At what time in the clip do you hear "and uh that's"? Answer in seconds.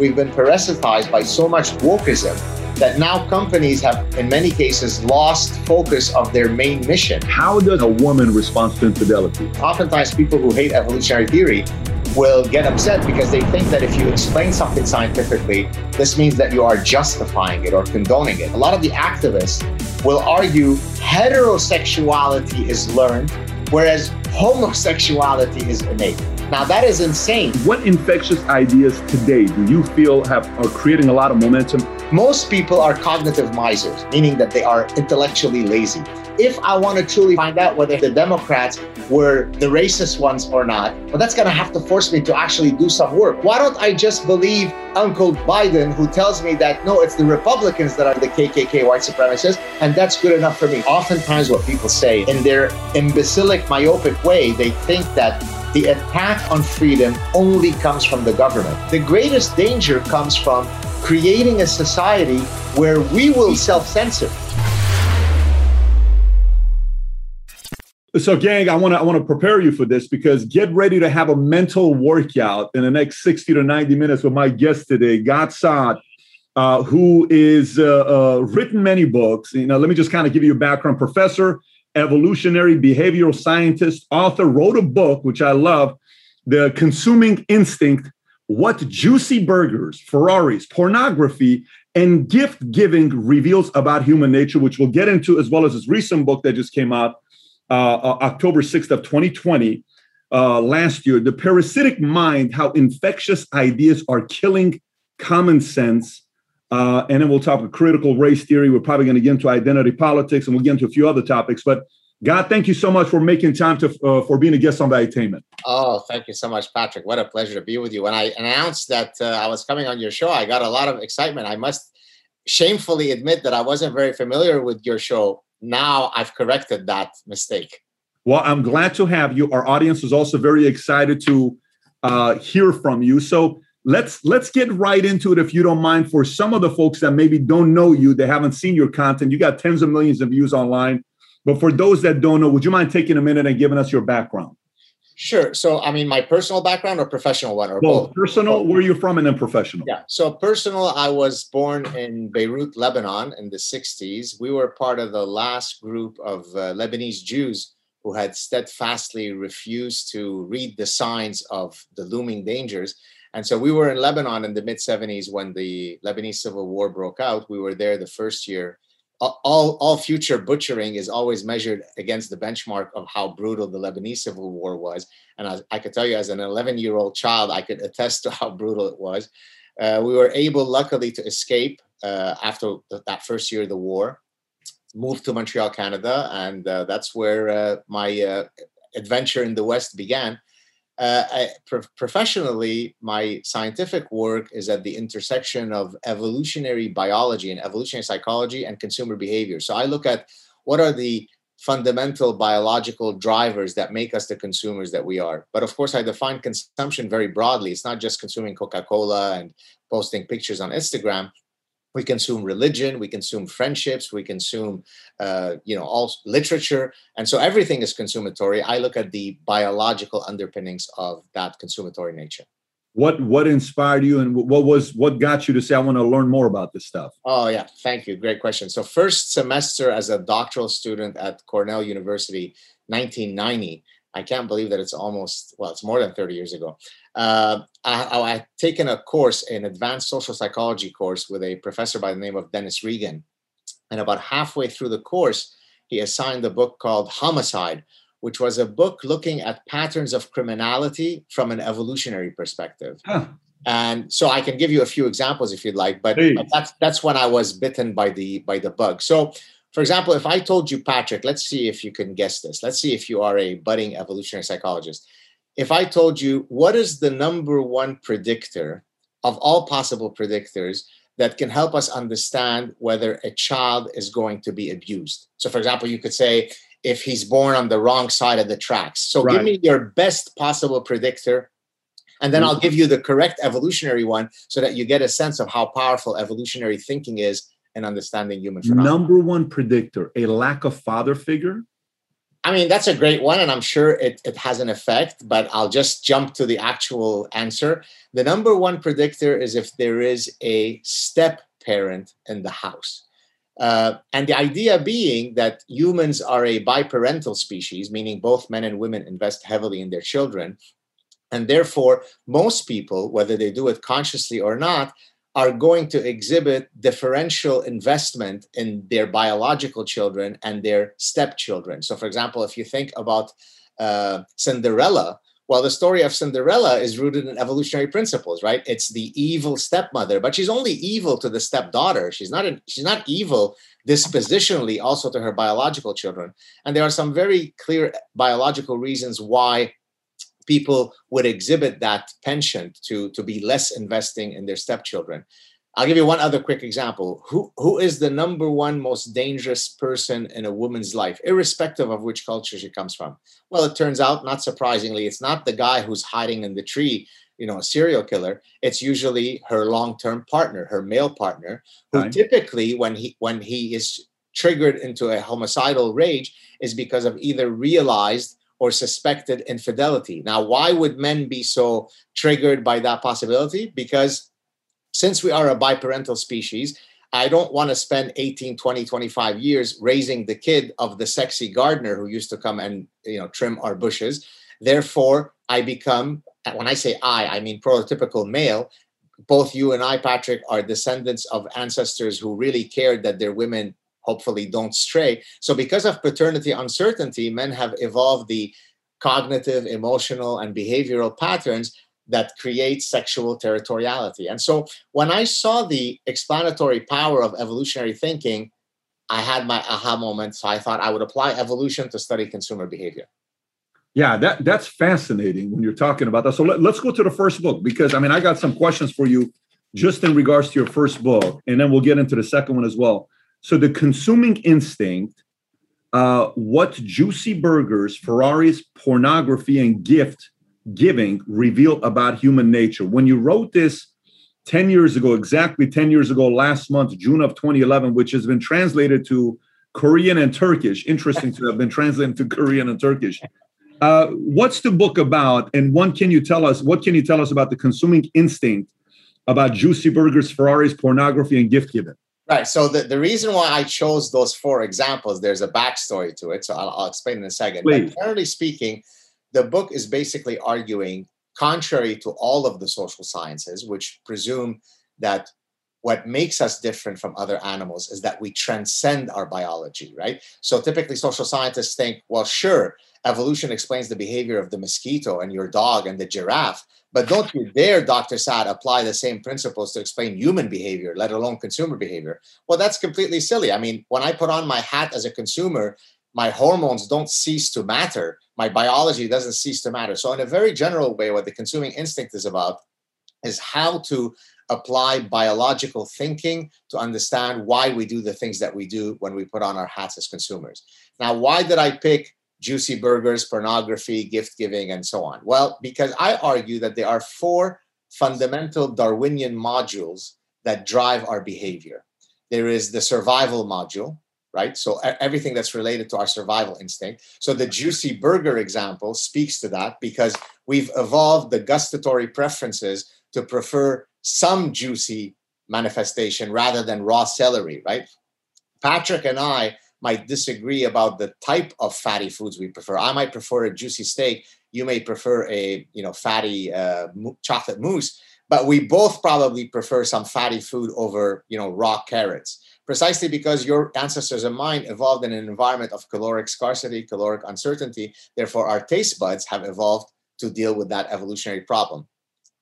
186.32-187.14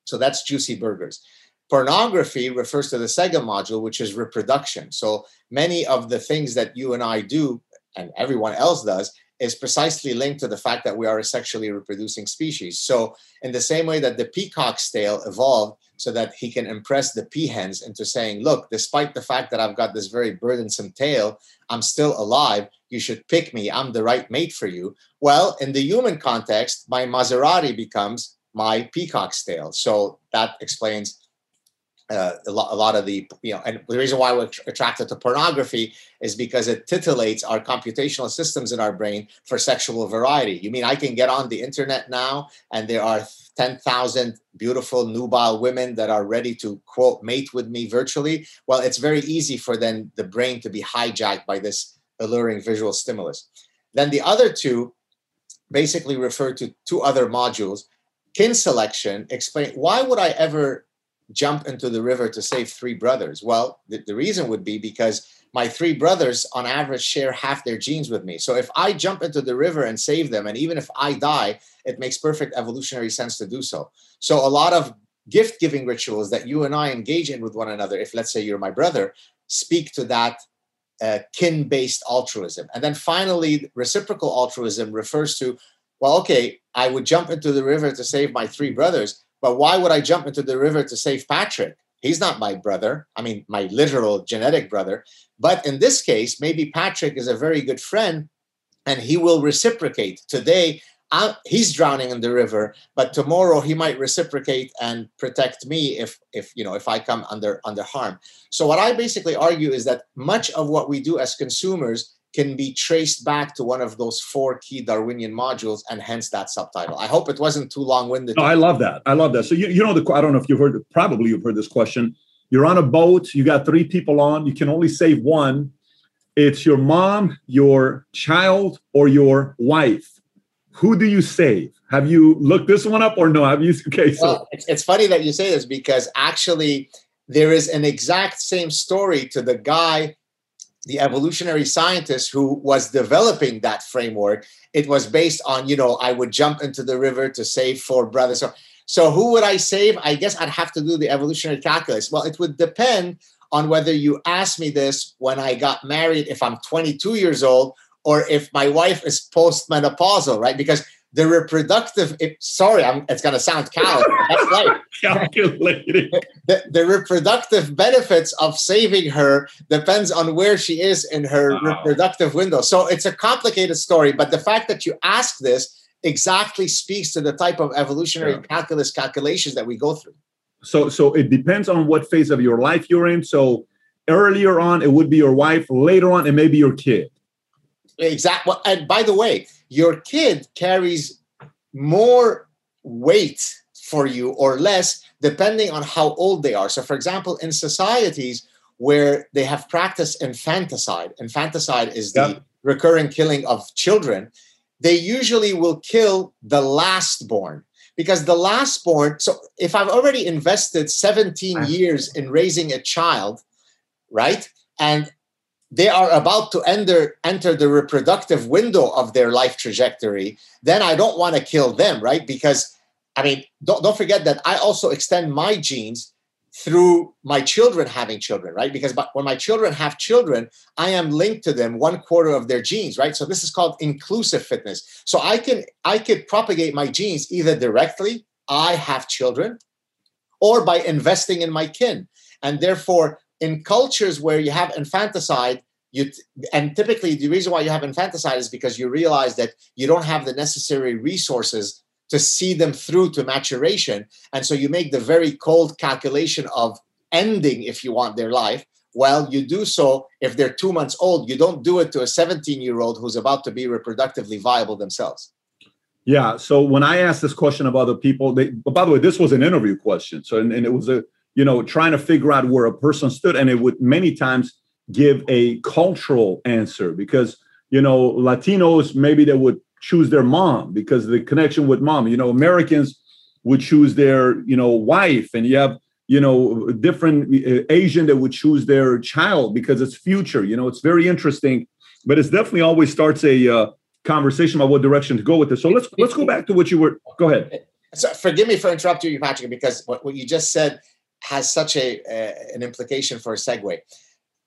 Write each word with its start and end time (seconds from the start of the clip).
So 0.05 0.19
that's 0.19 0.43
juicy 0.43 0.77
burgers. 0.77 1.23
Pornography 1.71 2.51
refers 2.51 2.91
to 2.91 2.99
the 2.99 3.09
second 3.09 3.43
module, 3.43 3.83
which 3.83 4.01
is 4.01 4.15
reproduction. 4.15 4.91
So 4.91 5.27
many 5.51 5.87
of 5.87 6.09
the 6.09 6.19
things 6.19 6.55
that 6.55 6.77
you 6.77 6.95
and 6.95 7.03
I 7.03 7.21
do, 7.21 7.61
and 7.97 8.11
everyone 8.17 8.55
else 8.55 8.85
does, 8.85 9.13
is 9.41 9.55
precisely 9.55 10.15
linked 10.15 10.41
to 10.41 10.49
the 10.49 10.57
fact 10.57 10.85
that 10.85 10.97
we 10.97 11.07
are 11.07 11.19
a 11.19 11.25
sexually 11.25 11.71
reproducing 11.71 12.27
species. 12.27 12.81
So, 12.81 13.15
in 13.43 13.53
the 13.53 13.61
same 13.61 13.87
way 13.87 14.01
that 14.01 14.17
the 14.17 14.25
peacock's 14.25 14.91
tail 14.91 15.23
evolved 15.27 15.81
so 15.97 16.11
that 16.13 16.35
he 16.35 16.51
can 16.51 16.67
impress 16.67 17.13
the 17.13 17.27
peahens 17.27 17.87
into 17.87 18.05
saying, 18.05 18.43
Look, 18.43 18.69
despite 18.71 19.15
the 19.15 19.23
fact 19.23 19.51
that 19.51 19.61
I've 19.61 19.77
got 19.77 19.95
this 19.95 20.09
very 20.09 20.33
burdensome 20.33 20.93
tail, 20.93 21.39
I'm 21.69 21.83
still 21.83 22.21
alive. 22.21 22.69
You 22.89 22.99
should 22.99 23.27
pick 23.29 23.55
me. 23.55 23.71
I'm 23.71 23.93
the 23.93 24.03
right 24.03 24.29
mate 24.31 24.53
for 24.53 24.67
you. 24.67 24.97
Well, 25.21 25.57
in 25.61 25.73
the 25.73 25.83
human 25.83 26.19
context, 26.19 26.87
my 26.89 27.07
Maserati 27.07 27.77
becomes 27.77 28.37
my 28.55 28.89
peacock's 28.93 29.45
tail. 29.45 29.73
So, 29.73 30.19
that 30.33 30.57
explains 30.61 31.28
uh, 32.11 32.33
a, 32.47 32.51
lot, 32.51 32.73
a 32.73 32.75
lot 32.75 32.97
of 32.97 33.05
the 33.05 33.29
you 33.43 33.53
know 33.53 33.63
and 33.67 33.81
the 33.89 33.99
reason 33.99 34.19
why 34.19 34.33
we're 34.33 34.49
attracted 34.67 35.09
to 35.09 35.17
pornography 35.17 35.93
is 36.21 36.35
because 36.35 36.67
it 36.67 36.87
titillates 36.87 37.43
our 37.47 37.61
computational 37.61 38.31
systems 38.31 38.73
in 38.73 38.81
our 38.81 38.93
brain 38.93 39.29
for 39.45 39.59
sexual 39.59 40.07
variety. 40.09 40.53
You 40.53 40.71
mean 40.71 40.85
i 40.85 40.95
can 40.95 41.15
get 41.15 41.29
on 41.29 41.49
the 41.49 41.61
internet 41.61 42.09
now 42.09 42.49
and 42.73 42.89
there 42.89 43.03
are 43.03 43.27
10,000 43.57 44.39
beautiful 44.57 45.07
nubile 45.07 45.61
women 45.61 45.95
that 45.97 46.11
are 46.11 46.25
ready 46.25 46.55
to 46.57 46.81
quote 46.87 47.23
mate 47.23 47.53
with 47.53 47.69
me 47.69 47.87
virtually? 47.87 48.47
Well 48.67 48.81
it's 48.81 48.99
very 48.99 49.21
easy 49.21 49.57
for 49.57 49.77
then 49.77 50.11
the 50.17 50.25
brain 50.25 50.61
to 50.63 50.71
be 50.71 50.83
hijacked 50.83 51.45
by 51.47 51.59
this 51.59 51.99
alluring 52.21 52.63
visual 52.63 52.93
stimulus. 52.93 53.49
Then 53.93 54.11
the 54.11 54.23
other 54.23 54.51
two 54.53 54.95
basically 55.71 56.17
refer 56.17 56.55
to 56.55 56.75
two 56.87 57.03
other 57.03 57.27
modules 57.27 57.83
kin 58.35 58.55
selection. 58.55 59.27
Explain 59.29 59.73
why 59.75 60.01
would 60.01 60.19
i 60.19 60.29
ever 60.31 60.87
jump 61.33 61.67
into 61.67 61.91
the 61.91 62.03
river 62.03 62.29
to 62.29 62.43
save 62.43 62.71
three 62.71 62.95
brothers? 62.95 63.43
Well, 63.43 63.81
the, 63.89 64.03
the, 64.07 64.15
reason 64.15 64.49
would 64.49 64.65
be 64.65 64.79
because 64.79 65.27
my 65.53 65.69
three 65.69 65.95
brothers, 65.95 66.47
on 66.53 66.67
average, 66.67 67.03
share 67.03 67.33
half 67.33 67.65
their 67.65 67.79
genes 67.79 68.11
with 68.11 68.25
me. 68.25 68.39
So 68.39 68.55
if 68.55 68.71
I 68.77 68.93
jump 68.93 69.23
into 69.23 69.41
the 69.41 69.57
river 69.57 69.85
and 69.85 69.99
save 69.99 70.31
them, 70.31 70.47
and 70.47 70.57
even 70.57 70.79
if 70.79 70.89
I 70.97 71.15
die, 71.15 71.61
it 71.85 71.99
makes 71.99 72.19
perfect 72.19 72.55
evolutionary 72.57 73.11
sense 73.11 73.39
to 73.39 73.47
do 73.47 73.63
so. 73.63 73.91
So 74.19 74.47
a 74.47 74.49
lot 74.49 74.73
of 74.73 74.95
gift 75.29 75.61
giving 75.61 75.87
rituals 75.87 76.31
that 76.31 76.47
you 76.47 76.65
and 76.65 76.75
I 76.75 76.91
engage 76.93 77.31
in 77.31 77.41
with 77.41 77.55
one 77.55 77.69
another, 77.69 77.99
if 77.99 78.15
let's 78.15 78.33
say 78.33 78.41
you're 78.41 78.59
my 78.59 78.71
brother, 78.71 79.15
speak 79.47 79.93
to 79.93 80.05
that 80.05 80.39
uh, 81.03 81.21
kin 81.35 81.69
based 81.69 82.03
altruism. 82.11 82.69
And 82.75 82.83
then 82.83 82.95
finally, 82.95 83.71
reciprocal 83.75 84.31
altruism 84.31 84.93
refers 84.93 85.39
to, 85.39 85.59
well, 86.01 86.19
okay, 86.19 86.61
I 86.75 86.89
would 86.89 87.07
jump 87.07 87.31
into 87.31 87.53
the 87.53 87.65
river 87.65 87.91
to 87.93 88.05
save 88.05 88.33
my 88.33 88.47
three 88.47 88.71
brothers 88.71 89.25
but 89.41 89.57
why 89.57 89.77
would 89.77 89.93
I 89.93 90.01
jump 90.01 90.27
into 90.27 90.43
the 90.43 90.59
river 90.59 90.85
to 90.85 90.97
save 90.97 91.27
Patrick? 91.29 91.77
He's 92.01 92.21
not 92.21 92.39
my 92.39 92.55
brother. 92.55 93.07
I 93.17 93.23
mean, 93.23 93.45
my 93.49 93.63
literal 93.65 94.25
genetic 94.25 94.71
brother. 94.71 95.05
But 95.39 95.67
in 95.67 95.79
this 95.79 96.03
case, 96.03 96.41
maybe 96.41 96.71
Patrick 96.71 97.17
is 97.17 97.29
a 97.29 97.37
very 97.37 97.61
good 97.61 97.81
friend 97.81 98.29
and 98.87 99.01
he 99.01 99.17
will 99.17 99.43
reciprocate. 99.43 100.23
Today, 100.29 100.81
I'm, 101.11 101.35
he's 101.47 101.73
drowning 101.73 102.11
in 102.11 102.21
the 102.21 102.33
river, 102.33 102.75
but 102.95 103.13
tomorrow 103.13 103.61
he 103.61 103.75
might 103.75 103.99
reciprocate 103.99 104.73
and 104.81 105.09
protect 105.19 105.67
me 105.67 105.99
if, 105.99 106.19
if 106.33 106.53
you 106.55 106.65
know, 106.65 106.75
if 106.75 106.87
I 106.87 106.99
come 106.99 107.25
under 107.31 107.61
under 107.65 107.83
harm. 107.83 108.19
So 108.51 108.67
what 108.67 108.79
I 108.79 108.93
basically 108.93 109.35
argue 109.35 109.73
is 109.73 109.85
that 109.87 110.03
much 110.17 110.51
of 110.51 110.69
what 110.69 110.89
we 110.89 111.01
do 111.01 111.19
as 111.19 111.35
consumers 111.35 112.18
can 112.35 112.57
be 112.57 112.73
traced 112.73 113.25
back 113.25 113.55
to 113.55 113.65
one 113.65 113.81
of 113.81 113.97
those 113.97 114.21
four 114.21 114.59
key 114.59 114.83
Darwinian 114.83 115.33
modules, 115.33 115.81
and 115.91 116.01
hence 116.01 116.31
that 116.31 116.51
subtitle. 116.51 116.99
I 116.99 117.07
hope 117.07 117.29
it 117.29 117.41
wasn't 117.41 117.73
too 117.73 117.81
long-winded. 117.81 118.37
No, 118.37 118.43
I 118.43 118.55
love 118.55 118.79
that. 118.81 119.03
I 119.07 119.15
love 119.15 119.33
that. 119.33 119.45
So 119.45 119.55
you, 119.55 119.69
you 119.69 119.83
know 119.83 119.95
the 119.95 120.13
I 120.13 120.21
don't 120.21 120.33
know 120.33 120.39
if 120.39 120.49
you've 120.49 120.59
heard 120.59 120.85
probably 120.91 121.31
you've 121.31 121.43
heard 121.43 121.57
this 121.57 121.69
question. 121.69 122.15
You're 122.51 122.67
on 122.67 122.79
a 122.79 122.83
boat. 122.83 123.35
You 123.35 123.45
got 123.45 123.67
three 123.67 123.85
people 123.85 124.21
on. 124.21 124.47
You 124.47 124.55
can 124.55 124.69
only 124.69 124.89
save 124.89 125.23
one. 125.23 125.73
It's 126.37 126.65
your 126.65 126.79
mom, 126.79 127.39
your 127.47 128.07
child, 128.13 128.81
or 128.93 129.09
your 129.09 129.57
wife. 129.59 130.21
Who 130.73 130.97
do 130.97 131.07
you 131.07 131.21
save? 131.21 131.73
Have 131.91 132.11
you 132.11 132.35
looked 132.35 132.69
this 132.69 132.87
one 132.87 133.03
up 133.03 133.19
or 133.19 133.29
no? 133.29 133.45
Have 133.45 133.63
you? 133.63 133.75
Okay, 133.89 134.13
so 134.13 134.27
well, 134.27 134.49
it's, 134.53 134.69
it's 134.69 134.85
funny 134.85 135.07
that 135.09 135.25
you 135.25 135.33
say 135.33 135.51
this 135.51 135.65
because 135.65 136.09
actually 136.15 136.91
there 137.27 137.53
is 137.53 137.69
an 137.69 137.85
exact 137.85 138.41
same 138.41 138.71
story 138.71 139.27
to 139.29 139.43
the 139.43 139.57
guy 139.57 140.15
the 140.89 140.99
evolutionary 140.99 141.67
scientist 141.67 142.33
who 142.33 142.55
was 142.55 142.91
developing 142.91 143.61
that 143.61 143.83
framework, 143.83 144.47
it 144.73 144.89
was 144.89 145.07
based 145.07 145.43
on, 145.47 145.69
you 145.69 145.77
know, 145.77 145.97
I 145.97 146.13
would 146.13 146.31
jump 146.33 146.63
into 146.63 146.83
the 146.83 146.99
river 146.99 147.29
to 147.29 147.45
save 147.45 147.83
four 147.83 148.07
brothers. 148.07 148.41
So, 148.41 148.53
so 148.87 149.11
who 149.11 149.33
would 149.33 149.45
I 149.45 149.59
save? 149.59 149.99
I 150.03 150.15
guess 150.15 150.41
I'd 150.41 150.49
have 150.49 150.73
to 150.73 150.81
do 150.81 150.97
the 150.97 151.11
evolutionary 151.11 151.61
calculus. 151.61 152.11
Well, 152.11 152.23
it 152.23 152.39
would 152.39 152.57
depend 152.57 153.19
on 153.53 153.69
whether 153.69 153.93
you 153.93 154.21
ask 154.25 154.59
me 154.59 154.71
this 154.71 155.15
when 155.19 155.39
I 155.39 155.55
got 155.55 155.85
married, 155.85 156.27
if 156.27 156.43
I'm 156.43 156.57
22 156.67 157.17
years 157.17 157.43
old, 157.43 157.75
or 158.05 158.27
if 158.31 158.51
my 158.55 158.69
wife 158.69 159.05
is 159.05 159.29
postmenopausal, 159.35 160.41
right? 160.41 160.57
Because 160.57 160.87
the 161.13 161.27
reproductive 161.27 162.17
sorry 162.39 162.85
I'm, 162.85 163.05
it's 163.09 163.23
going 163.23 163.33
to 163.33 163.41
sound 163.41 163.73
callous 163.73 164.05
that's 164.29 164.51
right. 164.51 164.81
Calculating 165.01 166.11
the, 166.47 166.65
the, 166.71 166.87
reproductive 166.87 167.75
benefits 167.75 168.33
of 168.35 168.59
saving 168.59 169.11
her 169.11 169.49
depends 169.71 170.11
on 170.11 170.35
where 170.35 170.59
she 170.59 170.81
is 170.81 171.05
in 171.11 171.25
her 171.25 171.55
wow. 171.55 171.61
reproductive 171.63 172.35
window. 172.35 172.61
So 172.61 172.87
it's 172.87 173.07
a 173.07 173.13
complicated 173.13 173.77
story 173.77 174.13
but 174.13 174.31
the 174.31 174.39
fact 174.39 174.69
that 174.69 174.85
you 174.85 174.95
ask 175.03 175.39
this 175.39 175.75
exactly 176.03 176.69
speaks 176.69 177.13
to 177.13 177.21
the 177.21 177.33
type 177.33 177.59
of 177.59 177.73
evolutionary 177.75 178.33
yeah. 178.33 178.41
calculus 178.43 178.91
calculations 178.91 179.55
that 179.55 179.67
we 179.67 179.77
go 179.77 179.95
through. 179.95 180.15
So 180.63 180.89
so 180.91 181.15
it 181.15 181.31
depends 181.31 181.69
on 181.69 181.87
what 181.87 182.11
phase 182.11 182.31
of 182.31 182.43
your 182.43 182.59
life 182.59 182.91
you're 182.91 183.07
in. 183.07 183.25
So 183.25 183.67
earlier 184.09 184.61
on 184.61 184.83
it 184.83 184.93
would 184.93 185.09
be 185.09 185.17
your 185.17 185.33
wife 185.33 185.67
later 185.71 186.13
on 186.13 186.27
it 186.27 186.33
may 186.33 186.49
be 186.49 186.59
your 186.59 186.75
kid. 186.75 187.09
Exactly 187.99 188.55
and 188.67 188.87
by 188.87 189.03
the 189.03 189.15
way 189.15 189.47
your 189.69 190.01
kid 190.01 190.49
carries 190.55 191.21
more 191.73 192.49
weight 192.83 193.55
for 193.83 194.07
you 194.07 194.31
or 194.31 194.59
less 194.59 195.05
depending 195.21 195.71
on 195.71 195.83
how 195.83 196.15
old 196.15 196.43
they 196.43 196.55
are. 196.55 196.69
So, 196.69 196.83
for 196.83 196.95
example, 196.95 197.37
in 197.39 197.53
societies 197.53 198.47
where 198.77 199.29
they 199.33 199.45
have 199.45 199.69
practiced 199.69 200.23
infanticide, 200.23 201.13
infanticide 201.19 201.89
is 201.89 202.13
the 202.13 202.29
yep. 202.29 202.43
recurring 202.63 203.09
killing 203.09 203.45
of 203.47 203.75
children, 203.75 204.31
they 204.81 204.95
usually 204.95 205.53
will 205.53 205.81
kill 205.81 206.35
the 206.43 206.61
last 206.61 207.27
born 207.27 207.65
because 207.97 208.25
the 208.25 208.37
last 208.37 208.85
born. 208.85 209.19
So, 209.19 209.35
if 209.59 209.75
I've 209.75 209.89
already 209.89 210.25
invested 210.27 210.91
17 210.91 211.65
years 211.65 212.15
in 212.15 212.31
raising 212.31 212.73
a 212.73 212.81
child, 212.81 213.41
right? 214.11 214.49
And 214.79 215.11
they 215.71 215.89
are 215.89 216.11
about 216.11 216.51
to 216.53 216.63
enter 216.63 217.17
enter 217.25 217.55
the 217.55 217.69
reproductive 217.69 218.47
window 218.47 218.89
of 218.91 219.13
their 219.13 219.31
life 219.31 219.57
trajectory 219.57 220.39
then 220.63 220.83
i 220.83 220.95
don't 220.95 221.19
want 221.19 221.37
to 221.37 221.43
kill 221.43 221.73
them 221.73 222.01
right? 222.01 222.27
Because 222.27 222.75
i 223.17 223.23
mean 223.23 223.45
don't, 223.65 223.83
don't 223.83 223.97
forget 223.97 224.25
that 224.25 224.41
i 224.45 224.57
also 224.57 224.91
extend 224.91 225.33
my 225.33 225.57
genes 225.57 226.13
through 226.55 227.15
my 227.23 227.41
children 227.41 227.87
having 227.87 228.19
children 228.19 228.55
right? 228.55 228.73
Because 228.73 228.95
when 229.13 229.25
my 229.25 229.37
children 229.37 229.73
have 229.73 229.99
children 229.99 230.49
i 230.77 230.89
am 230.91 231.11
linked 231.11 231.45
to 231.45 231.53
them 231.53 231.79
one 231.79 232.01
quarter 232.01 232.31
of 232.31 232.49
their 232.49 232.63
genes 232.63 232.99
right? 232.99 233.15
So 233.15 233.25
this 233.25 233.45
is 233.45 233.51
called 233.51 233.77
inclusive 233.81 234.45
fitness. 234.45 235.03
So 235.05 235.21
i 235.21 235.39
can 235.39 235.65
i 235.85 235.99
could 235.99 236.27
propagate 236.29 236.75
my 236.75 236.87
genes 236.87 237.31
either 237.31 237.59
directly 237.59 238.25
i 238.49 238.75
have 238.75 239.09
children 239.09 239.59
or 240.41 240.65
by 240.65 240.79
investing 240.79 241.43
in 241.43 241.51
my 241.51 241.67
kin. 241.67 242.09
And 242.43 242.61
therefore 242.61 243.19
in 243.41 243.63
cultures 243.65 244.21
where 244.21 244.41
you 244.41 244.51
have 244.51 244.75
infanticide 244.77 245.63
you 245.93 246.11
and 246.53 246.77
typically 246.77 247.15
the 247.15 247.29
reason 247.29 247.53
why 247.53 247.61
you 247.61 247.71
have 247.71 247.83
infanticide 247.83 248.39
is 248.39 248.49
because 248.49 248.79
you 248.79 248.89
realize 248.89 249.37
that 249.37 249.51
you 249.77 249.87
don't 249.87 250.05
have 250.05 250.25
the 250.25 250.33
necessary 250.33 250.95
resources 250.95 251.83
to 252.11 252.19
see 252.19 252.55
them 252.55 252.73
through 252.73 253.11
to 253.11 253.25
maturation. 253.25 254.07
And 254.33 254.45
so 254.45 254.55
you 254.55 254.69
make 254.69 254.93
the 254.93 255.01
very 255.01 255.33
cold 255.33 255.79
calculation 255.79 256.47
of 256.55 256.79
ending 257.13 257.63
if 257.63 257.85
you 257.85 257.93
want 257.93 258.17
their 258.17 258.31
life. 258.31 258.65
Well 258.95 259.29
you 259.31 259.47
do 259.47 259.65
so 259.65 260.07
if 260.21 260.37
they're 260.37 260.53
two 260.53 260.73
months 260.73 260.97
old. 261.01 261.31
You 261.31 261.39
don't 261.39 261.63
do 261.63 261.79
it 261.79 261.93
to 261.93 262.03
a 262.03 262.07
17 262.07 262.61
year 262.61 262.81
old 262.81 262.99
who's 262.99 263.17
about 263.17 263.45
to 263.45 263.51
be 263.51 263.65
reproductively 263.67 264.41
viable 264.41 264.77
themselves. 264.77 265.33
Yeah 266.05 266.37
so 266.37 266.63
when 266.63 266.83
i 266.83 266.99
asked 266.99 267.23
this 267.23 267.35
question 267.35 267.67
of 267.67 267.77
other 267.77 267.95
people 267.95 268.33
they 268.33 268.51
but 268.51 268.73
by 268.73 268.85
the 268.85 268.91
way 268.91 268.99
this 268.99 269.19
was 269.19 269.33
an 269.33 269.43
interview 269.43 269.77
question 269.77 270.25
so 270.25 270.39
and, 270.39 270.53
and 270.53 270.65
it 270.65 270.73
was 270.73 270.89
a 270.89 271.05
you 271.39 271.45
know, 271.45 271.63
trying 271.63 271.93
to 271.93 271.99
figure 271.99 272.33
out 272.33 272.49
where 272.49 272.67
a 272.67 272.77
person 272.77 273.11
stood. 273.11 273.37
And 273.37 273.49
it 273.49 273.61
would 273.61 273.81
many 273.81 274.13
times 274.13 274.61
give 274.91 275.23
a 275.29 275.61
cultural 275.61 276.41
answer 276.45 276.91
because, 276.91 277.37
you 277.71 277.81
know, 277.81 278.13
Latinos, 278.15 278.97
maybe 278.97 279.25
they 279.25 279.37
would 279.37 279.61
choose 279.81 280.11
their 280.11 280.25
mom 280.25 280.73
because 280.73 281.07
the 281.07 281.21
connection 281.21 281.69
with 281.69 281.81
mom. 281.81 282.09
You 282.09 282.17
know, 282.17 282.29
Americans 282.29 283.01
would 283.45 283.61
choose 283.61 283.95
their, 283.95 284.41
you 284.47 284.57
know, 284.57 284.71
wife. 284.71 285.31
And 285.33 285.47
you 285.47 285.57
have, 285.59 285.77
you 286.09 286.21
know, 286.21 286.71
different 286.71 287.33
uh, 287.33 287.63
Asian 287.71 288.07
that 288.07 288.17
would 288.17 288.33
choose 288.33 288.67
their 288.67 288.99
child 288.99 289.55
because 289.55 289.81
it's 289.81 289.97
future. 289.97 290.45
You 290.45 290.57
know, 290.57 290.67
it's 290.67 290.81
very 290.81 291.07
interesting, 291.07 291.69
but 292.05 292.19
it's 292.19 292.31
definitely 292.31 292.63
always 292.63 292.91
starts 292.91 293.23
a 293.23 293.49
uh, 293.49 293.67
conversation 294.03 294.61
about 294.61 294.71
what 294.71 294.83
direction 294.83 295.17
to 295.19 295.23
go 295.23 295.37
with 295.37 295.51
this. 295.51 295.63
So 295.63 295.69
let's 295.69 295.87
let's 295.99 296.15
go 296.15 296.27
back 296.27 296.49
to 296.49 296.53
what 296.53 296.73
you 296.73 296.79
were. 296.79 296.99
Go 297.17 297.31
ahead. 297.31 297.67
So 297.95 298.09
forgive 298.09 298.49
me 298.49 298.57
for 298.57 298.71
interrupting 298.73 299.13
you, 299.13 299.21
Patrick, 299.21 299.51
because 299.51 299.85
what, 299.87 300.05
what 300.05 300.17
you 300.17 300.27
just 300.27 300.51
said 300.51 300.81
has 301.21 301.51
such 301.53 301.77
a 301.77 302.01
uh, 302.05 302.55
an 302.55 302.63
implication 302.63 303.19
for 303.19 303.33
a 303.33 303.37
segue. 303.37 303.79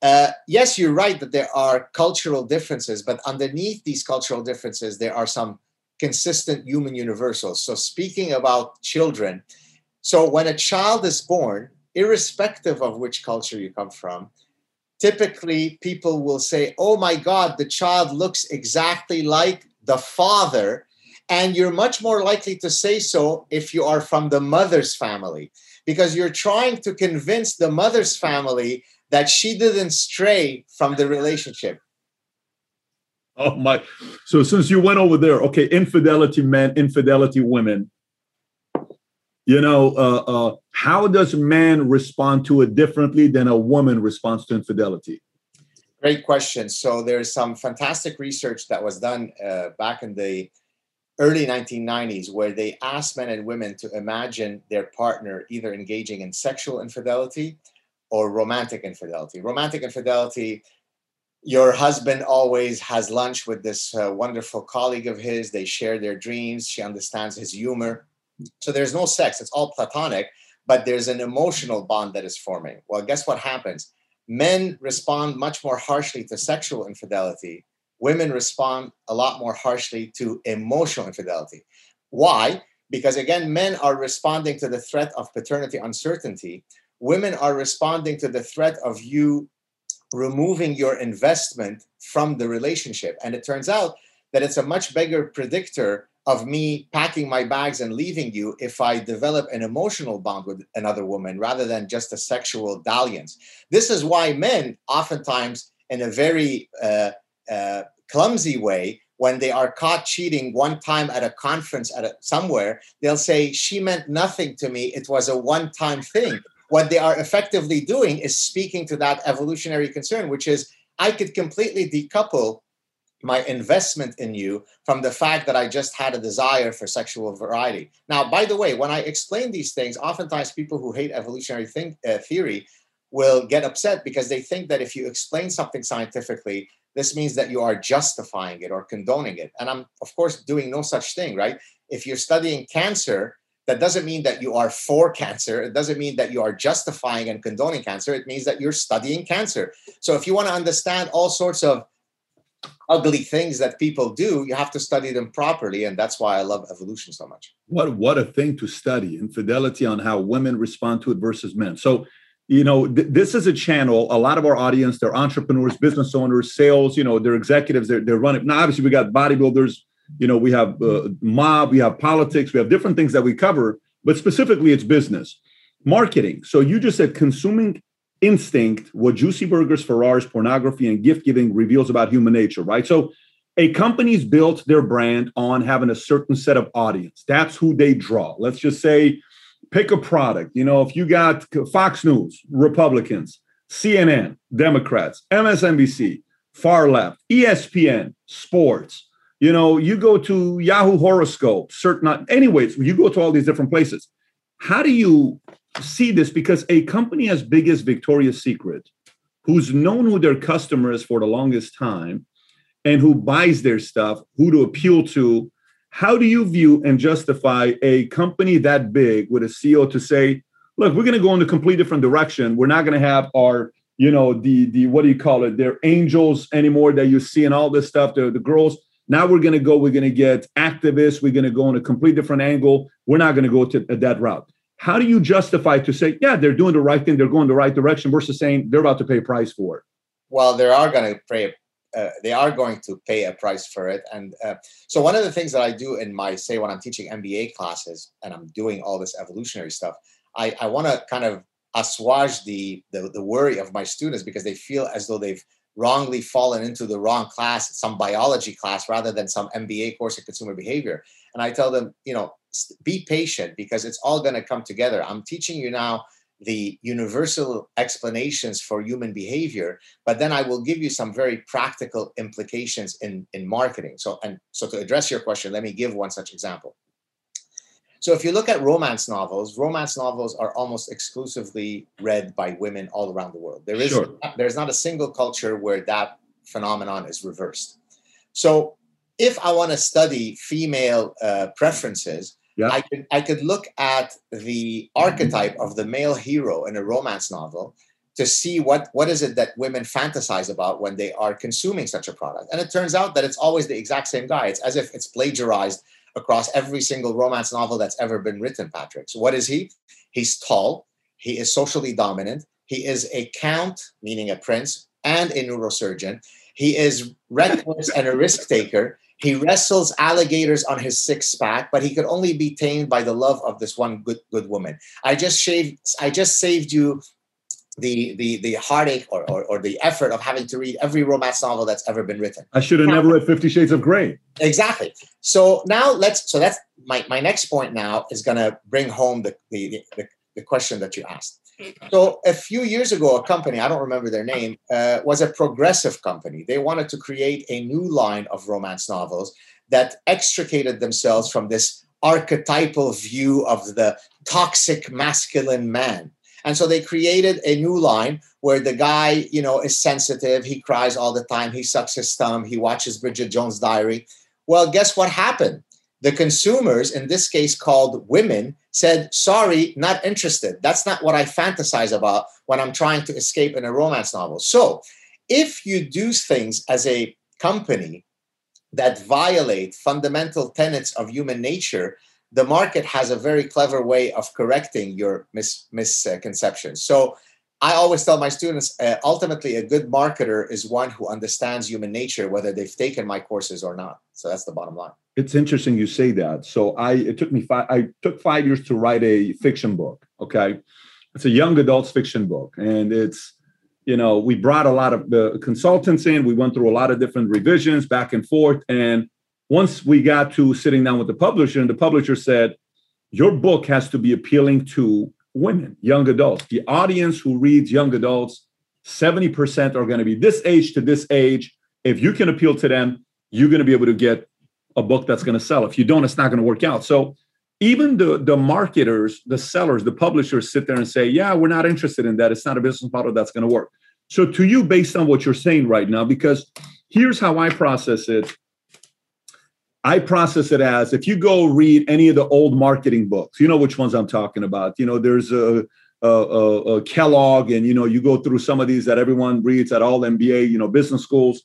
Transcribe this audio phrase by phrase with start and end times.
[0.01, 5.16] Uh, yes, you're right that there are cultural differences, but underneath these cultural differences, there
[5.16, 5.60] are some
[6.00, 7.62] consistent human universals.
[7.63, 9.44] So, speaking about children,
[10.01, 14.30] so when a child is born, irrespective of which culture you come from,
[15.00, 20.88] typically people will say, Oh my God, the child looks exactly like the father.
[21.30, 25.51] And you're much more likely to say so if you are from the mother's family
[25.86, 31.80] because you're trying to convince the mother's family that she didn't stray from the relationship.
[33.38, 33.84] Oh my!
[34.26, 37.90] So since you went over there, okay, infidelity men, infidelity women.
[39.46, 44.46] You know, uh, uh, how does man respond to it differently than a woman responds
[44.48, 45.22] to infidelity?
[46.00, 46.70] Great question.
[46.70, 50.50] So there's some fantastic research that was done uh, back in the
[51.20, 56.34] early 1990s where they asked men and women to imagine their partner either engaging in
[56.34, 57.58] sexual infidelity
[58.10, 59.41] or romantic infidelity.
[59.41, 60.63] Romantic infidelity,
[61.44, 65.51] your husband always has lunch with this uh, wonderful colleague of his.
[65.51, 66.68] They share their dreams.
[66.68, 68.08] She understands his humor.
[68.60, 70.27] So there's no sex, it's all platonic,
[70.65, 72.82] but there's an emotional bond that is forming.
[72.88, 73.94] Well, guess what happens?
[74.32, 77.65] men respond much more harshly to sexual infidelity.
[78.01, 81.63] Women respond a lot more harshly to emotional infidelity.
[82.10, 82.62] Why?
[82.89, 86.65] Because again, men are responding to the threat of paternity uncertainty.
[87.00, 89.50] Women are responding to the threat of you
[90.13, 93.17] removing your investment from the relationship.
[93.24, 93.96] And it turns out
[94.34, 98.81] that it's a much bigger predictor of me packing my bags and leaving you if
[98.81, 103.38] I develop an emotional bond with another woman rather than just a sexual dalliance.
[103.72, 107.12] This is why men, oftentimes, in a very uh,
[108.12, 112.81] clumsy way, when they are caught cheating one time at a conference at a, somewhere,
[113.01, 114.86] they'll say, She meant nothing to me.
[114.86, 116.39] It was a one time thing.
[116.70, 121.34] What they are effectively doing is speaking to that evolutionary concern, which is I could
[121.34, 122.62] completely decouple
[123.24, 127.36] my investment in you from the fact that I just had a desire for sexual
[127.36, 127.91] variety.
[128.10, 131.98] Now, by the way, when I explain these things, oftentimes people who hate evolutionary think,
[132.08, 132.67] uh, theory
[133.12, 137.50] will get upset because they think that if you explain something scientifically, this means that
[137.50, 139.51] you are justifying it or condoning it.
[139.60, 141.57] And I'm, of course, doing no such thing, right?
[141.89, 145.62] If you're studying cancer, that doesn't mean that you are for cancer.
[145.62, 148.13] It doesn't mean that you are justifying and condoning cancer.
[148.13, 149.74] It means that you're studying cancer.
[150.00, 151.86] So if you want to understand all sorts of
[152.89, 155.86] ugly things that people do, you have to study them properly.
[155.86, 157.55] And that's why I love evolution so much.
[157.67, 161.77] What what a thing to study infidelity on how women respond to it versus men.
[161.77, 162.05] So,
[162.51, 164.12] you know, th- this is a channel.
[164.12, 168.02] A lot of our audience, they're entrepreneurs, business owners, sales, you know, they're executives, they're,
[168.02, 168.45] they're running.
[168.45, 169.78] Now, obviously, we got bodybuilders,
[170.17, 173.34] you know, we have uh, mob, we have politics, we have different things that we
[173.34, 175.39] cover, but specifically it's business.
[175.86, 176.43] Marketing.
[176.43, 177.82] So you just said consuming
[178.19, 183.12] instinct what juicy burgers ferraris pornography and gift giving reveals about human nature right so
[183.58, 187.95] a company's built their brand on having a certain set of audience that's who they
[187.95, 189.19] draw let's just say
[189.71, 190.51] pick a product.
[190.53, 196.21] You know if you got fox news republicans cnn democrats msnbc
[196.53, 199.07] far left espn sports.
[199.39, 203.71] You know you go to yahoo horoscope certain anyways you go to all these different
[203.71, 204.07] places.
[204.60, 205.41] How do you
[205.79, 206.29] see this?
[206.29, 208.89] Because a company as big as Victoria's Secret,
[209.43, 212.25] who's known who their customer is for the longest time
[212.86, 215.51] and who buys their stuff, who to appeal to,
[215.91, 220.41] how do you view and justify a company that big with a CEO to say,
[220.77, 222.56] look, we're going to go in a complete different direction.
[222.56, 225.58] We're not going to have our, you know, the the what do you call it?
[225.58, 228.15] They're angels anymore that you see and all this stuff.
[228.15, 228.77] The the girls.
[229.08, 229.77] Now we're going to go.
[229.77, 231.21] We're going to get activists.
[231.21, 232.89] We're going to go in a complete different angle.
[233.06, 234.49] We're not going to go to uh, that route
[234.82, 237.54] how do you justify to say, yeah, they're doing the right thing, they're going the
[237.54, 239.84] right direction, versus saying they're about to pay a price for it?
[240.32, 241.54] Well, they are going to pay.
[241.95, 244.56] Uh, they are going to pay a price for it, and uh,
[244.88, 247.54] so one of the things that I do in my say when I'm teaching MBA
[247.54, 249.95] classes and I'm doing all this evolutionary stuff,
[250.38, 251.43] I, I want to kind of
[251.75, 255.43] assuage the, the the worry of my students because they feel as though they've
[255.75, 260.25] wrongly fallen into the wrong class, some biology class, rather than some MBA course in
[260.25, 261.04] consumer behavior.
[261.34, 262.34] And I tell them, you know,
[262.84, 265.04] be patient because it's all going to come together.
[265.04, 266.04] I'm teaching you now
[266.41, 272.13] the universal explanations for human behavior, but then I will give you some very practical
[272.17, 273.95] implications in, in marketing.
[273.97, 276.75] So, and so to address your question, let me give one such example.
[277.99, 282.89] So if you look at romance novels, romance novels are almost exclusively read by women
[282.91, 283.62] all around the world.
[283.67, 284.10] There is sure.
[284.38, 287.77] there's not a single culture where that phenomenon is reversed.
[288.34, 288.77] So
[289.19, 292.69] if I want to study female uh, preferences, yeah.
[292.71, 297.32] I could I could look at the archetype of the male hero in a romance
[297.32, 297.76] novel
[298.15, 302.08] to see what what is it that women fantasize about when they are consuming such
[302.08, 302.52] a product.
[302.52, 304.47] And it turns out that it's always the exact same guy.
[304.47, 305.82] It's as if it's plagiarized
[306.15, 309.10] across every single romance novel that's ever been written, Patrick.
[309.10, 309.71] So, what is he?
[310.12, 315.47] He's tall, he is socially dominant, he is a count, meaning a prince, and a
[315.47, 316.21] neurosurgeon.
[316.54, 319.00] He is reckless and a risk taker.
[319.21, 323.13] He wrestles alligators on his six pack, but he could only be tamed by the
[323.13, 324.79] love of this one good good woman.
[325.03, 325.79] I just shaved.
[325.99, 327.01] I just saved you
[327.77, 331.41] the the the heartache or, or, or the effort of having to read every romance
[331.41, 332.45] novel that's ever been written.
[332.53, 334.19] I should have never read Fifty Shades of Grey.
[334.39, 334.93] Exactly.
[335.21, 336.29] So now let's.
[336.31, 337.73] So that's my my next point.
[337.73, 341.40] Now is going to bring home the the, the the question that you asked.
[341.91, 345.28] So a few years ago, a company I don't remember their name uh, was a
[345.28, 346.43] progressive company.
[346.47, 349.34] They wanted to create a new line of romance novels
[349.69, 356.12] that extricated themselves from this archetypal view of the toxic masculine man.
[356.43, 360.43] And so they created a new line where the guy, you know, is sensitive.
[360.43, 361.52] He cries all the time.
[361.52, 362.43] He sucks his thumb.
[362.43, 364.08] He watches Bridget Jones' Diary.
[364.47, 365.63] Well, guess what happened?
[366.02, 370.56] The consumers, in this case called women, said, Sorry, not interested.
[370.62, 374.40] That's not what I fantasize about when I'm trying to escape in a romance novel.
[374.40, 374.82] So,
[375.30, 378.04] if you do things as a company
[378.74, 381.98] that violate fundamental tenets of human nature,
[382.32, 386.82] the market has a very clever way of correcting your mis- misconceptions.
[386.82, 387.16] So,
[387.64, 391.92] I always tell my students uh, ultimately, a good marketer is one who understands human
[391.92, 394.00] nature, whether they've taken my courses or not.
[394.14, 396.45] So, that's the bottom line it's interesting you say that.
[396.45, 400.06] So I it took me five I took five years to write a fiction book.
[400.19, 400.60] Okay.
[401.15, 402.56] It's a young adults fiction book.
[402.58, 403.34] And it's,
[403.86, 406.24] you know, we brought a lot of the consultants in.
[406.24, 408.63] We went through a lot of different revisions back and forth.
[408.69, 409.10] And
[409.50, 412.56] once we got to sitting down with the publisher, and the publisher said,
[413.12, 416.45] Your book has to be appealing to women, young adults.
[416.45, 418.47] The audience who reads young adults,
[418.86, 421.56] 70% are going to be this age to this age.
[421.84, 424.30] If you can appeal to them, you're going to be able to get
[424.75, 425.65] a book that's going to sell.
[425.65, 426.84] If you don't, it's not going to work out.
[426.84, 427.15] So
[427.62, 431.65] even the the marketers, the sellers, the publishers sit there and say, "Yeah, we're not
[431.65, 432.31] interested in that.
[432.31, 433.69] It's not a business model that's going to work."
[434.10, 436.51] So to you, based on what you're saying right now, because
[436.89, 438.36] here's how I process it.
[439.84, 443.47] I process it as if you go read any of the old marketing books, you
[443.47, 444.75] know which ones I'm talking about.
[444.77, 445.65] You know, there's a,
[446.01, 449.43] a, a, a Kellogg, and you know, you go through some of these that everyone
[449.43, 451.43] reads at all MBA, you know, business schools.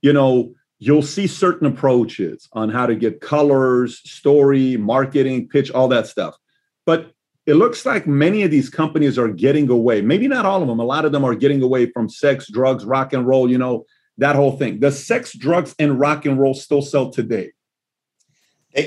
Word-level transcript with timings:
You 0.00 0.12
know, 0.12 0.54
you'll 0.78 1.02
see 1.02 1.26
certain 1.26 1.66
approaches 1.66 2.48
on 2.52 2.68
how 2.68 2.86
to 2.86 2.94
get 2.94 3.20
colors, 3.20 3.98
story, 4.08 4.76
marketing, 4.76 5.48
pitch, 5.48 5.70
all 5.70 5.88
that 5.88 6.06
stuff. 6.06 6.36
But 6.84 7.12
it 7.46 7.54
looks 7.54 7.86
like 7.86 8.06
many 8.06 8.42
of 8.42 8.50
these 8.50 8.68
companies 8.68 9.18
are 9.18 9.28
getting 9.28 9.70
away. 9.70 10.02
Maybe 10.02 10.28
not 10.28 10.44
all 10.44 10.62
of 10.62 10.68
them. 10.68 10.80
A 10.80 10.84
lot 10.84 11.04
of 11.04 11.12
them 11.12 11.24
are 11.24 11.34
getting 11.34 11.62
away 11.62 11.86
from 11.90 12.08
sex, 12.08 12.50
drugs, 12.50 12.84
rock 12.84 13.12
and 13.12 13.26
roll, 13.26 13.50
you 13.50 13.56
know, 13.56 13.86
that 14.18 14.36
whole 14.36 14.56
thing. 14.56 14.80
Does 14.80 15.04
sex, 15.04 15.32
drugs, 15.32 15.74
and 15.78 15.98
rock 15.98 16.26
and 16.26 16.40
roll 16.40 16.54
still 16.54 16.82
sell 16.82 17.10
today? 17.10 17.52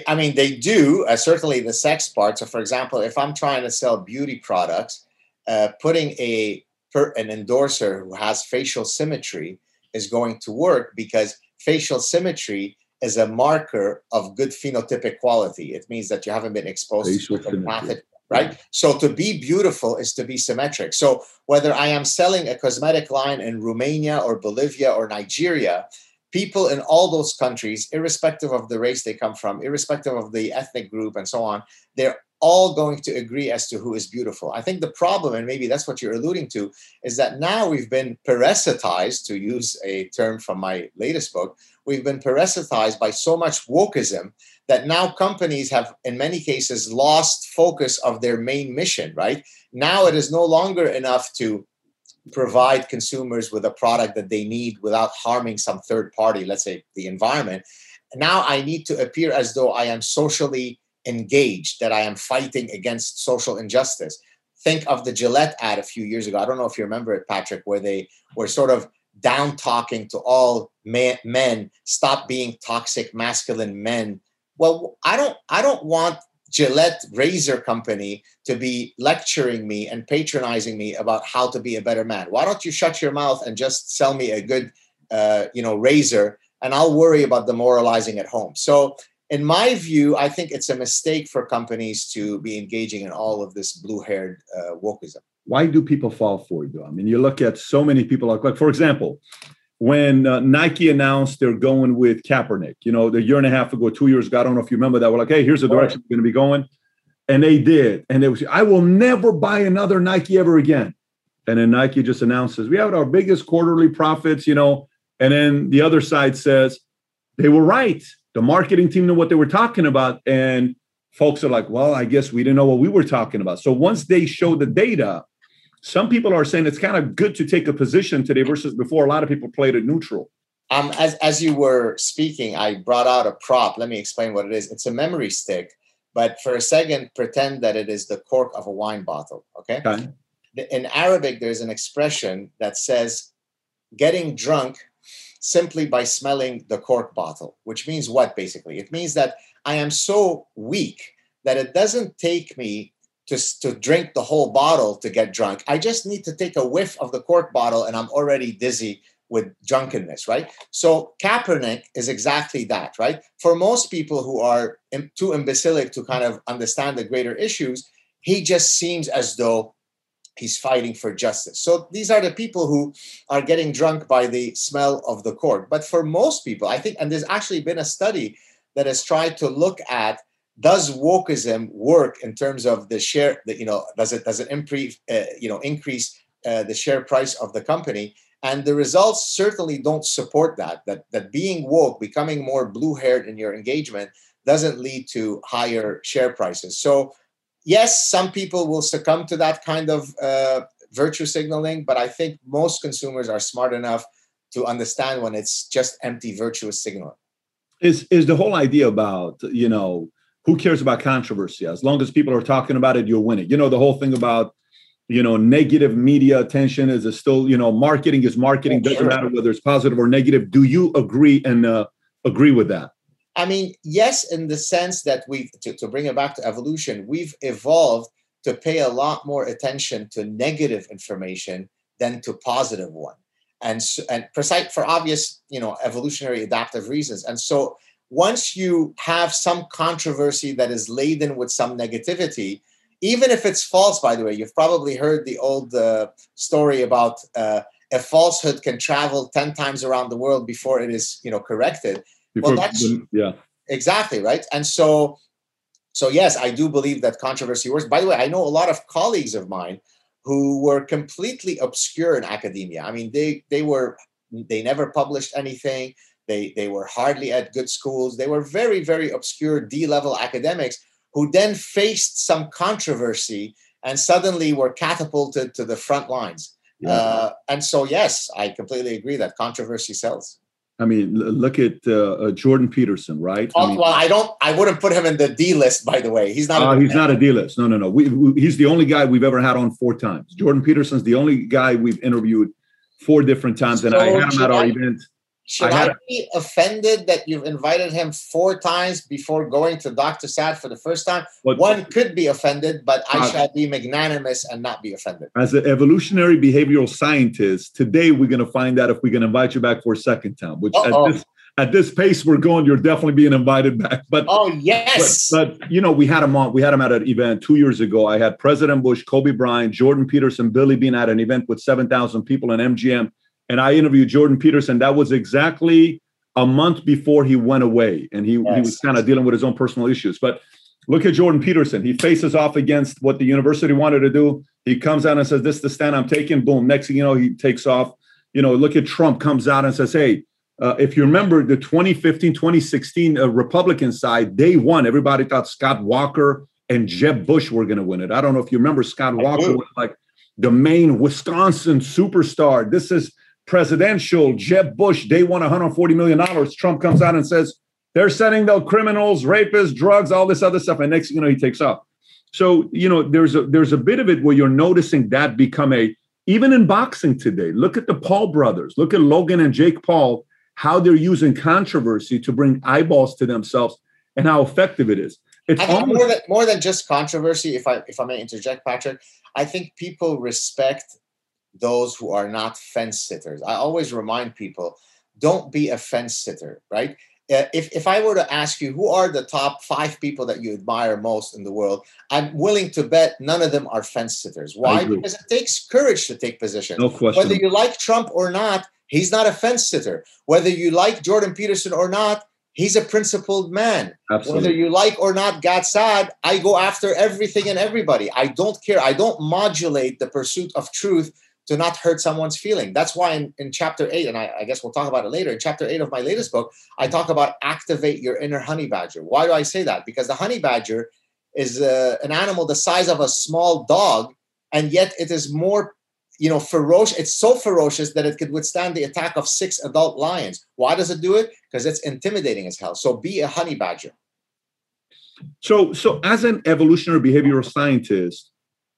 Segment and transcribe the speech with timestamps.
[0.08, 2.38] I mean, they do, uh, certainly the sex part.
[2.38, 5.06] So, for example, if I'm trying to sell beauty products,
[5.48, 6.64] uh, putting a
[6.96, 9.60] an endorser who has facial symmetry
[9.94, 15.74] is going to work because facial symmetry is a marker of good phenotypic quality.
[15.74, 18.58] It means that you haven't been exposed facial to pathogen, right?
[18.72, 20.94] So to be beautiful is to be symmetric.
[20.94, 25.88] So whether I am selling a cosmetic line in Romania or Bolivia or Nigeria,
[26.32, 30.52] people in all those countries, irrespective of the race they come from, irrespective of the
[30.52, 31.64] ethnic group and so on,
[31.96, 34.52] they're all going to agree as to who is beautiful.
[34.52, 36.72] I think the problem, and maybe that's what you're alluding to,
[37.04, 42.04] is that now we've been parasitized, to use a term from my latest book, we've
[42.04, 44.32] been parasitized by so much wokeism
[44.68, 49.44] that now companies have, in many cases, lost focus of their main mission, right?
[49.74, 51.66] Now it is no longer enough to
[52.32, 56.84] provide consumers with a product that they need without harming some third party, let's say
[56.96, 57.64] the environment.
[58.16, 62.70] Now I need to appear as though I am socially engaged, that I am fighting
[62.72, 64.20] against social injustice.
[64.64, 66.38] Think of the Gillette ad a few years ago.
[66.38, 68.88] I don't know if you remember it, Patrick, where they were sort of
[69.20, 74.20] down talking to all men, stop being toxic masculine men.
[74.58, 76.18] Well, I don't I don't want
[76.52, 81.82] Gillette razor company to be lecturing me and patronizing me about how to be a
[81.82, 82.28] better man.
[82.30, 84.72] Why don't you shut your mouth and just sell me a good,
[85.12, 88.54] uh, you know, razor, and I'll worry about the moralizing at home.
[88.56, 88.98] So
[89.30, 93.44] in my view, I think it's a mistake for companies to be engaging in all
[93.44, 95.18] of this blue-haired uh, wokeism.
[95.46, 96.86] Why do people fall for it, though?
[96.86, 98.28] I mean, you look at so many people.
[98.28, 99.20] Like, for example,
[99.78, 103.72] when uh, Nike announced they're going with Kaepernick, you know, the year and a half
[103.72, 105.12] ago, two years ago, I don't know if you remember that.
[105.12, 106.66] We're like, hey, here's the direction we're going to be going,
[107.28, 110.96] and they did, and it was, I will never buy another Nike ever again.
[111.48, 114.88] And then Nike just announces we have our biggest quarterly profits, you know,
[115.20, 116.80] and then the other side says
[117.38, 120.76] they were right the marketing team knew what they were talking about and
[121.14, 123.60] folks are like well i guess we didn't know what we were talking about.
[123.60, 125.26] So once they show the data
[125.82, 129.06] some people are saying it's kind of good to take a position today versus before.
[129.06, 130.30] A lot of people played it neutral.
[130.72, 133.78] Um, as, as you were speaking i brought out a prop.
[133.78, 134.72] Let me explain what it is.
[134.72, 135.72] It's a memory stick
[136.14, 139.82] but for a second pretend that it is the cork of a wine bottle okay,
[139.86, 140.10] okay.
[140.72, 143.32] in arabic there's an expression that says
[143.96, 144.78] getting drunk
[145.40, 148.78] simply by smelling the cork bottle, which means what basically?
[148.78, 151.02] It means that I am so weak
[151.46, 152.94] that it doesn't take me
[153.28, 155.64] to, to drink the whole bottle to get drunk.
[155.68, 159.02] I just need to take a whiff of the cork bottle and I'm already dizzy
[159.30, 160.52] with drunkenness, right?
[160.72, 163.22] So Kaepernick is exactly that, right?
[163.40, 164.80] For most people who are
[165.16, 167.90] too imbecilic to kind of understand the greater issues,
[168.22, 169.76] he just seems as though
[170.40, 171.60] he's fighting for justice.
[171.60, 172.94] So these are the people who
[173.30, 175.70] are getting drunk by the smell of the court.
[175.70, 178.38] But for most people, I think, and there's actually been a study
[178.76, 180.22] that has tried to look at
[180.60, 184.50] does wokeism work in terms of the share that you know does it does it
[184.50, 189.36] increase uh, you know increase uh, the share price of the company and the results
[189.36, 194.10] certainly don't support that that that being woke becoming more blue haired in your engagement
[194.46, 197.14] doesn't lead to higher share prices so
[197.76, 200.62] yes some people will succumb to that kind of uh,
[201.02, 204.04] virtue signaling but i think most consumers are smart enough
[204.52, 207.16] to understand when it's just empty virtuous signaling.
[207.82, 210.10] Is is the whole idea about you know
[210.46, 211.66] who cares about controversy?
[211.66, 213.50] As long as people are talking about it you'll win it.
[213.50, 214.54] You know the whole thing about
[215.08, 219.50] you know negative media attention is still you know marketing is marketing doesn't matter whether
[219.50, 220.52] it's positive or negative.
[220.52, 221.88] Do you agree and uh,
[222.26, 222.92] agree with that
[223.40, 227.06] i mean yes in the sense that we to, to bring it back to evolution
[227.08, 228.10] we've evolved
[228.44, 233.16] to pay a lot more attention to negative information than to positive one
[233.62, 237.78] and so, and precise for obvious you know evolutionary adaptive reasons and so
[238.12, 242.62] once you have some controversy that is laden with some negativity
[243.02, 247.20] even if it's false, by the way, you've probably heard the old uh, story about
[247.36, 251.40] uh, a falsehood can travel 10 times around the world before it is, you know,
[251.40, 252.04] corrected.
[252.34, 253.34] Before, well, that's, yeah.
[253.70, 254.46] Exactly, right?
[254.52, 255.18] And so,
[255.94, 257.86] so yes, I do believe that controversy works.
[257.86, 259.80] By the way, I know a lot of colleagues of mine
[260.26, 262.84] who were completely obscure in academia.
[262.84, 263.98] I mean, they they were
[264.32, 265.94] they never published anything.
[266.28, 268.18] They they were hardly at good schools.
[268.18, 270.78] They were very very obscure D level academics
[271.14, 276.56] who then faced some controversy and suddenly were catapulted to the front lines.
[276.80, 276.92] Yeah.
[276.92, 280.40] Uh, and so, yes, I completely agree that controversy sells.
[280.80, 283.52] I mean, look at uh, uh, Jordan Peterson, right?
[283.54, 284.32] Oh, I mean, well, I don't.
[284.42, 286.32] I wouldn't put him in the D list, by the way.
[286.34, 286.62] He's not.
[286.62, 287.58] Uh, he's not a D list.
[287.58, 287.90] No, no, no.
[287.90, 290.34] We, we, he's the only guy we've ever had on four times.
[290.36, 292.52] Jordan Peterson's the only guy we've interviewed
[293.02, 295.02] four different times, so and I had him at our I, event.
[295.50, 300.28] Should I, I be offended that you've invited him four times before going to Dr.
[300.28, 301.26] Saad for the first time?
[301.44, 305.30] But, One could be offended, but I uh, shall be magnanimous and not be offended.
[305.36, 309.56] As an evolutionary behavioral scientist, today we're going to find out if we can invite
[309.56, 311.26] you back for a second time, which at this,
[311.58, 314.04] at this pace we're going, you're definitely being invited back.
[314.08, 316.54] But oh yes, but, but, you know we had him on.
[316.54, 318.06] We had him at an event two years ago.
[318.06, 321.90] I had President Bush, Kobe Bryant, Jordan Peterson, Billy Beane at an event with seven
[321.90, 323.12] thousand people in MGM
[323.50, 324.80] and I interviewed Jordan Peterson.
[324.80, 326.02] That was exactly
[326.36, 328.56] a month before he went away, and he, yes.
[328.56, 330.20] he was kind of dealing with his own personal issues.
[330.20, 330.42] But
[330.88, 331.84] look at Jordan Peterson.
[331.84, 334.44] He faces off against what the university wanted to do.
[334.66, 336.68] He comes out and says, "This is the stand I'm taking." Boom.
[336.68, 337.94] Next thing you know, he takes off.
[338.34, 340.24] You know, look at Trump comes out and says, "Hey."
[340.62, 345.82] Uh, if you remember the 2015 2016 uh, Republican side, day one, everybody thought Scott
[345.82, 348.12] Walker and Jeb Bush were going to win it.
[348.12, 349.96] I don't know if you remember Scott Walker was like
[350.38, 352.70] the main Wisconsin superstar.
[352.70, 353.14] This is
[353.50, 356.52] presidential, Jeb Bush, day one, $140 million.
[356.52, 357.56] Trump comes out and says,
[357.96, 360.80] they're sending the criminals, rapists, drugs, all this other stuff.
[360.80, 361.80] And next you know, he takes off.
[362.32, 365.74] So, you know, there's a there's a bit of it where you're noticing that become
[365.74, 365.96] a
[366.28, 367.52] even in boxing today.
[367.52, 372.20] Look at the Paul brothers, look at Logan and Jake Paul, how they're using controversy
[372.20, 373.78] to bring eyeballs to themselves
[374.16, 375.18] and how effective it is.
[375.48, 378.22] It's I think almost, more than more than just controversy, if I if I may
[378.22, 379.02] interject, Patrick,
[379.36, 380.99] I think people respect
[381.54, 383.42] those who are not fence sitters.
[383.42, 384.76] I always remind people
[385.18, 386.96] don't be a fence sitter, right?
[387.32, 390.42] Uh, if, if I were to ask you who are the top five people that
[390.42, 394.20] you admire most in the world, I'm willing to bet none of them are fence
[394.20, 394.56] sitters.
[394.56, 394.84] Why?
[394.84, 396.78] Because it takes courage to take position.
[396.80, 397.22] No question.
[397.22, 400.06] Whether you like Trump or not, he's not a fence sitter.
[400.26, 403.96] Whether you like Jordan Peterson or not, he's a principled man.
[404.12, 404.42] Absolutely.
[404.42, 408.12] Whether you like or not Gad Saad, I go after everything and everybody.
[408.12, 408.80] I don't care.
[408.80, 411.14] I don't modulate the pursuit of truth
[411.50, 412.74] to not hurt someone's feeling.
[412.74, 415.32] That's why in, in chapter eight, and I, I, guess we'll talk about it later,
[415.32, 419.02] in chapter eight of my latest book, I talk about activate your inner honey badger.
[419.02, 419.84] Why do I say that?
[419.84, 420.92] Because the honey badger
[421.36, 424.14] is uh, an animal the size of a small dog,
[424.52, 425.74] and yet it is more,
[426.20, 427.00] you know, ferocious.
[427.00, 430.46] It's so ferocious that it could withstand the attack of six adult lions.
[430.56, 431.32] Why does it do it?
[431.52, 432.76] Because it's intimidating as hell.
[432.76, 433.94] So be a honey badger.
[435.40, 438.30] So, so as an evolutionary behavioral scientist,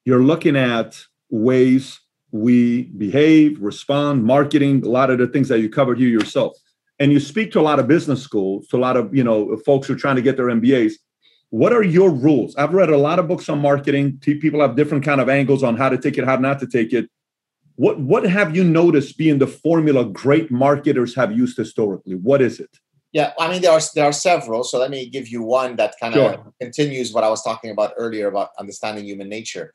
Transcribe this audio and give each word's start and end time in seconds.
you're 0.06 0.24
looking 0.24 0.56
at 0.56 0.98
ways 1.30 2.00
we 2.32 2.84
behave, 2.84 3.62
respond, 3.62 4.24
marketing, 4.24 4.86
a 4.86 4.90
lot 4.90 5.10
of 5.10 5.20
the 5.20 5.28
things 5.28 5.50
that 5.50 5.60
you 5.60 5.70
covered 5.70 6.00
here 6.00 6.10
yourself. 6.10 6.58
And 7.00 7.12
you 7.12 7.20
speak 7.20 7.52
to 7.54 7.60
a 7.60 7.62
lot 7.62 7.80
of 7.80 7.88
business 7.88 8.22
schools, 8.22 8.68
to 8.68 8.78
a 8.78 8.80
lot 8.80 8.96
of 8.96 9.16
you 9.16 9.24
know 9.24 9.58
folks 9.58 9.88
who 9.88 9.94
are 9.94 9.98
trying 9.98 10.16
to 10.18 10.22
get 10.22 10.38
their 10.38 10.48
MBAs. 10.48 10.94
What 11.50 11.74
are 11.74 11.84
your 11.84 12.12
rules? 12.12 12.56
I've 12.56 12.74
read 12.74 12.90
a 12.90 12.98
lot 12.98 13.20
of 13.20 13.28
books 13.28 13.50
on 13.50 13.60
marketing. 13.60 14.20
People 14.20 14.62
have 14.62 14.76
different 14.76 15.04
kind 15.04 15.20
of 15.20 15.28
angles 15.28 15.64
on 15.64 15.76
how 15.76 15.90
to 15.90 15.98
take 15.98 16.18
it, 16.18 16.24
how 16.24 16.38
not 16.38 16.60
to 16.60 16.68
take 16.68 16.94
it. 16.94 17.10
What 17.76 18.00
what 18.00 18.24
have 18.24 18.56
you 18.56 18.64
noticed 18.64 19.18
being 19.18 19.40
the 19.40 19.48
formula 19.48 20.06
great 20.06 20.52
marketers 20.52 21.16
have 21.16 21.32
used 21.32 21.58
historically? 21.58 22.16
What 22.16 22.42
is 22.42 22.60
it? 22.60 22.70
Yeah, 23.14 23.34
I 23.38 23.52
mean 23.52 23.62
there 23.62 23.72
are 23.72 23.82
there 23.96 24.06
are 24.06 24.14
several. 24.14 24.64
So 24.64 24.78
let 24.80 24.92
me 24.92 25.10
give 25.10 25.28
you 25.28 25.42
one 25.42 25.76
that 25.78 25.96
kind 26.00 26.16
of 26.16 26.36
sure. 26.36 26.54
continues 26.62 27.12
what 27.12 27.24
I 27.24 27.30
was 27.30 27.44
talking 27.44 27.72
about 27.72 27.94
earlier 27.98 28.28
about 28.28 28.50
understanding 28.60 29.06
human 29.06 29.28
nature. 29.28 29.74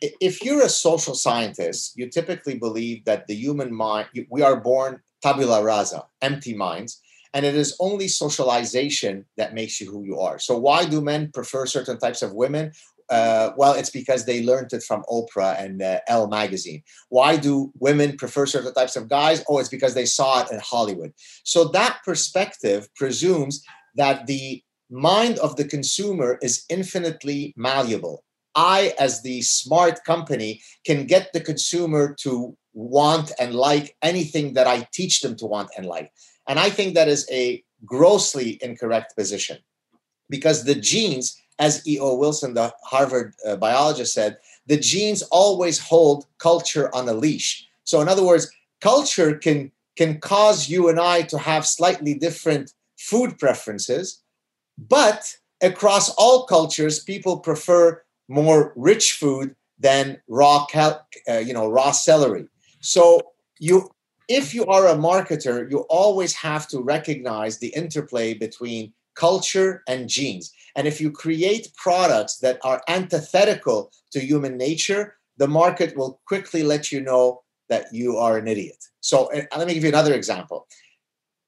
If 0.00 0.42
you're 0.42 0.62
a 0.62 0.68
social 0.68 1.14
scientist, 1.14 1.92
you 1.96 2.08
typically 2.08 2.58
believe 2.58 3.04
that 3.04 3.26
the 3.26 3.34
human 3.34 3.74
mind 3.74 4.08
we 4.30 4.42
are 4.42 4.60
born 4.60 5.00
tabula 5.22 5.62
rasa, 5.62 6.04
empty 6.22 6.54
minds, 6.54 7.00
and 7.34 7.44
it 7.46 7.54
is 7.54 7.76
only 7.80 8.08
socialization 8.08 9.24
that 9.36 9.54
makes 9.54 9.80
you 9.80 9.90
who 9.90 10.04
you 10.04 10.18
are. 10.18 10.38
So 10.38 10.56
why 10.56 10.84
do 10.84 11.00
men 11.00 11.30
prefer 11.32 11.66
certain 11.66 11.98
types 11.98 12.22
of 12.22 12.32
women? 12.34 12.72
Uh, 13.08 13.50
well, 13.56 13.74
it's 13.74 13.90
because 13.90 14.24
they 14.24 14.42
learned 14.44 14.72
it 14.72 14.84
from 14.84 15.02
Oprah 15.10 15.60
and 15.62 15.82
uh, 15.82 15.98
Elle 16.06 16.28
magazine. 16.28 16.82
Why 17.08 17.36
do 17.36 17.72
women 17.78 18.16
prefer 18.16 18.46
certain 18.46 18.72
types 18.72 18.94
of 18.96 19.08
guys? 19.08 19.44
Oh, 19.48 19.58
it's 19.58 19.68
because 19.68 19.94
they 19.94 20.06
saw 20.06 20.42
it 20.42 20.52
in 20.52 20.60
Hollywood. 20.60 21.12
So 21.42 21.64
that 21.68 21.98
perspective 22.04 22.88
presumes 22.94 23.64
that 23.96 24.26
the 24.26 24.62
mind 24.90 25.38
of 25.38 25.56
the 25.56 25.64
consumer 25.64 26.38
is 26.40 26.64
infinitely 26.68 27.52
malleable. 27.56 28.22
I, 28.60 28.92
as 28.98 29.22
the 29.22 29.40
smart 29.40 30.04
company, 30.04 30.60
can 30.84 31.06
get 31.06 31.32
the 31.32 31.40
consumer 31.40 32.14
to 32.20 32.54
want 32.74 33.32
and 33.40 33.54
like 33.54 33.96
anything 34.02 34.52
that 34.54 34.66
I 34.66 34.86
teach 34.92 35.22
them 35.22 35.34
to 35.36 35.46
want 35.46 35.70
and 35.76 35.86
like. 35.86 36.12
And 36.46 36.58
I 36.58 36.68
think 36.68 36.94
that 36.94 37.08
is 37.08 37.26
a 37.30 37.64
grossly 37.86 38.58
incorrect 38.60 39.16
position 39.16 39.58
because 40.28 40.64
the 40.64 40.74
genes, 40.74 41.40
as 41.58 41.86
E.O. 41.88 42.16
Wilson, 42.16 42.52
the 42.52 42.72
Harvard 42.84 43.34
uh, 43.46 43.56
biologist, 43.56 44.12
said, 44.12 44.36
the 44.66 44.78
genes 44.78 45.22
always 45.30 45.78
hold 45.78 46.26
culture 46.38 46.94
on 46.94 47.08
a 47.08 47.14
leash. 47.14 47.66
So, 47.84 48.00
in 48.02 48.08
other 48.08 48.24
words, 48.24 48.50
culture 48.82 49.36
can, 49.38 49.72
can 49.96 50.20
cause 50.20 50.68
you 50.68 50.90
and 50.90 51.00
I 51.00 51.22
to 51.22 51.38
have 51.38 51.66
slightly 51.66 52.14
different 52.14 52.72
food 52.98 53.38
preferences, 53.38 54.22
but 54.76 55.34
across 55.62 56.10
all 56.10 56.44
cultures, 56.44 57.02
people 57.02 57.38
prefer 57.38 58.02
more 58.30 58.72
rich 58.76 59.12
food 59.12 59.54
than 59.78 60.20
raw, 60.28 60.64
cal- 60.66 61.06
uh, 61.28 61.38
you 61.38 61.52
know, 61.52 61.68
raw 61.68 61.90
celery. 61.90 62.46
So 62.80 63.20
you, 63.58 63.90
if 64.28 64.54
you 64.54 64.64
are 64.66 64.86
a 64.86 64.94
marketer, 64.94 65.70
you 65.70 65.80
always 65.90 66.34
have 66.34 66.68
to 66.68 66.80
recognize 66.80 67.58
the 67.58 67.68
interplay 67.68 68.34
between 68.34 68.92
culture 69.16 69.82
and 69.88 70.08
genes. 70.08 70.52
And 70.76 70.86
if 70.86 71.00
you 71.00 71.10
create 71.10 71.72
products 71.76 72.38
that 72.38 72.58
are 72.62 72.80
antithetical 72.88 73.90
to 74.12 74.20
human 74.20 74.56
nature, 74.56 75.16
the 75.36 75.48
market 75.48 75.96
will 75.96 76.20
quickly 76.26 76.62
let 76.62 76.92
you 76.92 77.00
know 77.00 77.42
that 77.68 77.92
you 77.92 78.16
are 78.16 78.38
an 78.38 78.46
idiot. 78.46 78.76
So 79.00 79.30
let 79.56 79.66
me 79.66 79.74
give 79.74 79.82
you 79.82 79.88
another 79.88 80.14
example. 80.14 80.66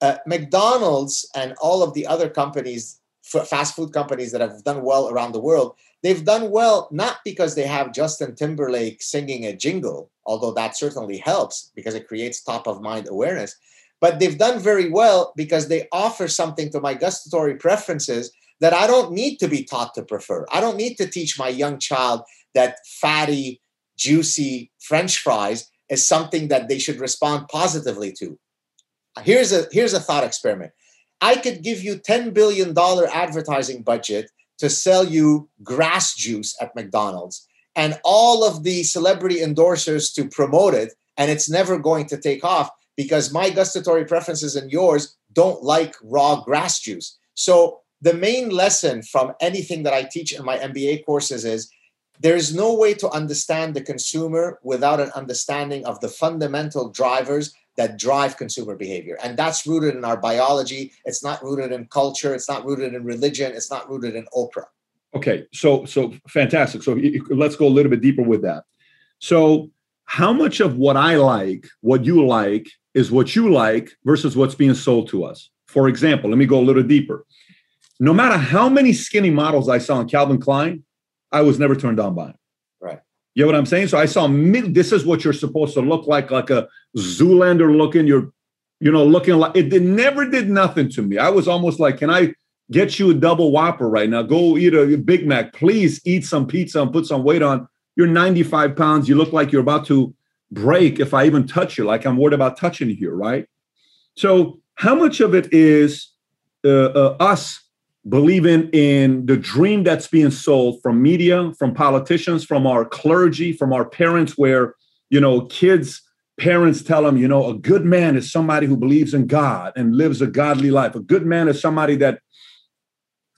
Uh, 0.01 0.17
McDonald's 0.27 1.29
and 1.37 1.55
all 1.61 1.83
of 1.83 1.95
the 1.95 2.07
other 2.07 2.29
companies, 2.29 3.01
fast 3.23 3.77
food 3.77 3.93
companies 3.93 4.33
that 4.33 4.41
have 4.41 4.65
done 4.65 4.83
well 4.83 5.09
around 5.09 5.33
the 5.33 5.41
world, 5.41 5.77
they've 6.03 6.25
done 6.25 6.51
well 6.51 6.89
not 6.91 7.19
because 7.25 7.55
they 7.55 7.67
have 7.67 7.93
Justin 7.93 8.35
Timberlake 8.35 9.03
singing 9.03 9.47
a 9.47 9.57
jingle, 9.57 10.11
although 10.27 10.53
that 10.53 10.77
certainly 10.77 11.19
helps 11.19 11.71
because 11.75 11.95
it 11.95 12.09
creates 12.09 12.43
top 12.43 12.67
of 12.67 12.83
mind 12.83 13.09
awareness. 13.09 13.57
But 14.01 14.19
they've 14.19 14.39
done 14.39 14.59
very 14.59 14.91
well 14.91 15.33
because 15.37 15.69
they 15.69 15.89
offer 15.93 16.27
something 16.27 16.71
to 16.71 16.81
my 16.81 16.95
gustatory 16.95 17.55
preferences 17.55 18.33
that 18.61 18.73
I 18.73 18.87
don't 18.87 19.13
need 19.13 19.39
to 19.39 19.49
be 19.49 19.65
taught 19.65 19.95
to 19.95 20.03
prefer. 20.03 20.47
I 20.53 20.61
don't 20.61 20.77
need 20.77 20.97
to 20.97 21.07
teach 21.07 21.39
my 21.39 21.49
young 21.49 21.79
child 21.79 22.23
that 22.55 22.79
fatty, 23.01 23.61
juicy 23.97 24.71
French 24.81 25.19
fries 25.19 25.71
is 25.89 26.07
something 26.07 26.49
that 26.49 26.69
they 26.69 26.79
should 26.79 27.01
respond 27.01 27.47
positively 27.49 28.13
to. 28.13 28.39
Here's 29.23 29.53
a 29.53 29.67
here's 29.71 29.93
a 29.93 30.01
thought 30.01 30.25
experiment. 30.25 30.73
I 31.21 31.37
could 31.37 31.63
give 31.63 31.83
you 31.83 31.97
$10 31.97 32.35
billion 32.35 32.77
advertising 32.77 33.83
budget 33.83 34.31
to 34.63 34.71
sell 34.71 35.05
you 35.05 35.49
grass 35.65 36.15
juice 36.15 36.57
at 36.61 36.73
McDonald's 36.77 37.49
and 37.75 37.99
all 38.05 38.45
of 38.45 38.63
the 38.63 38.85
celebrity 38.85 39.41
endorsers 39.41 40.15
to 40.15 40.29
promote 40.29 40.73
it, 40.73 40.93
and 41.17 41.33
it's 41.33 41.51
never 41.51 41.81
going 41.81 42.07
to 42.07 42.17
take 42.17 42.45
off 42.45 42.71
because 42.97 43.33
my 43.33 43.51
gustatory 43.51 44.05
preferences 44.05 44.55
and 44.55 44.71
yours 44.71 45.17
don't 45.33 45.65
like 45.65 45.97
raw 46.01 46.41
grass 46.43 46.79
juice. 46.79 47.19
So, 47.35 47.81
the 48.03 48.15
main 48.15 48.51
lesson 48.51 49.03
from 49.03 49.33
anything 49.41 49.83
that 49.83 49.95
I 49.95 50.05
teach 50.05 50.33
in 50.33 50.45
my 50.45 50.59
MBA 50.59 51.05
courses 51.07 51.45
is 51.45 51.69
there 52.21 52.37
is 52.37 52.55
no 52.55 52.73
way 52.73 52.95
to 52.95 53.11
understand 53.11 53.75
the 53.75 53.81
consumer 53.81 54.61
without 54.63 55.01
an 55.01 55.11
understanding 55.17 55.85
of 55.87 55.99
the 55.99 56.09
fundamental 56.09 56.89
drivers 56.89 57.53
that 57.77 57.99
drive 57.99 58.37
consumer 58.37 58.77
behavior. 58.77 59.19
And 59.23 59.37
that's 59.37 59.67
rooted 59.67 59.95
in 59.95 60.05
our 60.05 60.17
biology. 60.17 60.93
It's 61.05 61.25
not 61.25 61.43
rooted 61.43 61.73
in 61.73 61.87
culture. 61.87 62.35
It's 62.35 62.49
not 62.49 62.65
rooted 62.65 62.95
in 62.95 63.05
religion. 63.05 63.53
It's 63.53 63.71
not 63.71 63.89
rooted 63.89 64.15
in 64.15 64.27
Oprah. 64.35 64.67
Okay, 65.15 65.47
so 65.53 65.85
so 65.85 66.13
fantastic. 66.29 66.83
So 66.83 66.99
let's 67.31 67.57
go 67.57 67.67
a 67.67 67.69
little 67.69 67.91
bit 67.91 68.01
deeper 68.01 68.23
with 68.23 68.43
that. 68.43 68.65
So 69.19 69.71
how 70.05 70.33
much 70.33 70.61
of 70.61 70.77
what 70.77 70.97
I 70.97 71.17
like, 71.17 71.67
what 71.81 72.05
you 72.05 72.27
like, 72.27 72.69
is 72.95 73.11
what 73.11 73.35
you 73.35 73.51
like 73.51 73.93
versus 74.05 74.37
what's 74.37 74.55
being 74.55 74.75
sold 74.75 75.09
to 75.09 75.25
us? 75.25 75.51
For 75.67 75.89
example, 75.89 76.31
let 76.31 76.39
me 76.39 76.47
go 76.47 76.61
a 76.61 76.63
little 76.63 76.83
deeper. 76.83 77.25
No 78.01 78.13
matter 78.13 78.37
how 78.37 78.69
many 78.69 78.93
skinny 78.93 79.31
models 79.31 79.69
I 79.69 79.79
saw 79.79 80.01
in 80.01 80.09
Calvin 80.09 80.41
Klein, 80.41 80.85
I 81.31 81.43
was 81.43 81.59
never 81.59 81.75
turned 81.75 82.01
on 82.01 82.15
by 82.15 82.27
them. 82.27 82.39
You 83.35 83.43
know 83.43 83.47
what 83.47 83.57
I'm 83.57 83.67
saying? 83.67 83.89
So 83.89 83.99
I 83.99 84.07
saw 84.07 84.29
this 84.29 84.93
is 84.93 85.07
what 85.07 85.25
you're 85.25 85.33
supposed 85.33 85.75
to 85.75 85.81
look 85.81 86.07
like, 86.07 86.31
like 86.31 86.51
a 86.51 86.69
Zoolander 86.97 87.75
looking. 87.75 88.07
You're, 88.07 88.31
you 88.81 88.93
know, 88.93 89.05
looking 89.05 89.35
like 89.35 89.57
it 89.57 89.71
did, 89.71 89.83
never 89.83 90.29
did 90.29 90.51
nothing 90.51 90.91
to 90.91 91.03
me. 91.03 91.19
I 91.19 91.31
was 91.31 91.49
almost 91.49 91.81
like, 91.81 91.99
can 91.99 92.11
I 92.11 92.35
get 92.71 92.99
you 92.99 93.11
a 93.11 93.15
double 93.15 93.51
whopper 93.51 93.89
right 93.89 94.09
now? 94.09 94.23
Go 94.23 94.59
eat 94.59 94.75
a 94.75 94.99
Big 94.99 95.27
Mac. 95.27 95.53
Please 95.55 96.01
eat 96.05 96.27
some 96.27 96.47
pizza 96.47 96.83
and 96.83 96.93
put 96.93 97.07
some 97.07 97.25
weight 97.25 97.43
on. 97.43 97.69
You're 97.97 98.07
95 98.07 98.77
pounds. 98.77 99.09
You 99.09 99.15
look 99.15 99.33
like 99.33 99.53
you're 99.53 99.63
about 99.63 99.87
to 99.87 100.15
break 100.53 101.01
if 101.01 101.15
I 101.15 101.25
even 101.25 101.47
touch 101.47 101.79
you, 101.79 101.85
like 101.85 102.05
I'm 102.05 102.17
worried 102.17 102.35
about 102.35 102.57
touching 102.57 102.91
you 102.91 103.11
right? 103.11 103.47
So, 104.17 104.61
how 104.75 104.95
much 104.95 105.21
of 105.21 105.35
it 105.35 105.53
is 105.53 106.09
uh, 106.65 106.69
uh, 106.69 107.17
us 107.19 107.61
believing 108.09 108.69
in 108.71 109.27
the 109.27 109.37
dream 109.37 109.85
that's 109.85 110.09
being 110.09 110.31
sold 110.31 110.83
from 110.83 111.01
media, 111.01 111.53
from 111.59 111.73
politicians, 111.73 112.45
from 112.45 112.67
our 112.67 112.85
clergy, 112.85 113.53
from 113.53 113.73
our 113.73 113.85
parents, 113.85 114.37
where, 114.37 114.75
you 115.11 115.21
know, 115.21 115.43
kids, 115.43 116.03
parents 116.39 116.83
tell 116.83 117.03
them, 117.05 117.17
you 117.17 117.29
know, 117.29 117.49
a 117.49 117.55
good 117.55 117.85
man 117.85 118.17
is 118.17 118.33
somebody 118.33 118.67
who 118.67 118.77
believes 118.77 119.15
in 119.15 119.27
God 119.27 119.73
and 119.77 119.95
lives 119.95 120.21
a 120.21 120.27
godly 120.27 120.71
life. 120.71 120.95
A 120.95 121.01
good 121.01 121.25
man 121.25 121.49
is 121.49 121.61
somebody 121.61 121.97
that 121.97 122.21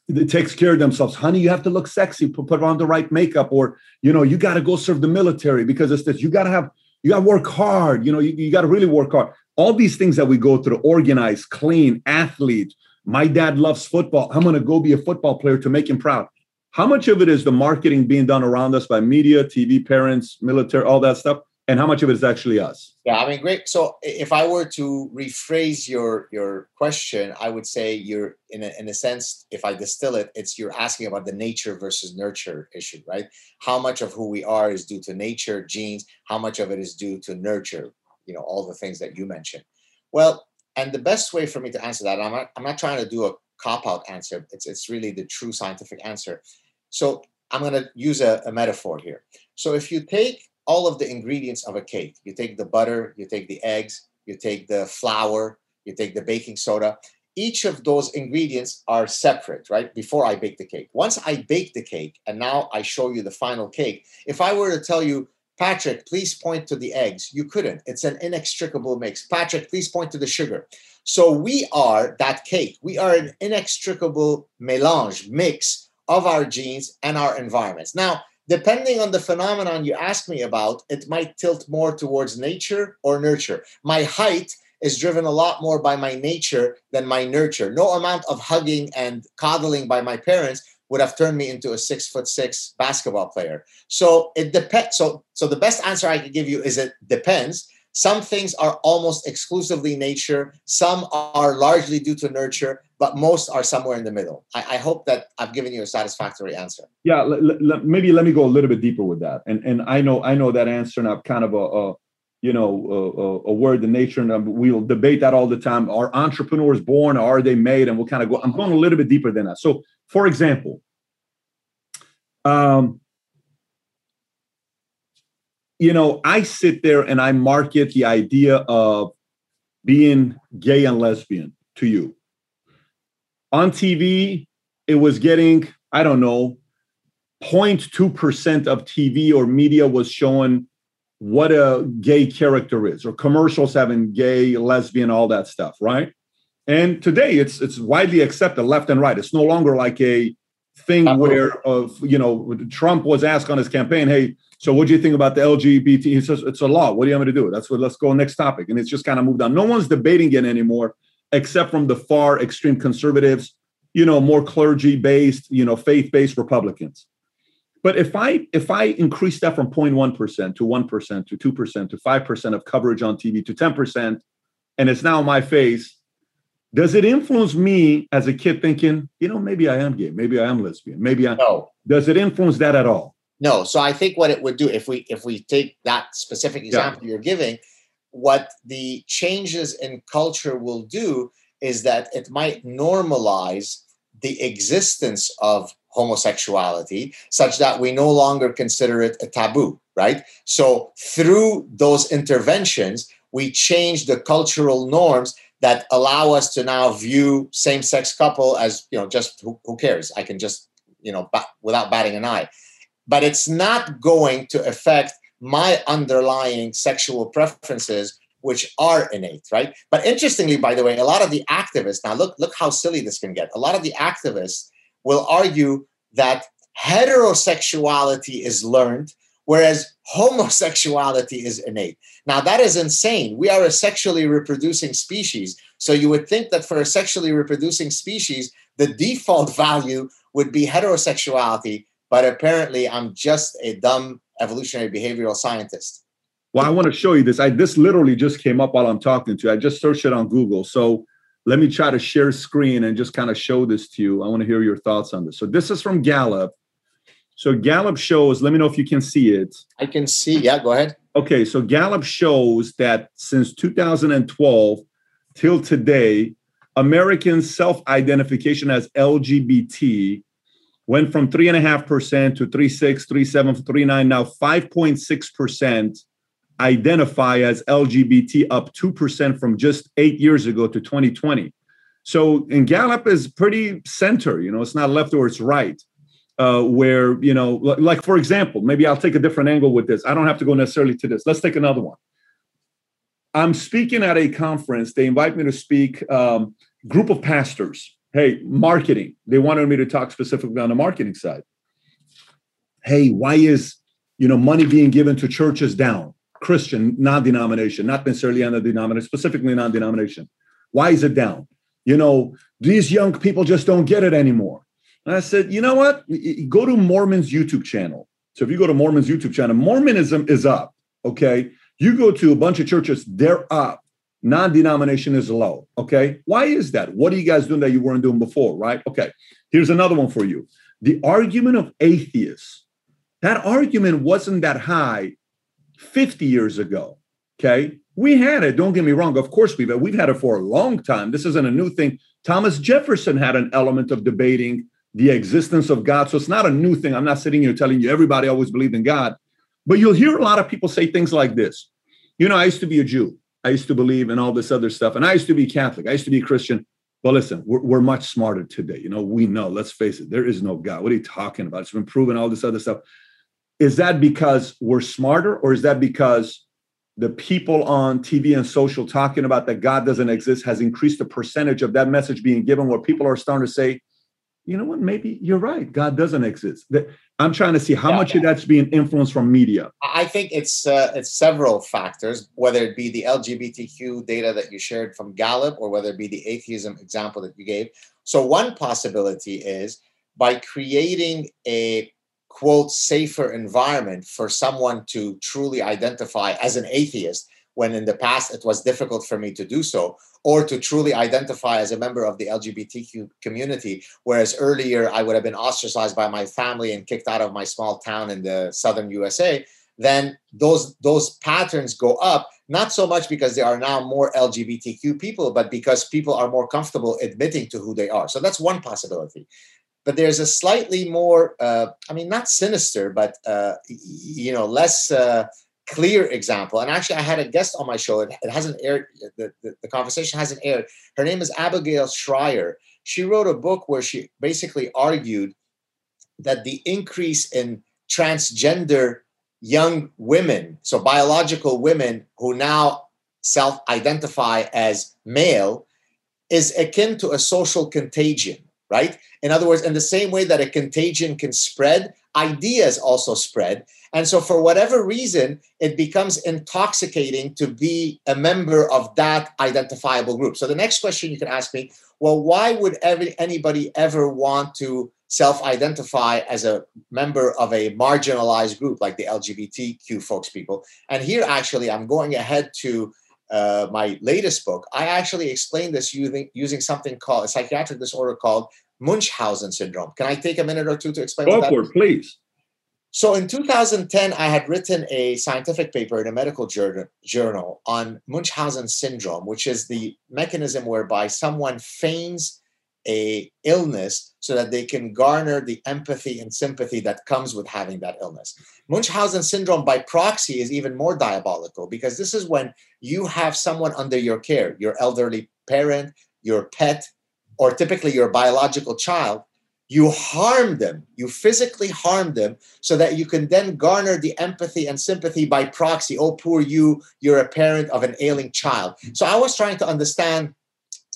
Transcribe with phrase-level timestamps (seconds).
[0.09, 1.15] that takes care of themselves.
[1.15, 4.23] Honey, you have to look sexy, put, put on the right makeup, or you know,
[4.23, 6.21] you got to go serve the military because it's this.
[6.21, 6.71] You got to have,
[7.03, 8.05] you got to work hard.
[8.05, 9.33] You know, you, you got to really work hard.
[9.57, 14.31] All these things that we go through, organized, clean, athlete, my dad loves football.
[14.33, 16.29] I'm going to go be a football player to make him proud.
[16.71, 20.39] How much of it is the marketing being done around us by media, TV, parents,
[20.41, 21.39] military, all that stuff?
[21.67, 22.97] And how much of it is actually us?
[23.07, 23.69] Yeah, I mean, great.
[23.69, 28.73] So if I were to rephrase your your question, I would say you're in a,
[28.79, 32.69] in a sense, if I distill it, it's you're asking about the nature versus nurture
[32.75, 33.27] issue, right?
[33.61, 36.05] How much of who we are is due to nature, genes?
[36.25, 37.95] How much of it is due to nurture?
[38.27, 39.65] You know, all the things that you mentioned.
[40.13, 43.03] Well, and the best way for me to answer that, I'm not, I'm not trying
[43.03, 44.47] to do a cop out answer.
[44.51, 46.43] It's, it's really the true scientific answer.
[46.91, 49.23] So I'm going to use a, a metaphor here.
[49.55, 53.15] So if you take all of the ingredients of a cake, you take the butter,
[53.17, 56.99] you take the eggs, you take the flour, you take the baking soda,
[57.37, 59.95] each of those ingredients are separate, right?
[59.95, 60.89] Before I bake the cake.
[60.93, 64.55] Once I bake the cake and now I show you the final cake, if I
[64.55, 65.29] were to tell you
[65.59, 67.31] Patrick, please point to the eggs.
[67.33, 67.83] You couldn't.
[67.87, 69.27] It's an inextricable mix.
[69.27, 70.67] Patrick, please point to the sugar.
[71.05, 72.79] So we are that cake.
[72.83, 77.95] We are an inextricable melange, mix of our genes and our environments.
[77.95, 82.99] Now, depending on the phenomenon you ask me about, it might tilt more towards nature
[83.03, 83.65] or nurture.
[83.85, 84.53] My height
[84.83, 87.73] is driven a lot more by my nature than my nurture.
[87.73, 90.63] No amount of hugging and coddling by my parents
[90.95, 93.65] would have turned me into a six foot six basketball player.
[93.89, 94.97] So it depends.
[94.97, 97.69] So so the best answer I can give you is it depends.
[97.91, 100.55] Some things are almost exclusively nature.
[100.67, 104.45] Some are largely due to nurture, but most are somewhere in the middle.
[104.55, 106.85] I, I hope that I've given you a satisfactory answer.
[107.03, 109.43] Yeah, l- l- maybe let me go a little bit deeper with that.
[109.49, 111.95] And and I know I know that answer, and I've kind of a, a
[112.45, 115.89] you know a, a, word the nature and we'll debate that all the time.
[115.89, 117.89] Are entrepreneurs born or are they made?
[117.89, 119.59] And we'll kind of go i'm going a little bit deeper than that.
[119.59, 120.83] So for example
[122.45, 123.01] um,
[125.79, 129.13] you know i sit there and i market the idea of
[129.83, 132.15] being gay and lesbian to you.
[133.53, 134.47] On tv
[134.87, 136.59] it was getting i don't know
[137.43, 140.67] 0.2% of tv or media was showing
[141.25, 146.13] what a gay character is, or commercials having gay, lesbian, all that stuff, right?
[146.67, 149.19] And today it's it's widely accepted left and right.
[149.19, 150.37] It's no longer like a
[150.81, 154.93] thing where of you know Trump was asked on his campaign, hey, so what do
[154.93, 156.05] you think about the LGBT?
[156.05, 156.93] He says it's a law.
[156.93, 157.51] What do you want me to do?
[157.51, 158.69] That's what let's go next topic.
[158.69, 159.55] And it's just kind of moved on.
[159.55, 160.95] No one's debating it anymore,
[161.33, 163.55] except from the far extreme conservatives,
[163.95, 167.07] you know, more clergy based, you know, faith based Republicans.
[167.85, 172.55] But if I if I increase that from 0.1% to 1% to 2% to 5%
[172.55, 174.21] of coverage on TV to 10%,
[174.79, 175.99] and it's now my face,
[176.73, 180.41] does it influence me as a kid thinking, you know, maybe I am gay, maybe
[180.41, 181.69] I am lesbian, maybe I no.
[181.87, 183.15] does it influence that at all?
[183.39, 183.65] No.
[183.65, 187.05] So I think what it would do if we if we take that specific example
[187.05, 187.11] yeah.
[187.11, 187.59] you're giving,
[188.13, 191.31] what the changes in culture will do
[191.61, 193.83] is that it might normalize
[194.23, 200.23] the existence of homosexuality such that we no longer consider it a taboo, right?
[200.45, 207.49] So through those interventions, we change the cultural norms that allow us to now view
[207.51, 210.13] same-sex couple as you know just who, who cares?
[210.17, 210.69] I can just
[211.01, 212.49] you know ba- without batting an eye.
[213.09, 219.75] But it's not going to affect my underlying sexual preferences which are innate right?
[219.91, 223.01] But interestingly by the way a lot of the activists now look look how silly
[223.01, 223.51] this can get.
[223.55, 224.69] A lot of the activists
[225.05, 226.47] will argue that
[226.83, 229.13] heterosexuality is learned,
[229.45, 231.99] whereas homosexuality is innate.
[232.27, 233.37] Now, that is insane.
[233.37, 235.57] We are a sexually reproducing species.
[235.79, 240.67] So you would think that for a sexually reproducing species, the default value would be
[240.67, 241.87] heterosexuality.
[242.11, 246.05] But apparently, I'm just a dumb evolutionary behavioral scientist.
[246.53, 247.41] Well, I want to show you this.
[247.41, 249.53] I this literally just came up while I'm talking to you.
[249.53, 250.63] I just searched it on Google.
[250.63, 251.05] So
[251.47, 254.23] let me try to share screen and just kind of show this to you.
[254.23, 255.39] I want to hear your thoughts on this.
[255.39, 256.53] So this is from Gallup.
[257.37, 259.55] So Gallup shows, let me know if you can see it.
[259.79, 260.39] I can see.
[260.39, 260.97] Yeah, go ahead.
[261.17, 264.81] Okay, so Gallup shows that since 2012
[265.35, 266.35] till today,
[266.77, 270.23] Americans' self-identification as LGBT
[270.87, 274.25] went from three and a half percent to three six, three seven, three nine, now
[274.25, 275.99] 5.6 percent
[276.61, 281.53] identify as LGBT, up 2% from just eight years ago to 2020.
[282.05, 285.81] So, and Gallup is pretty center, you know, it's not left or it's right.
[286.37, 290.05] Uh, where, you know, like for example, maybe I'll take a different angle with this.
[290.05, 291.23] I don't have to go necessarily to this.
[291.27, 291.97] Let's take another one.
[293.35, 294.95] I'm speaking at a conference.
[294.95, 296.55] They invite me to speak, um,
[296.89, 297.97] group of pastors.
[298.13, 299.17] Hey, marketing.
[299.27, 301.43] They wanted me to talk specifically on the marketing side.
[302.85, 303.77] Hey, why is
[304.19, 306.14] you know money being given to churches down?
[306.45, 310.29] Christian, non-denomination, not necessarily on the denomination, specifically non-denomination.
[310.71, 311.49] Why is it down?
[311.85, 314.61] You know, these young people just don't get it anymore.
[315.07, 316.05] And I said, you know what?
[316.49, 318.09] Go to Mormon's YouTube channel.
[318.35, 320.75] So if you go to Mormon's YouTube channel, Mormonism is up.
[321.05, 321.51] Okay.
[321.79, 323.81] You go to a bunch of churches, they're up.
[324.23, 325.69] Non-denomination is low.
[325.77, 326.21] Okay.
[326.25, 326.95] Why is that?
[326.95, 328.57] What are you guys doing that you weren't doing before?
[328.57, 328.83] Right.
[328.87, 329.13] Okay.
[329.51, 330.49] Here's another one for you.
[330.81, 332.65] The argument of atheists.
[333.21, 335.17] That argument wasn't that high
[335.85, 336.99] 50 years ago.
[337.41, 337.79] Okay.
[337.97, 338.57] We had it.
[338.57, 339.17] Don't get me wrong.
[339.17, 341.11] Of course, we've we've had it for a long time.
[341.11, 341.99] This isn't a new thing.
[342.25, 346.09] Thomas Jefferson had an element of debating the existence of God.
[346.09, 346.95] So it's not a new thing.
[346.95, 349.15] I'm not sitting here telling you everybody always believed in God,
[349.67, 351.71] but you'll hear a lot of people say things like this.
[352.19, 353.19] You know, I used to be a Jew.
[353.43, 354.97] I used to believe in all this other stuff.
[354.97, 355.89] And I used to be Catholic.
[355.89, 356.65] I used to be Christian.
[357.03, 358.79] Well, listen, we're, we're much smarter today.
[358.79, 360.83] You know, we know, let's face it, there is no God.
[360.83, 361.63] What are you talking about?
[361.63, 362.79] It's been proven all this other stuff.
[363.59, 366.45] Is that because we're smarter or is that because
[366.97, 371.05] the people on TV and social talking about that God doesn't exist has increased the
[371.05, 373.81] percentage of that message being given where people are starting to say,
[374.47, 375.73] you know what, maybe you're right.
[375.73, 376.67] God doesn't exist.
[377.19, 378.19] I'm trying to see how yeah, much yeah.
[378.19, 379.71] of that's being influenced from media.
[379.83, 384.59] I think it's uh, it's several factors, whether it be the LGBTQ data that you
[384.59, 387.69] shared from Gallup or whether it be the atheism example that you gave.
[388.05, 389.81] So one possibility is
[390.17, 391.91] by creating a
[392.35, 398.35] quote safer environment for someone to truly identify as an atheist when in the past
[398.35, 402.05] it was difficult for me to do so or to truly identify as a member
[402.05, 406.89] of the lgbtq community whereas earlier i would have been ostracized by my family and
[406.89, 409.47] kicked out of my small town in the southern usa
[409.79, 414.99] then those those patterns go up not so much because there are now more lgbtq
[414.99, 418.09] people but because people are more comfortable admitting to who they are.
[418.09, 419.27] So that's one possibility
[419.85, 424.91] but there's a slightly more uh, i mean not sinister but uh, you know less
[424.91, 425.27] uh,
[425.67, 426.61] clear example.
[426.61, 428.01] And actually i had a guest on my show.
[428.01, 430.67] It, it hasn't aired the, the, the, conversation hasn't aired.
[430.97, 435.35] Her name is abigail shrier she wrote a book where she basically argued
[436.19, 439.01] that the increase in transgender
[439.41, 442.83] young women so biological women who now
[443.23, 445.67] self-identify as male
[446.31, 448.39] is akin to a social contagion
[448.71, 448.99] right?
[449.23, 453.65] In other words, in the same way that a contagion can spread, ideas also spread.
[453.93, 460.19] And so, for whatever reason, it becomes intoxicating to be a member of that identifiable
[460.19, 460.37] group.
[460.37, 464.55] So, the next question you can ask me well, why would every, anybody ever want
[464.57, 470.65] to self identify as a member of a marginalized group like the LGBTQ folks people?
[470.89, 472.93] And here, actually, I'm going ahead to
[473.35, 478.15] uh, my latest book, I actually explain this using, using something called a psychiatric disorder
[478.15, 478.47] called
[478.79, 479.91] Munchausen syndrome.
[479.97, 481.29] Can I take a minute or two to explain?
[481.29, 482.19] Go for it, please.
[482.93, 488.01] So in 2010, I had written a scientific paper in a medical journal, journal on
[488.07, 492.41] Munchausen syndrome, which is the mechanism whereby someone feigns
[492.87, 497.81] a illness so that they can garner the empathy and sympathy that comes with having
[497.81, 498.35] that illness.
[498.69, 503.73] Munchausen syndrome by proxy is even more diabolical because this is when you have someone
[503.75, 506.85] under your care, your elderly parent, your pet,
[507.39, 509.23] or typically your biological child,
[509.69, 514.67] you harm them, you physically harm them, so that you can then garner the empathy
[514.67, 515.99] and sympathy by proxy.
[515.99, 518.75] Oh, poor you, you're a parent of an ailing child.
[518.93, 520.35] So I was trying to understand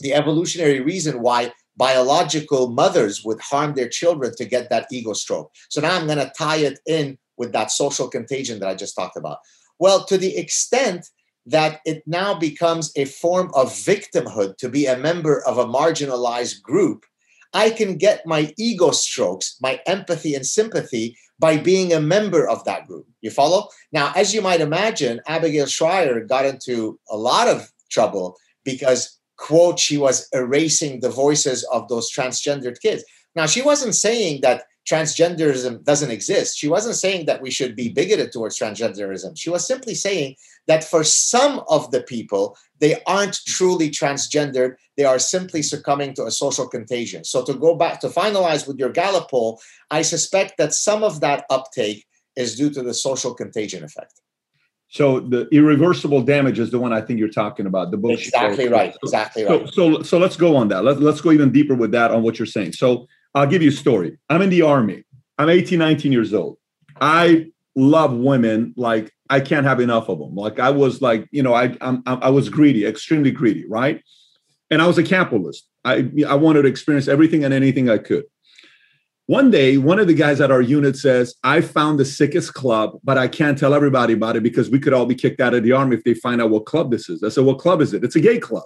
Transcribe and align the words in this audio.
the 0.00 0.14
evolutionary 0.14 0.80
reason 0.80 1.22
why 1.22 1.52
biological 1.78 2.68
mothers 2.68 3.24
would 3.24 3.40
harm 3.40 3.74
their 3.74 3.88
children 3.88 4.34
to 4.36 4.44
get 4.44 4.68
that 4.68 4.88
ego 4.90 5.12
stroke. 5.12 5.52
So 5.70 5.80
now 5.80 5.96
I'm 5.96 6.06
going 6.06 6.18
to 6.18 6.32
tie 6.36 6.56
it 6.56 6.80
in 6.86 7.16
with 7.38 7.52
that 7.52 7.70
social 7.70 8.08
contagion 8.08 8.58
that 8.58 8.68
I 8.68 8.74
just 8.74 8.96
talked 8.96 9.16
about. 9.16 9.38
Well, 9.78 10.04
to 10.06 10.18
the 10.18 10.36
extent 10.36 11.08
that 11.46 11.80
it 11.86 12.02
now 12.06 12.34
becomes 12.34 12.92
a 12.96 13.04
form 13.06 13.50
of 13.54 13.68
victimhood 13.68 14.56
to 14.58 14.68
be 14.68 14.86
a 14.86 14.98
member 14.98 15.42
of 15.46 15.56
a 15.56 15.64
marginalized 15.64 16.60
group, 16.62 17.06
I 17.54 17.70
can 17.70 17.96
get 17.96 18.26
my 18.26 18.52
ego 18.58 18.90
strokes, 18.90 19.56
my 19.62 19.80
empathy 19.86 20.34
and 20.34 20.44
sympathy 20.44 21.16
by 21.38 21.56
being 21.56 21.92
a 21.92 22.00
member 22.00 22.46
of 22.46 22.64
that 22.64 22.86
group. 22.86 23.06
You 23.22 23.30
follow? 23.30 23.68
Now, 23.92 24.12
as 24.16 24.34
you 24.34 24.42
might 24.42 24.60
imagine, 24.60 25.20
Abigail 25.26 25.66
Shrier 25.66 26.20
got 26.26 26.44
into 26.44 26.98
a 27.08 27.16
lot 27.16 27.48
of 27.48 27.72
trouble 27.90 28.36
because, 28.64 29.17
quote, 29.38 29.78
she 29.78 29.96
was 29.96 30.28
erasing 30.32 31.00
the 31.00 31.10
voices 31.10 31.64
of 31.72 31.88
those 31.88 32.12
transgendered 32.12 32.80
kids. 32.80 33.04
Now, 33.34 33.46
she 33.46 33.62
wasn't 33.62 33.94
saying 33.94 34.42
that 34.42 34.64
transgenderism 34.88 35.84
doesn't 35.84 36.10
exist. 36.10 36.56
She 36.56 36.68
wasn't 36.68 36.96
saying 36.96 37.26
that 37.26 37.42
we 37.42 37.50
should 37.50 37.76
be 37.76 37.90
bigoted 37.90 38.32
towards 38.32 38.58
transgenderism. 38.58 39.38
She 39.38 39.50
was 39.50 39.66
simply 39.66 39.94
saying 39.94 40.36
that 40.66 40.82
for 40.82 41.04
some 41.04 41.62
of 41.68 41.90
the 41.90 42.02
people, 42.02 42.56
they 42.80 43.02
aren't 43.06 43.38
truly 43.46 43.90
transgendered. 43.90 44.76
They 44.96 45.04
are 45.04 45.18
simply 45.18 45.62
succumbing 45.62 46.14
to 46.14 46.24
a 46.24 46.30
social 46.30 46.66
contagion. 46.66 47.24
So, 47.24 47.44
to 47.44 47.54
go 47.54 47.74
back 47.74 48.00
to 48.00 48.08
finalize 48.08 48.66
with 48.66 48.78
your 48.78 48.90
Gallup 48.90 49.30
poll, 49.30 49.60
I 49.90 50.02
suspect 50.02 50.56
that 50.58 50.72
some 50.72 51.04
of 51.04 51.20
that 51.20 51.44
uptake 51.50 52.06
is 52.34 52.56
due 52.56 52.70
to 52.70 52.82
the 52.82 52.94
social 52.94 53.34
contagion 53.34 53.84
effect. 53.84 54.20
So 54.90 55.20
the 55.20 55.46
irreversible 55.52 56.22
damage 56.22 56.58
is 56.58 56.70
the 56.70 56.78
one 56.78 56.92
I 56.92 57.02
think 57.02 57.18
you're 57.18 57.28
talking 57.28 57.66
about. 57.66 57.90
The 57.90 57.98
book. 57.98 58.18
Exactly 58.18 58.68
right. 58.68 58.96
Exactly 59.02 59.44
right. 59.44 59.68
So, 59.68 59.96
so, 59.96 60.02
so 60.02 60.18
let's 60.18 60.36
go 60.36 60.56
on 60.56 60.68
that. 60.68 60.82
Let's 60.82 60.98
let's 60.98 61.20
go 61.20 61.30
even 61.30 61.52
deeper 61.52 61.74
with 61.74 61.92
that 61.92 62.10
on 62.10 62.22
what 62.22 62.38
you're 62.38 62.46
saying. 62.46 62.72
So 62.72 63.06
I'll 63.34 63.46
give 63.46 63.62
you 63.62 63.68
a 63.68 63.72
story. 63.72 64.18
I'm 64.30 64.40
in 64.40 64.50
the 64.50 64.62
army. 64.62 65.04
I'm 65.36 65.50
18, 65.50 65.78
19 65.78 66.10
years 66.10 66.32
old. 66.32 66.56
I 67.00 67.52
love 67.76 68.12
women 68.12 68.74
like 68.76 69.12
I 69.30 69.40
can't 69.40 69.66
have 69.66 69.78
enough 69.78 70.08
of 70.08 70.18
them. 70.18 70.34
Like 70.34 70.58
I 70.58 70.70
was 70.70 71.02
like, 71.02 71.28
you 71.30 71.42
know, 71.42 71.54
I 71.54 71.76
I'm, 71.80 72.02
I 72.06 72.30
was 72.30 72.48
greedy, 72.48 72.86
extremely 72.86 73.30
greedy, 73.30 73.66
right? 73.68 74.02
And 74.70 74.80
I 74.80 74.86
was 74.86 74.98
a 74.98 75.02
capitalist. 75.02 75.68
I 75.84 76.10
I 76.26 76.34
wanted 76.34 76.62
to 76.62 76.68
experience 76.68 77.08
everything 77.08 77.44
and 77.44 77.52
anything 77.52 77.90
I 77.90 77.98
could. 77.98 78.24
One 79.28 79.50
day, 79.50 79.76
one 79.76 79.98
of 79.98 80.06
the 80.06 80.14
guys 80.14 80.40
at 80.40 80.50
our 80.50 80.62
unit 80.62 80.96
says, 80.96 81.34
I 81.44 81.60
found 81.60 82.00
the 82.00 82.06
sickest 82.06 82.54
club, 82.54 82.98
but 83.04 83.18
I 83.18 83.28
can't 83.28 83.58
tell 83.58 83.74
everybody 83.74 84.14
about 84.14 84.36
it 84.36 84.42
because 84.42 84.70
we 84.70 84.78
could 84.78 84.94
all 84.94 85.04
be 85.04 85.14
kicked 85.14 85.38
out 85.38 85.52
of 85.52 85.62
the 85.62 85.72
army 85.72 85.96
if 85.96 86.04
they 86.04 86.14
find 86.14 86.40
out 86.40 86.48
what 86.48 86.64
club 86.64 86.90
this 86.90 87.10
is. 87.10 87.22
I 87.22 87.28
said, 87.28 87.44
What 87.44 87.58
club 87.58 87.82
is 87.82 87.92
it? 87.92 88.02
It's 88.02 88.16
a 88.16 88.20
gay 88.20 88.38
club. 88.38 88.64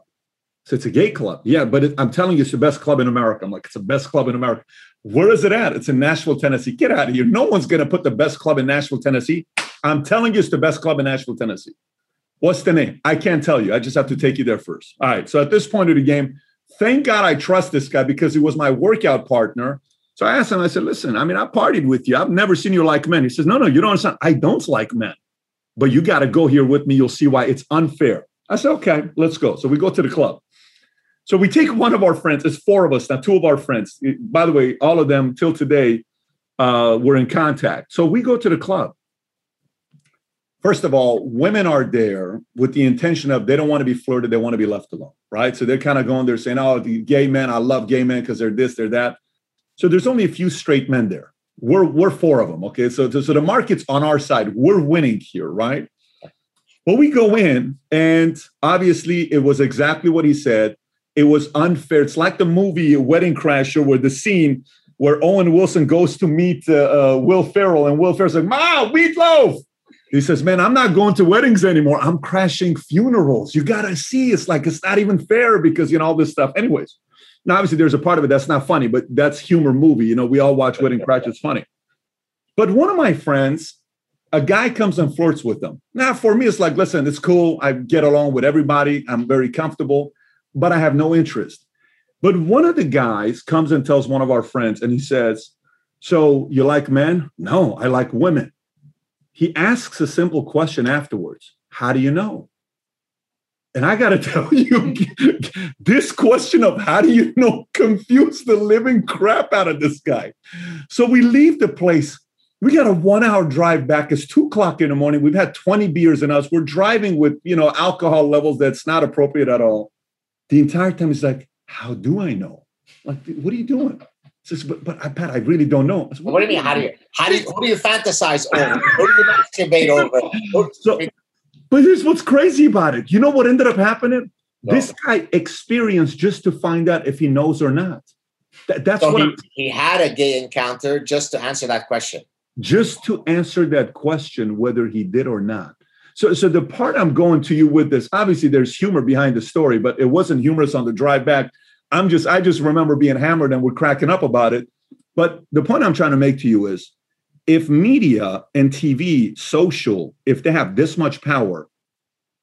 So 0.66 0.76
it's 0.76 0.86
a 0.86 0.90
gay 0.90 1.10
club. 1.10 1.40
Yeah, 1.42 1.64
but 1.64 1.82
it, 1.82 1.94
I'm 1.98 2.12
telling 2.12 2.36
you, 2.36 2.42
it's 2.42 2.52
the 2.52 2.58
best 2.58 2.80
club 2.80 3.00
in 3.00 3.08
America. 3.08 3.44
I'm 3.44 3.50
like, 3.50 3.64
it's 3.64 3.74
the 3.74 3.80
best 3.80 4.08
club 4.10 4.28
in 4.28 4.36
America. 4.36 4.62
Where 5.02 5.32
is 5.32 5.42
it 5.42 5.50
at? 5.50 5.72
It's 5.72 5.88
in 5.88 5.98
Nashville, 5.98 6.38
Tennessee. 6.38 6.70
Get 6.70 6.92
out 6.92 7.08
of 7.08 7.14
here. 7.16 7.24
No 7.24 7.42
one's 7.42 7.66
going 7.66 7.82
to 7.82 7.86
put 7.86 8.04
the 8.04 8.12
best 8.12 8.38
club 8.38 8.60
in 8.60 8.66
Nashville, 8.66 9.00
Tennessee. 9.00 9.48
I'm 9.82 10.04
telling 10.04 10.32
you, 10.32 10.38
it's 10.38 10.50
the 10.50 10.58
best 10.58 10.80
club 10.80 11.00
in 11.00 11.06
Nashville, 11.06 11.34
Tennessee. 11.34 11.74
What's 12.38 12.62
the 12.62 12.72
name? 12.72 13.00
I 13.04 13.16
can't 13.16 13.42
tell 13.42 13.60
you. 13.60 13.74
I 13.74 13.80
just 13.80 13.96
have 13.96 14.06
to 14.06 14.16
take 14.16 14.38
you 14.38 14.44
there 14.44 14.60
first. 14.60 14.94
All 15.00 15.08
right. 15.08 15.28
So 15.28 15.42
at 15.42 15.50
this 15.50 15.66
point 15.66 15.90
of 15.90 15.96
the 15.96 16.02
game, 16.04 16.40
thank 16.78 17.04
God 17.04 17.24
I 17.24 17.34
trust 17.34 17.72
this 17.72 17.88
guy 17.88 18.04
because 18.04 18.32
he 18.32 18.38
was 18.38 18.54
my 18.54 18.70
workout 18.70 19.26
partner. 19.26 19.80
So 20.14 20.26
I 20.26 20.36
asked 20.36 20.52
him, 20.52 20.60
I 20.60 20.66
said, 20.66 20.82
listen, 20.82 21.16
I 21.16 21.24
mean, 21.24 21.36
I 21.36 21.46
partied 21.46 21.86
with 21.86 22.06
you. 22.06 22.16
I've 22.16 22.30
never 22.30 22.54
seen 22.54 22.72
you 22.72 22.84
like 22.84 23.08
men. 23.08 23.22
He 23.22 23.30
says, 23.30 23.46
no, 23.46 23.58
no, 23.58 23.66
you 23.66 23.80
don't 23.80 23.90
understand. 23.90 24.18
I 24.20 24.34
don't 24.34 24.66
like 24.68 24.92
men, 24.92 25.14
but 25.76 25.90
you 25.90 26.02
got 26.02 26.18
to 26.20 26.26
go 26.26 26.46
here 26.46 26.64
with 26.64 26.86
me. 26.86 26.94
You'll 26.94 27.08
see 27.08 27.26
why 27.26 27.46
it's 27.46 27.64
unfair. 27.70 28.26
I 28.48 28.56
said, 28.56 28.72
okay, 28.72 29.04
let's 29.16 29.38
go. 29.38 29.56
So 29.56 29.68
we 29.68 29.78
go 29.78 29.88
to 29.90 30.02
the 30.02 30.10
club. 30.10 30.40
So 31.24 31.36
we 31.36 31.48
take 31.48 31.74
one 31.74 31.94
of 31.94 32.02
our 32.02 32.14
friends. 32.14 32.44
It's 32.44 32.58
four 32.58 32.84
of 32.84 32.92
us 32.92 33.08
now. 33.08 33.20
Two 33.20 33.36
of 33.36 33.44
our 33.44 33.56
friends. 33.56 33.98
By 34.20 34.44
the 34.44 34.52
way, 34.52 34.76
all 34.78 35.00
of 35.00 35.08
them 35.08 35.34
till 35.34 35.52
today 35.52 36.04
uh, 36.58 36.98
were 37.00 37.16
in 37.16 37.26
contact. 37.26 37.92
So 37.92 38.04
we 38.04 38.22
go 38.22 38.36
to 38.36 38.48
the 38.48 38.58
club. 38.58 38.92
First 40.62 40.84
of 40.84 40.94
all, 40.94 41.28
women 41.28 41.66
are 41.66 41.84
there 41.84 42.40
with 42.54 42.72
the 42.72 42.84
intention 42.84 43.32
of 43.32 43.46
they 43.46 43.56
don't 43.56 43.68
want 43.68 43.80
to 43.80 43.84
be 43.84 43.94
flirted, 43.94 44.30
they 44.30 44.36
want 44.36 44.54
to 44.54 44.58
be 44.58 44.66
left 44.66 44.92
alone, 44.92 45.12
right? 45.30 45.56
So 45.56 45.64
they're 45.64 45.78
kind 45.78 45.98
of 45.98 46.06
going 46.06 46.26
there 46.26 46.36
saying, 46.36 46.58
"Oh, 46.58 46.78
the 46.78 47.02
gay 47.02 47.26
men, 47.26 47.50
I 47.50 47.56
love 47.56 47.88
gay 47.88 48.04
men 48.04 48.20
because 48.20 48.38
they're 48.38 48.50
this, 48.50 48.76
they're 48.76 48.88
that." 48.90 49.16
So 49.76 49.88
there's 49.88 50.06
only 50.06 50.24
a 50.24 50.28
few 50.28 50.50
straight 50.50 50.88
men 50.88 51.08
there. 51.08 51.32
we're 51.58 51.84
we're 51.84 52.10
four 52.10 52.40
of 52.40 52.48
them. 52.48 52.64
Okay, 52.64 52.88
so 52.88 53.10
so 53.10 53.32
the 53.32 53.40
market's 53.40 53.84
on 53.88 54.02
our 54.02 54.18
side. 54.18 54.54
We're 54.54 54.80
winning 54.80 55.20
here, 55.20 55.48
right? 55.48 55.88
Well, 56.86 56.96
we 56.96 57.10
go 57.10 57.36
in, 57.36 57.78
and 57.90 58.36
obviously 58.62 59.32
it 59.32 59.44
was 59.44 59.60
exactly 59.60 60.10
what 60.10 60.24
he 60.24 60.34
said. 60.34 60.76
It 61.14 61.24
was 61.24 61.48
unfair. 61.54 62.02
It's 62.02 62.16
like 62.16 62.38
the 62.38 62.44
movie 62.44 62.96
Wedding 62.96 63.34
Crasher, 63.34 63.84
where 63.84 63.98
the 63.98 64.10
scene 64.10 64.64
where 64.96 65.22
Owen 65.22 65.52
Wilson 65.52 65.86
goes 65.86 66.16
to 66.18 66.26
meet 66.26 66.68
uh, 66.68 67.14
uh, 67.14 67.16
Will 67.18 67.44
Ferrell, 67.44 67.86
and 67.86 67.98
Will 67.98 68.14
Ferrell's 68.14 68.34
like, 68.34 68.44
"Ma, 68.44 68.90
meatloaf." 68.90 69.58
He 70.10 70.20
says, 70.20 70.42
"Man, 70.42 70.58
I'm 70.58 70.74
not 70.74 70.94
going 70.94 71.14
to 71.14 71.24
weddings 71.24 71.64
anymore. 71.64 72.00
I'm 72.00 72.18
crashing 72.18 72.76
funerals. 72.76 73.54
You 73.54 73.62
gotta 73.62 73.94
see. 73.94 74.32
It's 74.32 74.48
like 74.48 74.66
it's 74.66 74.82
not 74.82 74.98
even 74.98 75.18
fair 75.18 75.58
because 75.60 75.92
you 75.92 75.98
know 75.98 76.06
all 76.06 76.14
this 76.14 76.32
stuff." 76.32 76.52
Anyways, 76.56 76.96
now 77.44 77.56
obviously 77.56 77.78
there's 77.78 77.94
a 77.94 77.98
part 77.98 78.18
of 78.18 78.24
it 78.24 78.28
that's 78.28 78.48
not 78.48 78.66
funny, 78.66 78.88
but 78.88 79.04
that's 79.10 79.38
humor 79.38 79.72
movie. 79.72 80.06
You 80.06 80.14
know, 80.14 80.26
we 80.26 80.38
all 80.38 80.54
watch 80.54 80.80
Wedding 80.80 81.00
Crash. 81.00 81.26
It's 81.26 81.38
funny. 81.38 81.64
But 82.56 82.70
one 82.70 82.90
of 82.90 82.96
my 82.96 83.14
friends 83.14 83.82
a 84.32 84.40
guy 84.40 84.70
comes 84.70 84.98
and 84.98 85.14
flirts 85.14 85.44
with 85.44 85.60
them. 85.60 85.80
Now, 85.92 86.14
for 86.14 86.34
me, 86.34 86.46
it's 86.46 86.58
like, 86.58 86.76
listen, 86.76 87.06
it's 87.06 87.18
cool. 87.18 87.58
I 87.60 87.72
get 87.72 88.02
along 88.02 88.32
with 88.32 88.44
everybody. 88.44 89.04
I'm 89.06 89.28
very 89.28 89.50
comfortable, 89.50 90.12
but 90.54 90.72
I 90.72 90.78
have 90.78 90.94
no 90.94 91.14
interest. 91.14 91.66
But 92.22 92.38
one 92.38 92.64
of 92.64 92.76
the 92.76 92.84
guys 92.84 93.42
comes 93.42 93.72
and 93.72 93.84
tells 93.84 94.08
one 94.08 94.22
of 94.22 94.30
our 94.30 94.42
friends, 94.42 94.80
and 94.80 94.92
he 94.92 94.98
says, 94.98 95.50
So 96.00 96.48
you 96.50 96.64
like 96.64 96.88
men? 96.88 97.30
No, 97.36 97.74
I 97.74 97.88
like 97.88 98.12
women. 98.12 98.52
He 99.32 99.54
asks 99.54 100.00
a 100.00 100.06
simple 100.06 100.44
question 100.44 100.86
afterwards 100.86 101.54
How 101.68 101.92
do 101.92 102.00
you 102.00 102.10
know? 102.10 102.48
And 103.74 103.86
I 103.86 103.96
got 103.96 104.10
to 104.10 104.18
tell 104.18 104.52
you, 104.52 104.94
this 105.80 106.12
question 106.12 106.64
of 106.64 106.80
how 106.80 107.00
do 107.00 107.12
you 107.12 107.32
know 107.36 107.66
confused 107.74 108.46
the 108.46 108.56
living 108.56 109.06
crap 109.06 109.52
out 109.52 109.68
of 109.68 109.80
this 109.80 110.00
guy. 110.00 110.32
So 110.90 111.06
we 111.06 111.22
leave 111.22 111.58
the 111.58 111.68
place 111.68 112.18
we 112.62 112.76
got 112.76 112.86
a 112.86 112.92
one 112.92 113.24
hour 113.24 113.44
drive 113.44 113.88
back. 113.88 114.12
It's 114.12 114.24
two 114.24 114.46
o'clock 114.46 114.80
in 114.80 114.90
the 114.90 114.94
morning. 114.94 115.20
We've 115.20 115.34
had 115.34 115.52
20 115.52 115.88
beers 115.88 116.22
in 116.22 116.30
us. 116.30 116.48
We're 116.52 116.60
driving 116.60 117.16
with, 117.16 117.40
you 117.42 117.56
know, 117.56 117.72
alcohol 117.76 118.28
levels 118.28 118.56
that's 118.56 118.86
not 118.86 119.02
appropriate 119.02 119.48
at 119.48 119.60
all. 119.60 119.90
The 120.48 120.60
entire 120.60 120.92
time 120.92 121.08
he's 121.08 121.24
like, 121.24 121.48
how 121.66 121.94
do 121.94 122.20
I 122.20 122.34
know? 122.34 122.64
Like, 123.04 123.16
what 123.26 123.52
are 123.52 123.56
you 123.56 123.64
doing? 123.64 124.00
Says, 124.44 124.62
but, 124.62 124.84
but 124.84 125.00
Pat, 125.16 125.30
I 125.30 125.38
really 125.38 125.64
don't 125.64 125.88
know. 125.88 126.04
What, 126.20 126.34
what, 126.34 126.38
do 126.38 126.46
you 126.46 126.52
mean? 126.52 126.64
How 126.64 126.74
do 126.74 126.82
you, 126.82 126.92
how 127.16 127.28
do 127.28 127.36
you, 127.36 127.50
what 127.50 127.62
do 127.62 127.68
you 127.68 127.74
fantasize 127.74 128.46
over? 128.54 128.80
what 128.96 129.06
do 129.08 129.12
you 129.18 129.68
masturbate 129.68 129.88
over? 129.88 130.70
So, 130.74 131.00
but 131.72 131.82
here's 131.82 132.04
what's 132.04 132.22
crazy 132.22 132.66
about 132.66 132.94
it. 132.94 133.10
You 133.10 133.18
know 133.18 133.30
what 133.30 133.48
ended 133.48 133.66
up 133.66 133.76
happening? 133.76 134.30
No. 134.62 134.74
This 134.74 134.92
guy 135.04 135.26
experienced 135.32 136.18
just 136.18 136.44
to 136.44 136.52
find 136.52 136.88
out 136.88 137.08
if 137.08 137.18
he 137.18 137.26
knows 137.26 137.60
or 137.60 137.72
not. 137.72 138.04
That, 138.68 138.84
that's 138.84 139.00
so 139.00 139.12
what 139.12 139.22
he, 139.22 139.64
he 139.64 139.68
had 139.70 140.00
a 140.00 140.14
gay 140.14 140.40
encounter 140.40 141.00
just 141.00 141.32
to 141.32 141.42
answer 141.42 141.66
that 141.66 141.88
question 141.88 142.22
just 142.58 143.04
to 143.04 143.22
answer 143.26 143.66
that 143.66 143.94
question 143.94 144.58
whether 144.58 144.86
he 144.86 145.04
did 145.04 145.26
or 145.26 145.40
not. 145.40 145.74
So, 146.14 146.34
so 146.34 146.48
the 146.48 146.62
part 146.62 146.96
I'm 146.96 147.14
going 147.14 147.40
to 147.42 147.54
you 147.54 147.66
with 147.66 147.90
this, 147.90 148.08
obviously 148.12 148.48
there's 148.48 148.76
humor 148.76 149.00
behind 149.00 149.34
the 149.34 149.40
story, 149.40 149.78
but 149.78 149.98
it 149.98 150.06
wasn't 150.06 150.42
humorous 150.42 150.74
on 150.74 150.84
the 150.84 150.92
drive 150.92 151.24
back. 151.24 151.50
I'm 151.90 152.08
just, 152.08 152.26
I 152.26 152.40
just 152.40 152.60
remember 152.60 152.96
being 152.96 153.16
hammered 153.16 153.52
and 153.52 153.62
we're 153.62 153.72
cracking 153.72 154.10
up 154.10 154.22
about 154.22 154.52
it. 154.52 154.68
But 155.14 155.42
the 155.52 155.62
point 155.62 155.84
I'm 155.84 155.94
trying 155.94 156.10
to 156.10 156.16
make 156.16 156.38
to 156.40 156.48
you 156.48 156.66
is 156.66 156.92
if 157.46 157.68
media 157.68 158.44
and 158.54 158.70
TV, 158.70 159.36
social, 159.36 160.14
if 160.26 160.42
they 160.42 160.52
have 160.52 160.76
this 160.76 160.96
much 160.96 161.20
power, 161.22 161.68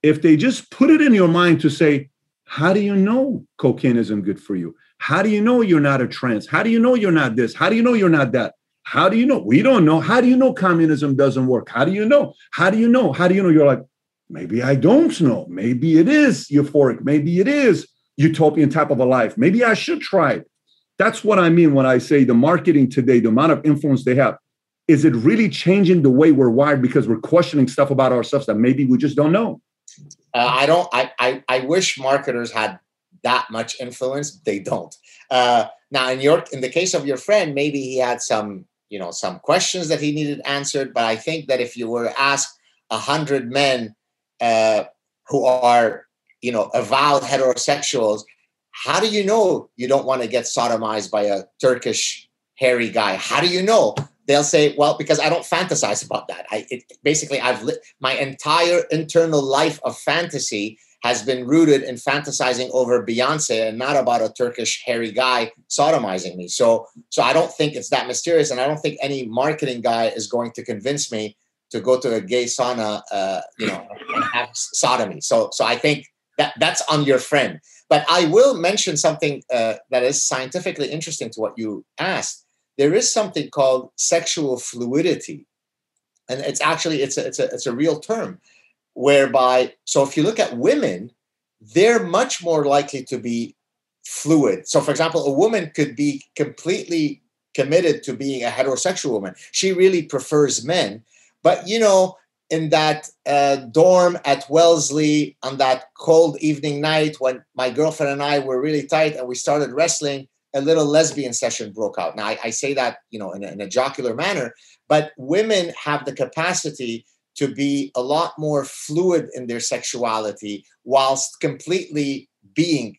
if 0.03 0.21
they 0.21 0.35
just 0.35 0.71
put 0.71 0.89
it 0.89 1.01
in 1.01 1.13
your 1.13 1.27
mind 1.27 1.61
to 1.61 1.69
say, 1.69 2.09
how 2.45 2.73
do 2.73 2.79
you 2.79 2.95
know 2.95 3.45
cocaine 3.57 3.97
isn't 3.97 4.21
good 4.21 4.41
for 4.41 4.55
you? 4.55 4.75
How 4.97 5.21
do 5.21 5.29
you 5.29 5.41
know 5.41 5.61
you're 5.61 5.79
not 5.79 6.01
a 6.01 6.07
trans? 6.07 6.47
How 6.47 6.63
do 6.63 6.69
you 6.69 6.79
know 6.79 6.95
you're 6.95 7.11
not 7.11 7.35
this? 7.35 7.53
How 7.53 7.69
do 7.69 7.75
you 7.75 7.83
know 7.83 7.93
you're 7.93 8.09
not 8.09 8.31
that? 8.33 8.55
How 8.83 9.07
do 9.07 9.17
you 9.17 9.25
know? 9.25 9.39
We 9.39 9.61
don't 9.61 9.85
know. 9.85 9.99
How 9.99 10.19
do 10.19 10.27
you 10.27 10.35
know 10.35 10.51
communism 10.51 11.15
doesn't 11.15 11.47
work? 11.47 11.69
How 11.69 11.85
do 11.85 11.91
you 11.91 12.05
know? 12.05 12.33
How 12.51 12.69
do 12.69 12.77
you 12.77 12.89
know? 12.89 13.13
How 13.13 13.27
do 13.27 13.35
you 13.35 13.43
know? 13.43 13.49
You're 13.49 13.67
like, 13.67 13.83
maybe 14.29 14.63
I 14.63 14.75
don't 14.75 15.19
know. 15.21 15.45
Maybe 15.47 15.99
it 15.99 16.09
is 16.09 16.47
euphoric. 16.47 17.01
Maybe 17.03 17.39
it 17.39 17.47
is 17.47 17.87
utopian 18.17 18.69
type 18.69 18.89
of 18.89 18.99
a 18.99 19.05
life. 19.05 19.37
Maybe 19.37 19.63
I 19.63 19.75
should 19.75 20.01
try 20.01 20.33
it. 20.33 20.49
That's 20.97 21.23
what 21.23 21.39
I 21.39 21.49
mean 21.49 21.73
when 21.73 21.85
I 21.85 21.99
say 21.99 22.23
the 22.23 22.33
marketing 22.33 22.89
today, 22.89 23.19
the 23.19 23.29
amount 23.29 23.53
of 23.53 23.65
influence 23.65 24.03
they 24.03 24.15
have. 24.15 24.37
Is 24.89 25.05
it 25.05 25.15
really 25.15 25.49
changing 25.49 26.01
the 26.01 26.09
way 26.09 26.31
we're 26.31 26.49
wired 26.49 26.81
because 26.81 27.07
we're 27.07 27.19
questioning 27.19 27.67
stuff 27.67 27.91
about 27.91 28.11
ourselves 28.11 28.47
that 28.47 28.55
maybe 28.55 28.85
we 28.85 28.97
just 28.97 29.15
don't 29.15 29.31
know? 29.31 29.61
Uh, 30.33 30.51
I 30.61 30.65
don't. 30.65 30.87
I, 30.91 31.11
I 31.19 31.43
I 31.47 31.59
wish 31.61 31.97
marketers 31.99 32.51
had 32.51 32.79
that 33.23 33.47
much 33.51 33.79
influence. 33.79 34.39
They 34.41 34.59
don't. 34.59 34.93
Uh, 35.29 35.67
now, 35.91 36.09
in 36.09 36.21
your 36.21 36.43
in 36.51 36.61
the 36.61 36.69
case 36.69 36.93
of 36.93 37.05
your 37.05 37.17
friend, 37.17 37.53
maybe 37.53 37.81
he 37.81 37.97
had 37.97 38.21
some 38.21 38.65
you 38.89 38.97
know 38.97 39.11
some 39.11 39.39
questions 39.39 39.87
that 39.87 40.01
he 40.01 40.11
needed 40.11 40.41
answered 40.45 40.93
but 40.93 41.05
i 41.05 41.15
think 41.15 41.47
that 41.47 41.61
if 41.61 41.77
you 41.77 41.89
were 41.89 42.05
to 42.05 42.19
ask 42.19 42.55
a 42.89 42.97
hundred 42.97 43.51
men 43.51 43.95
uh, 44.41 44.83
who 45.27 45.45
are 45.45 46.05
you 46.41 46.51
know 46.51 46.69
avowed 46.73 47.21
heterosexuals 47.21 48.23
how 48.71 48.99
do 48.99 49.07
you 49.07 49.23
know 49.23 49.69
you 49.75 49.87
don't 49.87 50.05
want 50.05 50.21
to 50.21 50.27
get 50.27 50.45
sodomized 50.45 51.11
by 51.11 51.23
a 51.23 51.43
turkish 51.61 52.27
hairy 52.55 52.89
guy 52.89 53.15
how 53.15 53.39
do 53.39 53.47
you 53.47 53.61
know 53.61 53.95
they'll 54.29 54.43
say 54.43 54.73
well 54.77 54.95
because 54.97 55.19
i 55.19 55.27
don't 55.27 55.43
fantasize 55.43 56.05
about 56.05 56.27
that 56.29 56.45
i 56.51 56.65
it, 56.69 56.83
basically 57.03 57.41
i've 57.41 57.63
lit 57.63 57.79
my 57.99 58.13
entire 58.13 58.83
internal 58.91 59.41
life 59.41 59.79
of 59.83 59.97
fantasy 59.97 60.77
has 61.01 61.23
been 61.23 61.47
rooted 61.47 61.81
in 61.83 61.95
fantasizing 61.95 62.69
over 62.73 63.05
Beyonce 63.05 63.69
and 63.69 63.77
not 63.77 63.95
about 63.95 64.21
a 64.21 64.33
Turkish 64.33 64.83
hairy 64.85 65.11
guy 65.11 65.51
sodomizing 65.69 66.35
me. 66.35 66.47
So, 66.47 66.87
so 67.09 67.21
I 67.21 67.31
don't 67.31 67.51
think 67.53 67.75
it's 67.75 67.89
that 67.89 68.07
mysterious, 68.07 68.51
and 68.51 68.59
I 68.59 68.67
don't 68.67 68.79
think 68.79 68.97
any 69.01 69.25
marketing 69.25 69.81
guy 69.81 70.07
is 70.07 70.27
going 70.27 70.51
to 70.53 70.63
convince 70.63 71.11
me 71.11 71.37
to 71.71 71.79
go 71.79 71.99
to 71.99 72.15
a 72.15 72.21
gay 72.21 72.45
sauna, 72.45 73.01
uh, 73.11 73.41
you 73.57 73.67
know, 73.67 73.87
and 74.15 74.23
have 74.33 74.49
sodomy. 74.53 75.21
So, 75.21 75.49
so 75.53 75.65
I 75.65 75.77
think 75.77 76.05
that 76.37 76.53
that's 76.59 76.81
on 76.89 77.03
your 77.03 77.19
friend. 77.19 77.59
But 77.89 78.05
I 78.09 78.25
will 78.25 78.55
mention 78.55 78.97
something 78.97 79.43
uh, 79.53 79.75
that 79.91 80.03
is 80.03 80.23
scientifically 80.23 80.89
interesting 80.89 81.29
to 81.31 81.39
what 81.39 81.53
you 81.57 81.85
asked. 81.97 82.45
There 82.79 82.93
is 82.93 83.11
something 83.13 83.49
called 83.49 83.91
sexual 83.97 84.57
fluidity, 84.57 85.45
and 86.29 86.39
it's 86.39 86.61
actually 86.61 87.01
it's 87.01 87.17
a, 87.17 87.27
it's 87.27 87.37
a 87.37 87.43
it's 87.43 87.65
a 87.65 87.75
real 87.75 87.99
term 87.99 88.39
whereby 88.93 89.73
so 89.83 90.01
if 90.01 90.15
you 90.15 90.23
look 90.23 90.39
at 90.39 90.57
women 90.57 91.11
they're 91.75 92.05
much 92.05 92.41
more 92.41 92.63
likely 92.63 93.03
to 93.03 93.17
be 93.17 93.53
fluid. 94.05 94.65
So 94.65 94.79
for 94.79 94.91
example 94.91 95.25
a 95.25 95.33
woman 95.33 95.73
could 95.75 95.97
be 95.97 96.23
completely 96.37 97.21
committed 97.53 98.01
to 98.03 98.13
being 98.13 98.45
a 98.45 98.49
heterosexual 98.49 99.11
woman. 99.11 99.35
She 99.51 99.73
really 99.73 100.03
prefers 100.03 100.63
men. 100.63 101.03
But 101.43 101.67
you 101.67 101.79
know 101.79 102.15
in 102.49 102.69
that 102.69 103.09
uh, 103.25 103.57
dorm 103.57 104.17
at 104.23 104.45
wellesley 104.49 105.35
on 105.43 105.57
that 105.57 105.87
cold 105.97 106.37
evening 106.39 106.79
night 106.79 107.17
when 107.19 107.43
my 107.55 107.69
girlfriend 107.69 108.13
and 108.13 108.23
i 108.23 108.39
were 108.39 108.59
really 108.61 108.87
tight 108.87 109.15
and 109.15 109.27
we 109.27 109.35
started 109.35 109.71
wrestling 109.71 110.27
a 110.55 110.61
little 110.61 110.85
lesbian 110.85 111.33
session 111.33 111.71
broke 111.71 111.99
out. 111.99 112.15
Now 112.15 112.25
i, 112.25 112.39
I 112.45 112.49
say 112.49 112.73
that 112.73 112.97
you 113.11 113.19
know 113.19 113.31
in 113.31 113.43
a, 113.43 113.47
in 113.47 113.61
a 113.61 113.67
jocular 113.67 114.15
manner 114.15 114.53
but 114.87 115.11
women 115.17 115.71
have 115.81 116.03
the 116.05 116.13
capacity 116.13 117.05
to 117.35 117.47
be 117.47 117.91
a 117.95 118.01
lot 118.01 118.33
more 118.37 118.65
fluid 118.65 119.29
in 119.33 119.47
their 119.47 119.61
sexuality 119.61 120.65
whilst 120.83 121.39
completely 121.39 122.27
being 122.53 122.97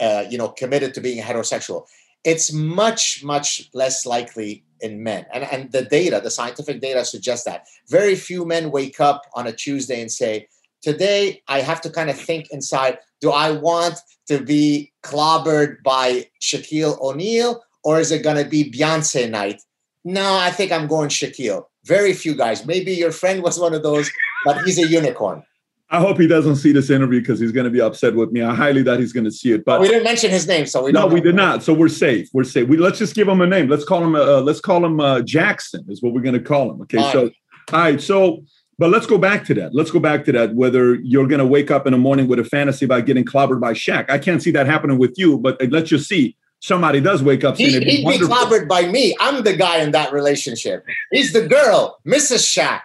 uh, 0.00 0.24
you 0.30 0.38
know 0.38 0.48
committed 0.48 0.94
to 0.94 1.00
being 1.00 1.22
heterosexual. 1.22 1.84
It's 2.24 2.52
much 2.52 3.22
much 3.22 3.68
less 3.74 4.06
likely 4.06 4.64
in 4.80 5.02
men. 5.02 5.26
And, 5.32 5.44
and 5.44 5.70
the 5.72 5.82
data 5.82 6.20
the 6.22 6.30
scientific 6.30 6.80
data 6.80 7.04
suggests 7.04 7.44
that 7.44 7.66
very 7.88 8.14
few 8.14 8.44
men 8.46 8.70
wake 8.70 9.00
up 9.00 9.22
on 9.34 9.46
a 9.46 9.52
tuesday 9.52 10.00
and 10.00 10.10
say 10.10 10.48
today 10.82 11.40
i 11.46 11.60
have 11.60 11.80
to 11.80 11.90
kind 11.90 12.10
of 12.10 12.18
think 12.18 12.48
inside 12.50 12.98
do 13.22 13.30
i 13.30 13.50
want 13.50 13.94
to 14.26 14.38
be 14.44 14.92
clobbered 15.02 15.82
by 15.82 16.26
shaquille 16.40 17.00
o'neal 17.00 17.62
or 17.82 17.98
is 17.98 18.12
it 18.12 18.22
going 18.22 18.36
to 18.36 18.48
be 18.48 18.70
beyonce 18.70 19.30
night 19.30 19.62
no 20.04 20.36
i 20.36 20.50
think 20.50 20.70
i'm 20.70 20.86
going 20.86 21.08
shaquille 21.08 21.64
very 21.84 22.12
few 22.12 22.34
guys. 22.34 22.64
Maybe 22.66 22.92
your 22.92 23.12
friend 23.12 23.42
was 23.42 23.58
one 23.58 23.74
of 23.74 23.82
those, 23.82 24.10
but 24.44 24.62
he's 24.64 24.78
a 24.78 24.86
unicorn. 24.86 25.42
I 25.90 26.00
hope 26.00 26.18
he 26.18 26.26
doesn't 26.26 26.56
see 26.56 26.72
this 26.72 26.88
interview 26.88 27.20
because 27.20 27.38
he's 27.38 27.52
going 27.52 27.64
to 27.64 27.70
be 27.70 27.80
upset 27.80 28.14
with 28.14 28.32
me. 28.32 28.40
I 28.40 28.54
highly 28.54 28.82
doubt 28.82 29.00
he's 29.00 29.12
going 29.12 29.24
to 29.24 29.30
see 29.30 29.52
it. 29.52 29.64
But 29.64 29.80
we 29.80 29.88
didn't 29.88 30.04
mention 30.04 30.30
his 30.30 30.46
name, 30.46 30.64
so 30.64 30.84
we 30.84 30.92
no, 30.92 31.06
we 31.06 31.20
did 31.20 31.34
not. 31.34 31.62
So 31.62 31.74
we're 31.74 31.88
safe. 31.88 32.30
We're 32.32 32.44
safe. 32.44 32.66
We 32.66 32.78
let's 32.78 32.98
just 32.98 33.14
give 33.14 33.28
him 33.28 33.42
a 33.42 33.46
name. 33.46 33.68
Let's 33.68 33.84
call 33.84 34.02
him. 34.02 34.14
Uh, 34.14 34.40
let's 34.40 34.60
call 34.60 34.84
him 34.86 35.00
uh, 35.00 35.20
Jackson. 35.20 35.84
Is 35.88 36.02
what 36.02 36.14
we're 36.14 36.22
going 36.22 36.34
to 36.34 36.40
call 36.40 36.70
him. 36.70 36.80
Okay. 36.82 36.96
All 36.96 37.12
so 37.12 37.22
right. 37.24 37.32
all 37.72 37.80
right. 37.80 38.00
So, 38.00 38.44
but 38.78 38.90
let's 38.90 39.06
go 39.06 39.18
back 39.18 39.44
to 39.46 39.54
that. 39.54 39.74
Let's 39.74 39.90
go 39.90 40.00
back 40.00 40.24
to 40.24 40.32
that. 40.32 40.54
Whether 40.54 40.94
you're 40.96 41.26
going 41.26 41.38
to 41.38 41.46
wake 41.46 41.70
up 41.70 41.86
in 41.86 41.92
the 41.92 41.98
morning 41.98 42.26
with 42.26 42.38
a 42.38 42.44
fantasy 42.44 42.84
about 42.84 43.06
getting 43.06 43.24
clobbered 43.24 43.60
by 43.60 43.72
Shaq, 43.72 44.10
I 44.10 44.18
can't 44.18 44.42
see 44.42 44.50
that 44.52 44.66
happening 44.66 44.98
with 44.98 45.14
you. 45.16 45.38
But 45.38 45.60
uh, 45.62 45.66
let's 45.70 45.90
just 45.90 46.08
see 46.08 46.36
somebody 46.60 47.00
does 47.00 47.22
wake 47.22 47.44
up. 47.44 47.56
He, 47.56 47.70
he'd 47.70 47.84
be, 47.84 48.04
be 48.04 48.18
clobbered 48.18 48.68
by 48.68 48.86
me. 48.86 49.14
I'm 49.20 49.44
the 49.44 49.56
guy 49.56 49.78
in 49.78 49.92
that 49.92 50.12
relationship. 50.12 50.84
He's 51.10 51.32
the 51.32 51.46
girl, 51.46 51.98
Mrs. 52.06 52.46
Shaq. 52.46 52.82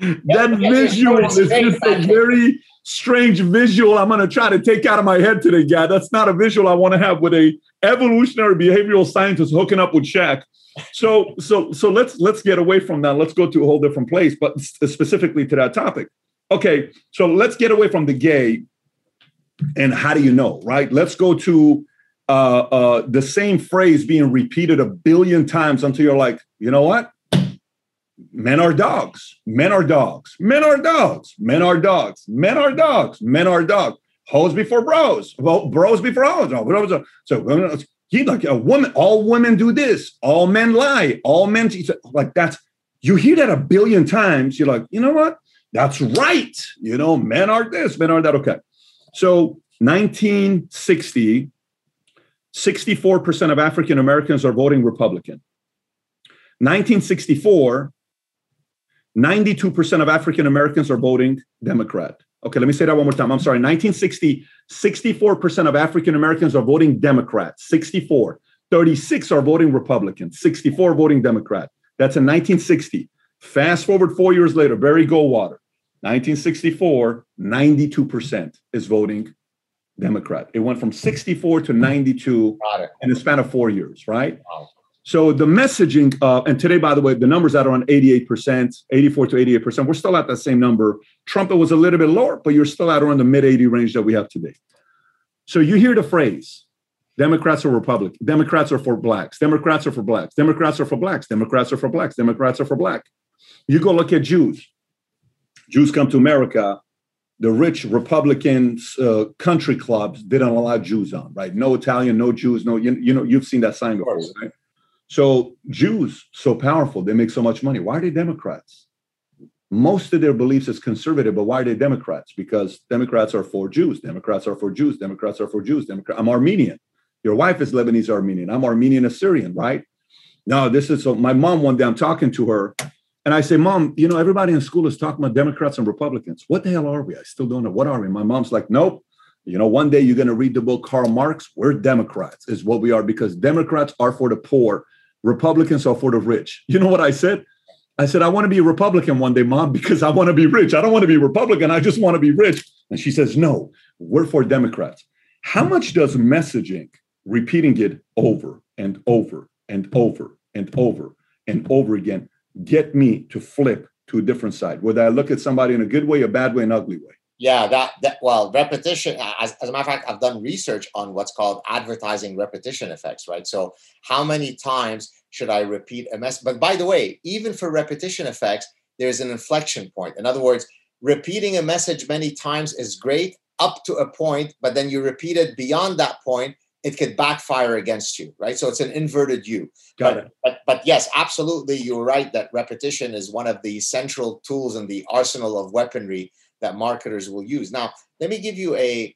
That 0.00 0.56
visual 0.58 1.24
is 1.24 1.36
just 1.36 1.84
a 1.84 2.06
very 2.06 2.62
strange 2.88 3.40
visual 3.40 3.98
I'm 3.98 4.08
going 4.08 4.20
to 4.20 4.26
try 4.26 4.48
to 4.48 4.58
take 4.58 4.86
out 4.86 4.98
of 4.98 5.04
my 5.04 5.18
head 5.18 5.42
today, 5.42 5.64
guy. 5.64 5.86
That's 5.86 6.10
not 6.10 6.28
a 6.28 6.32
visual 6.32 6.68
I 6.68 6.74
want 6.74 6.92
to 6.92 6.98
have 6.98 7.20
with 7.20 7.34
a 7.34 7.56
evolutionary 7.82 8.54
behavioral 8.54 9.06
scientist 9.06 9.52
hooking 9.52 9.78
up 9.78 9.92
with 9.92 10.04
Shaq. 10.04 10.42
So, 10.92 11.34
so, 11.38 11.72
so 11.72 11.90
let's 11.90 12.18
let's 12.18 12.40
get 12.40 12.58
away 12.58 12.80
from 12.80 13.02
that. 13.02 13.14
Let's 13.14 13.32
go 13.32 13.50
to 13.50 13.62
a 13.62 13.66
whole 13.66 13.80
different 13.80 14.08
place, 14.08 14.36
but 14.40 14.58
specifically 14.60 15.46
to 15.46 15.56
that 15.56 15.74
topic. 15.74 16.08
Okay, 16.50 16.90
so 17.10 17.26
let's 17.26 17.56
get 17.56 17.70
away 17.70 17.88
from 17.88 18.06
the 18.06 18.14
gay 18.14 18.62
and 19.76 19.92
how 19.92 20.14
do 20.14 20.22
you 20.22 20.32
know, 20.32 20.60
right? 20.64 20.90
Let's 20.90 21.14
go 21.14 21.34
to 21.34 21.84
uh, 22.28 22.58
uh, 22.60 23.02
the 23.06 23.22
same 23.22 23.58
phrase 23.58 24.06
being 24.06 24.32
repeated 24.32 24.80
a 24.80 24.86
billion 24.86 25.46
times 25.46 25.84
until 25.84 26.04
you're 26.06 26.16
like, 26.16 26.40
you 26.58 26.70
know 26.70 26.82
what? 26.82 27.10
Men 28.32 28.60
are 28.60 28.72
dogs. 28.72 29.36
Men 29.46 29.72
are 29.72 29.84
dogs. 29.84 30.36
Men 30.40 30.64
are 30.64 30.76
dogs. 30.76 31.34
Men 31.38 31.62
are 31.62 31.76
dogs. 31.76 32.24
Men 32.28 32.58
are 32.58 32.72
dogs. 32.72 33.22
Men 33.22 33.46
are 33.46 33.62
dogs. 33.62 33.98
Hoes 34.26 34.52
before 34.52 34.84
bros. 34.84 35.34
Well, 35.38 35.68
bros 35.68 36.00
before 36.00 36.24
hoes. 36.24 36.52
Oh, 36.52 36.88
so, 36.88 37.04
so 37.24 37.78
he 38.08 38.24
like 38.24 38.44
a 38.44 38.56
woman. 38.56 38.92
All 38.94 39.24
women 39.24 39.56
do 39.56 39.72
this. 39.72 40.16
All 40.22 40.46
men 40.46 40.74
lie. 40.74 41.20
All 41.24 41.46
men 41.46 41.70
like 42.04 42.34
that's. 42.34 42.58
You 43.00 43.14
hear 43.14 43.36
that 43.36 43.50
a 43.50 43.56
billion 43.56 44.04
times. 44.04 44.58
You're 44.58 44.68
like, 44.68 44.84
you 44.90 45.00
know 45.00 45.12
what? 45.12 45.38
That's 45.72 46.00
right. 46.00 46.56
You 46.80 46.96
know, 46.96 47.16
men 47.16 47.48
are 47.50 47.70
this. 47.70 47.98
Men 47.98 48.10
are 48.10 48.20
that. 48.22 48.34
Okay. 48.34 48.56
So 49.14 49.60
1960, 49.78 51.50
64% 52.54 53.52
of 53.52 53.58
African 53.58 53.98
Americans 53.98 54.44
are 54.44 54.52
voting 54.52 54.82
Republican. 54.82 55.40
1964, 56.60 57.92
92% 59.16 60.02
of 60.02 60.08
African 60.08 60.46
Americans 60.46 60.90
are 60.90 60.96
voting 60.96 61.40
Democrat. 61.62 62.20
Okay, 62.44 62.60
let 62.60 62.66
me 62.66 62.72
say 62.72 62.84
that 62.84 62.96
one 62.96 63.04
more 63.04 63.12
time. 63.12 63.32
I'm 63.32 63.40
sorry. 63.40 63.58
1960, 63.58 64.46
64% 64.70 65.68
of 65.68 65.74
African 65.74 66.14
Americans 66.14 66.54
are 66.54 66.62
voting 66.62 67.00
Democrat. 67.00 67.58
64. 67.58 68.38
36 68.70 69.32
are 69.32 69.42
voting 69.42 69.72
Republican. 69.72 70.30
64 70.30 70.94
voting 70.94 71.22
Democrat. 71.22 71.70
That's 71.98 72.16
in 72.16 72.24
1960. 72.24 73.08
Fast 73.40 73.86
forward 73.86 74.16
four 74.16 74.32
years 74.32 74.54
later, 74.54 74.76
Barry 74.76 75.06
Goldwater. 75.06 75.58
1964, 76.02 77.26
92% 77.40 78.56
is 78.72 78.86
voting 78.86 79.34
Democrat. 79.98 80.48
It 80.54 80.60
went 80.60 80.78
from 80.78 80.92
64 80.92 81.62
to 81.62 81.72
92 81.72 82.58
in 83.02 83.10
the 83.10 83.16
span 83.16 83.40
of 83.40 83.50
four 83.50 83.68
years, 83.68 84.06
right? 84.06 84.38
Wow. 84.48 84.68
So 85.08 85.32
the 85.32 85.46
messaging, 85.46 86.18
uh, 86.20 86.42
and 86.42 86.60
today, 86.60 86.76
by 86.76 86.94
the 86.94 87.00
way, 87.00 87.14
the 87.14 87.26
numbers 87.26 87.54
are 87.54 87.70
on 87.70 87.82
88%, 87.86 88.76
84 88.90 89.26
to 89.28 89.36
88%. 89.36 89.86
We're 89.86 89.94
still 89.94 90.14
at 90.18 90.26
that 90.26 90.36
same 90.36 90.60
number. 90.60 91.00
Trump, 91.24 91.50
it 91.50 91.54
was 91.54 91.70
a 91.70 91.76
little 91.76 91.98
bit 91.98 92.10
lower, 92.10 92.36
but 92.36 92.52
you're 92.52 92.66
still 92.66 92.90
at 92.90 93.02
around 93.02 93.16
the 93.16 93.24
mid 93.24 93.42
80 93.42 93.68
range 93.68 93.94
that 93.94 94.02
we 94.02 94.12
have 94.12 94.28
today. 94.28 94.54
So 95.46 95.60
you 95.60 95.76
hear 95.76 95.94
the 95.94 96.02
phrase, 96.02 96.66
Democrats 97.16 97.64
are 97.64 97.70
Republican, 97.70 98.18
Democrats 98.22 98.70
are 98.70 98.78
for 98.78 98.98
blacks, 98.98 99.38
Democrats 99.38 99.86
are 99.86 99.92
for 99.92 100.02
blacks, 100.02 100.34
Democrats 100.34 100.78
are 100.78 100.84
for 100.84 100.96
blacks, 100.96 101.26
Democrats 101.26 101.72
are 101.72 101.78
for 101.78 101.88
blacks, 101.88 102.14
Democrats 102.14 102.60
are 102.60 102.66
for 102.66 102.76
black. 102.76 103.06
You 103.66 103.80
go 103.80 103.92
look 103.92 104.12
at 104.12 104.24
Jews. 104.24 104.68
Jews 105.70 105.90
come 105.90 106.10
to 106.10 106.18
America, 106.18 106.82
the 107.40 107.50
rich 107.50 107.86
Republican 107.86 108.76
uh, 109.00 109.24
country 109.38 109.76
clubs 109.76 110.22
didn't 110.22 110.48
allow 110.48 110.76
Jews 110.76 111.14
on, 111.14 111.32
right? 111.32 111.54
No 111.54 111.74
Italian, 111.74 112.18
no 112.18 112.30
Jews, 112.30 112.66
no 112.66 112.76
you, 112.76 112.92
you 113.00 113.14
know 113.14 113.22
you've 113.22 113.46
seen 113.46 113.62
that 113.62 113.74
sign 113.74 113.96
before, 113.96 114.18
right? 114.42 114.52
So 115.08 115.56
Jews 115.68 116.26
so 116.32 116.54
powerful, 116.54 117.02
they 117.02 117.14
make 117.14 117.30
so 117.30 117.42
much 117.42 117.62
money. 117.62 117.80
Why 117.80 117.98
are 117.98 118.00
they 118.00 118.10
Democrats? 118.10 118.86
Most 119.70 120.12
of 120.12 120.20
their 120.20 120.32
beliefs 120.32 120.68
is 120.68 120.78
conservative, 120.78 121.34
but 121.34 121.44
why 121.44 121.60
are 121.60 121.64
they 121.64 121.74
Democrats? 121.74 122.32
Because 122.36 122.80
Democrats 122.88 123.34
are 123.34 123.44
for 123.44 123.68
Jews. 123.68 124.00
Democrats 124.00 124.46
are 124.46 124.56
for 124.56 124.70
Jews. 124.70 124.98
Democrats 124.98 125.40
are 125.40 125.48
for 125.48 125.60
Jews. 125.62 125.86
Democrat. 125.86 126.18
I'm 126.18 126.28
Armenian. 126.28 126.78
Your 127.22 127.34
wife 127.34 127.60
is 127.60 127.72
Lebanese 127.72 128.08
Armenian. 128.08 128.48
I'm 128.48 128.64
Armenian 128.64 129.04
Assyrian, 129.04 129.54
right? 129.54 129.84
No, 130.46 130.68
this 130.68 130.88
is 130.88 131.02
so. 131.02 131.14
My 131.14 131.34
mom 131.34 131.62
one 131.62 131.76
day 131.76 131.84
I'm 131.84 131.94
talking 131.94 132.30
to 132.32 132.48
her, 132.50 132.74
and 133.24 133.34
I 133.34 133.42
say, 133.42 133.58
Mom, 133.58 133.92
you 133.98 134.08
know, 134.08 134.16
everybody 134.16 134.52
in 134.54 134.60
school 134.62 134.86
is 134.86 134.96
talking 134.96 135.22
about 135.22 135.34
Democrats 135.34 135.76
and 135.76 135.86
Republicans. 135.86 136.44
What 136.48 136.64
the 136.64 136.70
hell 136.70 136.86
are 136.86 137.02
we? 137.02 137.16
I 137.16 137.22
still 137.24 137.46
don't 137.46 137.64
know. 137.64 137.70
What 137.70 137.86
are 137.86 138.00
we? 138.00 138.08
My 138.08 138.22
mom's 138.22 138.52
like, 138.52 138.70
Nope. 138.70 139.04
You 139.44 139.56
know, 139.56 139.66
one 139.66 139.88
day 139.88 140.00
you're 140.00 140.16
going 140.16 140.28
to 140.28 140.34
read 140.34 140.52
the 140.52 140.60
book 140.60 140.84
Karl 140.84 141.08
Marx. 141.08 141.50
We're 141.56 141.72
Democrats, 141.72 142.48
is 142.48 142.64
what 142.64 142.82
we 142.82 142.92
are, 142.92 143.02
because 143.02 143.34
Democrats 143.34 143.94
are 143.98 144.12
for 144.12 144.28
the 144.28 144.36
poor, 144.36 144.84
Republicans 145.22 145.86
are 145.86 145.94
for 145.94 146.10
the 146.10 146.18
rich. 146.18 146.64
You 146.68 146.78
know 146.78 146.88
what 146.88 147.00
I 147.00 147.10
said? 147.10 147.44
I 147.98 148.06
said, 148.06 148.22
I 148.22 148.28
want 148.28 148.44
to 148.44 148.48
be 148.48 148.58
a 148.58 148.62
Republican 148.62 149.18
one 149.18 149.34
day, 149.34 149.42
Mom, 149.42 149.72
because 149.78 150.02
I 150.02 150.10
want 150.10 150.28
to 150.28 150.34
be 150.34 150.46
rich. 150.46 150.74
I 150.74 150.80
don't 150.80 150.92
want 150.92 151.02
to 151.02 151.08
be 151.08 151.16
Republican. 151.16 151.70
I 151.70 151.80
just 151.80 152.00
want 152.00 152.14
to 152.14 152.20
be 152.20 152.30
rich. 152.30 152.64
And 152.90 152.98
she 152.98 153.10
says, 153.10 153.36
No, 153.36 153.72
we're 153.98 154.26
for 154.26 154.44
Democrats. 154.44 155.04
How 155.42 155.64
hmm. 155.64 155.70
much 155.70 155.94
does 155.94 156.16
messaging, 156.16 156.90
repeating 157.24 157.76
it 157.78 158.00
over 158.16 158.62
and 158.76 159.02
over 159.06 159.48
and 159.68 159.88
over 159.94 160.36
and 160.54 160.72
over 160.76 161.14
and 161.46 161.66
over 161.70 161.94
again, 161.94 162.28
get 162.64 162.94
me 162.94 163.20
to 163.30 163.40
flip 163.40 163.88
to 164.08 164.18
a 164.18 164.22
different 164.22 164.54
side, 164.54 164.82
whether 164.82 165.04
I 165.04 165.08
look 165.08 165.30
at 165.30 165.40
somebody 165.40 165.74
in 165.74 165.82
a 165.82 165.86
good 165.86 166.06
way, 166.06 166.22
a 166.22 166.28
bad 166.28 166.54
way, 166.54 166.62
an 166.62 166.72
ugly 166.72 166.96
way. 166.96 167.14
Yeah, 167.38 167.68
that, 167.68 167.92
that 168.02 168.18
well, 168.20 168.50
repetition. 168.50 169.16
As, 169.40 169.56
as 169.62 169.68
a 169.68 169.72
matter 169.72 169.82
of 169.82 169.86
fact, 169.86 170.10
I've 170.10 170.20
done 170.20 170.42
research 170.42 170.88
on 170.94 171.14
what's 171.14 171.30
called 171.30 171.62
advertising 171.68 172.36
repetition 172.36 172.90
effects, 172.90 173.28
right? 173.28 173.46
So, 173.46 173.74
how 174.02 174.24
many 174.24 174.56
times 174.56 175.12
should 175.30 175.48
I 175.48 175.60
repeat 175.60 176.08
a 176.12 176.18
message? 176.18 176.44
But 176.44 176.58
by 176.58 176.74
the 176.74 176.86
way, 176.86 177.20
even 177.22 177.52
for 177.52 177.70
repetition 177.70 178.26
effects, 178.26 178.66
there's 178.98 179.20
an 179.20 179.30
inflection 179.30 179.90
point. 179.94 180.16
In 180.18 180.26
other 180.26 180.40
words, 180.40 180.66
repeating 181.00 181.56
a 181.56 181.62
message 181.62 182.08
many 182.08 182.32
times 182.32 182.74
is 182.74 182.96
great 182.96 183.36
up 183.60 183.84
to 183.84 183.94
a 183.94 184.10
point, 184.10 184.54
but 184.60 184.74
then 184.74 184.90
you 184.90 185.00
repeat 185.02 185.36
it 185.36 185.56
beyond 185.56 185.98
that 185.98 186.16
point, 186.24 186.56
it 186.84 186.96
could 186.96 187.16
backfire 187.16 187.76
against 187.76 188.18
you, 188.18 188.32
right? 188.38 188.56
So 188.56 188.68
it's 188.68 188.80
an 188.80 188.92
inverted 188.92 189.46
U. 189.46 189.70
Got 189.98 190.14
but, 190.14 190.24
it. 190.24 190.32
But, 190.44 190.58
but 190.66 190.86
yes, 190.86 191.08
absolutely, 191.14 191.76
you're 191.76 192.04
right 192.04 192.32
that 192.32 192.50
repetition 192.52 193.14
is 193.14 193.32
one 193.32 193.46
of 193.46 193.60
the 193.62 193.80
central 193.80 194.40
tools 194.46 194.76
in 194.76 194.86
the 194.86 195.04
arsenal 195.10 195.58
of 195.58 195.72
weaponry 195.72 196.32
that 196.60 196.76
marketers 196.76 197.30
will 197.30 197.44
use. 197.44 197.70
Now, 197.70 197.92
let 198.20 198.30
me 198.30 198.38
give 198.38 198.56
you 198.56 198.74
a 198.76 199.14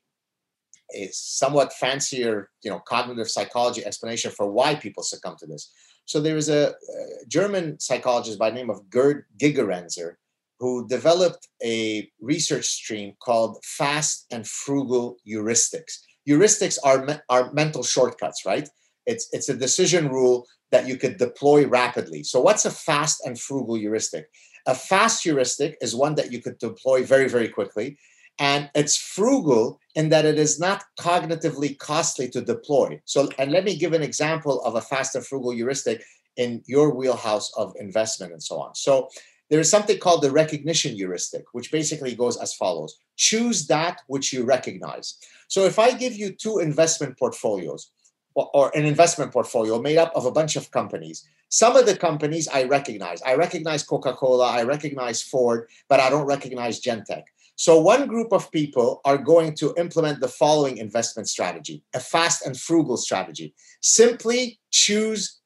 a 0.95 1.09
somewhat 1.11 1.72
fancier, 1.72 2.51
you 2.62 2.70
know, 2.70 2.78
cognitive 2.80 3.30
psychology 3.30 3.84
explanation 3.84 4.30
for 4.30 4.51
why 4.51 4.74
people 4.74 5.03
succumb 5.03 5.36
to 5.38 5.47
this. 5.47 5.72
So 6.05 6.20
there 6.20 6.36
is 6.36 6.51
a, 6.51 6.68
a 6.68 7.26
German 7.28 7.80
psychologist 7.80 8.38
by 8.38 8.51
the 8.51 8.57
name 8.57 8.68
of 8.68 8.90
Gerd 8.90 9.24
Gigerenzer 9.40 10.16
who 10.61 10.86
developed 10.86 11.49
a 11.64 12.11
research 12.20 12.66
stream 12.66 13.14
called 13.22 13.59
fast 13.64 14.26
and 14.30 14.47
frugal 14.47 15.16
heuristics 15.26 16.01
heuristics 16.28 16.78
are 16.84 17.05
me- 17.05 17.20
are 17.28 17.53
mental 17.53 17.82
shortcuts, 17.82 18.45
right? 18.47 18.68
It's 19.07 19.28
it's 19.32 19.49
a 19.49 19.57
decision 19.57 20.09
rule 20.09 20.47
that 20.70 20.86
you 20.86 20.97
could 20.97 21.18
deploy 21.18 21.66
rapidly. 21.66 22.22
So 22.22 22.40
what's 22.40 22.64
a 22.64 22.70
fast 22.70 23.22
and 23.26 23.38
frugal 23.38 23.76
heuristic? 23.76 24.26
A 24.66 24.74
fast 24.74 25.22
heuristic 25.24 25.76
is 25.80 25.94
one 25.94 26.14
that 26.16 26.32
you 26.32 26.40
could 26.40 26.58
deploy 26.58 27.04
very 27.04 27.28
very 27.28 27.48
quickly 27.48 27.98
and 28.38 28.70
it's 28.74 28.96
frugal 28.96 29.78
in 29.94 30.08
that 30.08 30.24
it 30.24 30.38
is 30.38 30.58
not 30.58 30.84
cognitively 30.98 31.78
costly 31.78 32.28
to 32.30 32.40
deploy. 32.40 33.00
So 33.04 33.28
and 33.38 33.52
let 33.52 33.64
me 33.64 33.76
give 33.76 33.92
an 33.92 34.02
example 34.02 34.62
of 34.62 34.74
a 34.74 34.80
fast 34.80 35.14
and 35.14 35.26
frugal 35.26 35.52
heuristic 35.52 36.02
in 36.36 36.62
your 36.66 36.94
wheelhouse 36.94 37.52
of 37.56 37.74
investment 37.78 38.32
and 38.32 38.42
so 38.42 38.58
on. 38.60 38.74
So 38.74 39.08
there 39.50 39.60
is 39.60 39.70
something 39.70 39.98
called 39.98 40.22
the 40.22 40.30
recognition 40.30 40.94
heuristic, 40.94 41.44
which 41.52 41.70
basically 41.70 42.14
goes 42.14 42.38
as 42.38 42.54
follows 42.54 42.96
choose 43.16 43.66
that 43.66 44.00
which 44.06 44.32
you 44.32 44.44
recognize. 44.44 45.18
So 45.48 45.64
if 45.64 45.78
I 45.78 45.92
give 45.92 46.14
you 46.14 46.32
two 46.32 46.58
investment 46.58 47.18
portfolios 47.18 47.90
or, 48.35 48.70
an 48.76 48.85
investment 48.85 49.33
portfolio 49.33 49.80
made 49.80 49.99
up 49.99 50.12
of 50.14 50.26
a 50.26 50.30
bunch 50.30 50.57
of 50.57 50.70
companies, 50.70 51.26
some 51.49 51.76
of 51.76 51.87
the 51.87 51.97
companies 51.97 52.49
I 52.49 52.64
recognize. 52.64 53.20
I 53.22 53.35
recognize 53.35 53.83
Coca 53.83 54.14
Cola, 54.14 54.49
I 54.49 54.62
recognize 54.62 55.22
Ford, 55.22 55.68
but 55.89 56.01
I 56.01 56.11
don't 56.11 56.26
recognize 56.26 56.80
Genentech. 56.80 57.24
So, 57.57 57.80
one 57.80 58.07
group 58.07 58.33
of 58.33 58.51
people 58.51 59.01
are 59.05 59.18
going 59.18 59.55
to 59.57 59.74
implement 59.76 60.20
the 60.20 60.28
following 60.28 60.78
investment 60.78 61.28
strategy 61.28 61.83
a 61.95 62.01
fast 62.01 62.47
and 62.47 62.59
frugal 62.59 62.97
strategy. 62.97 63.55
Simply 63.80 64.59
choose 64.70 65.43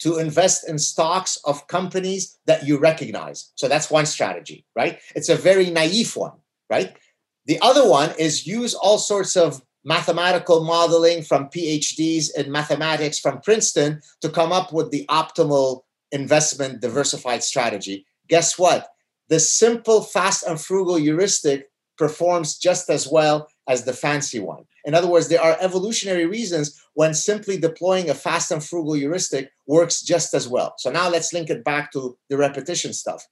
to 0.00 0.18
invest 0.18 0.68
in 0.68 0.78
stocks 0.78 1.38
of 1.44 1.66
companies 1.68 2.38
that 2.46 2.66
you 2.66 2.78
recognize. 2.78 3.52
So 3.54 3.68
that's 3.68 3.90
one 3.90 4.06
strategy, 4.06 4.64
right? 4.74 4.98
It's 5.14 5.28
a 5.28 5.36
very 5.36 5.70
naive 5.70 6.16
one, 6.16 6.38
right? 6.68 6.96
The 7.46 7.58
other 7.60 7.88
one 7.88 8.10
is 8.18 8.46
use 8.46 8.74
all 8.74 8.98
sorts 8.98 9.36
of 9.36 9.62
mathematical 9.84 10.64
modeling 10.64 11.22
from 11.22 11.46
PhDs 11.46 12.26
in 12.36 12.52
mathematics 12.52 13.18
from 13.18 13.40
Princeton 13.40 14.00
to 14.20 14.28
come 14.28 14.52
up 14.52 14.72
with 14.72 14.90
the 14.90 15.06
optimal 15.08 15.82
investment 16.12 16.80
diversified 16.80 17.42
strategy. 17.42 18.06
Guess 18.28 18.58
what? 18.58 18.88
The 19.28 19.40
simple, 19.40 20.02
fast, 20.02 20.44
and 20.46 20.60
frugal 20.60 20.96
heuristic 20.96 21.70
performs 21.96 22.58
just 22.58 22.90
as 22.90 23.06
well 23.06 23.48
as 23.68 23.84
the 23.84 23.92
fancy 23.92 24.40
one. 24.40 24.64
In 24.84 24.94
other 24.94 25.06
words, 25.06 25.28
there 25.28 25.42
are 25.42 25.56
evolutionary 25.60 26.26
reasons 26.26 26.80
when 26.94 27.14
simply 27.14 27.58
deploying 27.58 28.08
a 28.10 28.14
fast 28.14 28.50
and 28.50 28.64
frugal 28.64 28.94
heuristic 28.94 29.50
works 29.66 30.02
just 30.02 30.34
as 30.34 30.48
well. 30.48 30.74
So 30.78 30.90
now 30.90 31.08
let's 31.08 31.32
link 31.32 31.50
it 31.50 31.62
back 31.62 31.92
to 31.92 32.16
the 32.28 32.38
repetition 32.38 32.92
stuff. 32.92 33.26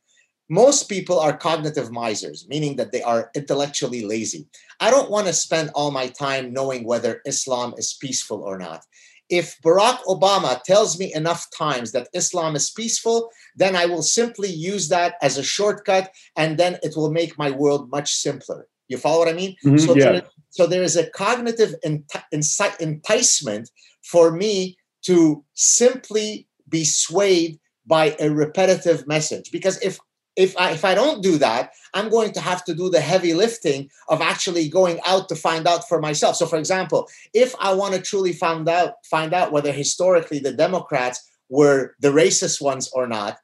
Most 0.49 0.89
people 0.89 1.21
are 1.21 1.37
cognitive 1.37 1.91
misers, 1.91 2.47
meaning 2.49 2.77
that 2.77 2.93
they 2.93 3.03
are 3.03 3.31
intellectually 3.35 4.05
lazy. 4.05 4.47
I 4.81 4.91
don't 4.91 5.11
want 5.11 5.27
to 5.27 5.33
spend 5.33 5.71
all 5.75 5.91
my 5.91 6.09
time 6.09 6.53
knowing 6.53 6.85
whether 6.85 7.21
Islam 7.27 7.75
is 7.77 7.99
peaceful 8.01 8.43
or 8.43 8.57
not. 8.59 8.85
If 9.29 9.59
Barack 9.63 9.99
Obama 10.05 10.63
tells 10.63 10.99
me 10.99 11.13
enough 11.15 11.47
times 11.57 11.93
that 11.93 12.09
Islam 12.15 12.57
is 12.57 12.71
peaceful, 12.71 13.31
then 13.57 13.77
I 13.77 13.85
will 13.85 14.03
simply 14.03 14.49
use 14.49 14.89
that 14.89 15.17
as 15.21 15.37
a 15.37 15.43
shortcut 15.43 16.11
and 16.37 16.57
then 16.57 16.79
it 16.83 16.97
will 16.97 17.11
make 17.11 17.37
my 17.37 17.51
world 17.51 17.91
much 17.91 18.15
simpler. 18.15 18.67
You 18.89 18.97
follow 18.97 19.19
what 19.19 19.29
I 19.29 19.35
mean? 19.35 19.55
Mhm, 19.63 19.85
so, 19.85 19.95
yeah. 19.95 20.13
there, 20.13 20.23
so 20.49 20.67
there 20.67 20.83
is 20.83 20.97
a 20.97 21.11
cognitive 21.11 21.75
enti- 21.85 22.81
enticement 22.81 23.71
for 24.03 24.31
me 24.31 24.79
to 25.03 25.45
simply 25.53 26.49
be 26.67 26.87
swayed 26.87 27.61
by 27.87 28.17
a 28.21 28.31
repetitive 28.31 29.07
message 29.07 29.51
because 29.51 29.79
if 29.83 29.99
if 30.39 30.57
I, 30.57 30.71
if 30.71 30.85
I 30.85 30.95
don't 30.95 31.21
do 31.21 31.37
that, 31.39 31.73
I'm 31.95 32.09
going 32.09 32.33
to 32.33 32.41
have 32.41 32.65
to 32.67 32.75
do 32.75 32.89
the 32.89 33.01
heavy 33.01 33.35
lifting 33.35 33.91
of 34.09 34.21
actually 34.21 34.69
going 34.69 35.01
out 35.05 35.29
to 35.31 35.35
find 35.35 35.67
out 35.67 35.89
for 35.89 36.01
myself. 36.01 36.37
So, 36.37 36.47
for 36.47 36.57
example, 36.57 37.09
if 37.35 37.55
I 37.61 37.75
want 37.75 37.95
to 37.95 38.01
truly 38.01 38.33
find 38.33 38.69
out 38.69 39.05
find 39.05 39.35
out 39.35 39.51
whether 39.51 39.73
historically 39.73 40.39
the 40.39 40.53
Democrats 40.53 41.29
were 41.49 41.97
the 41.99 42.11
racist 42.11 42.63
ones 42.63 42.89
or 42.95 43.09
not, 43.09 43.39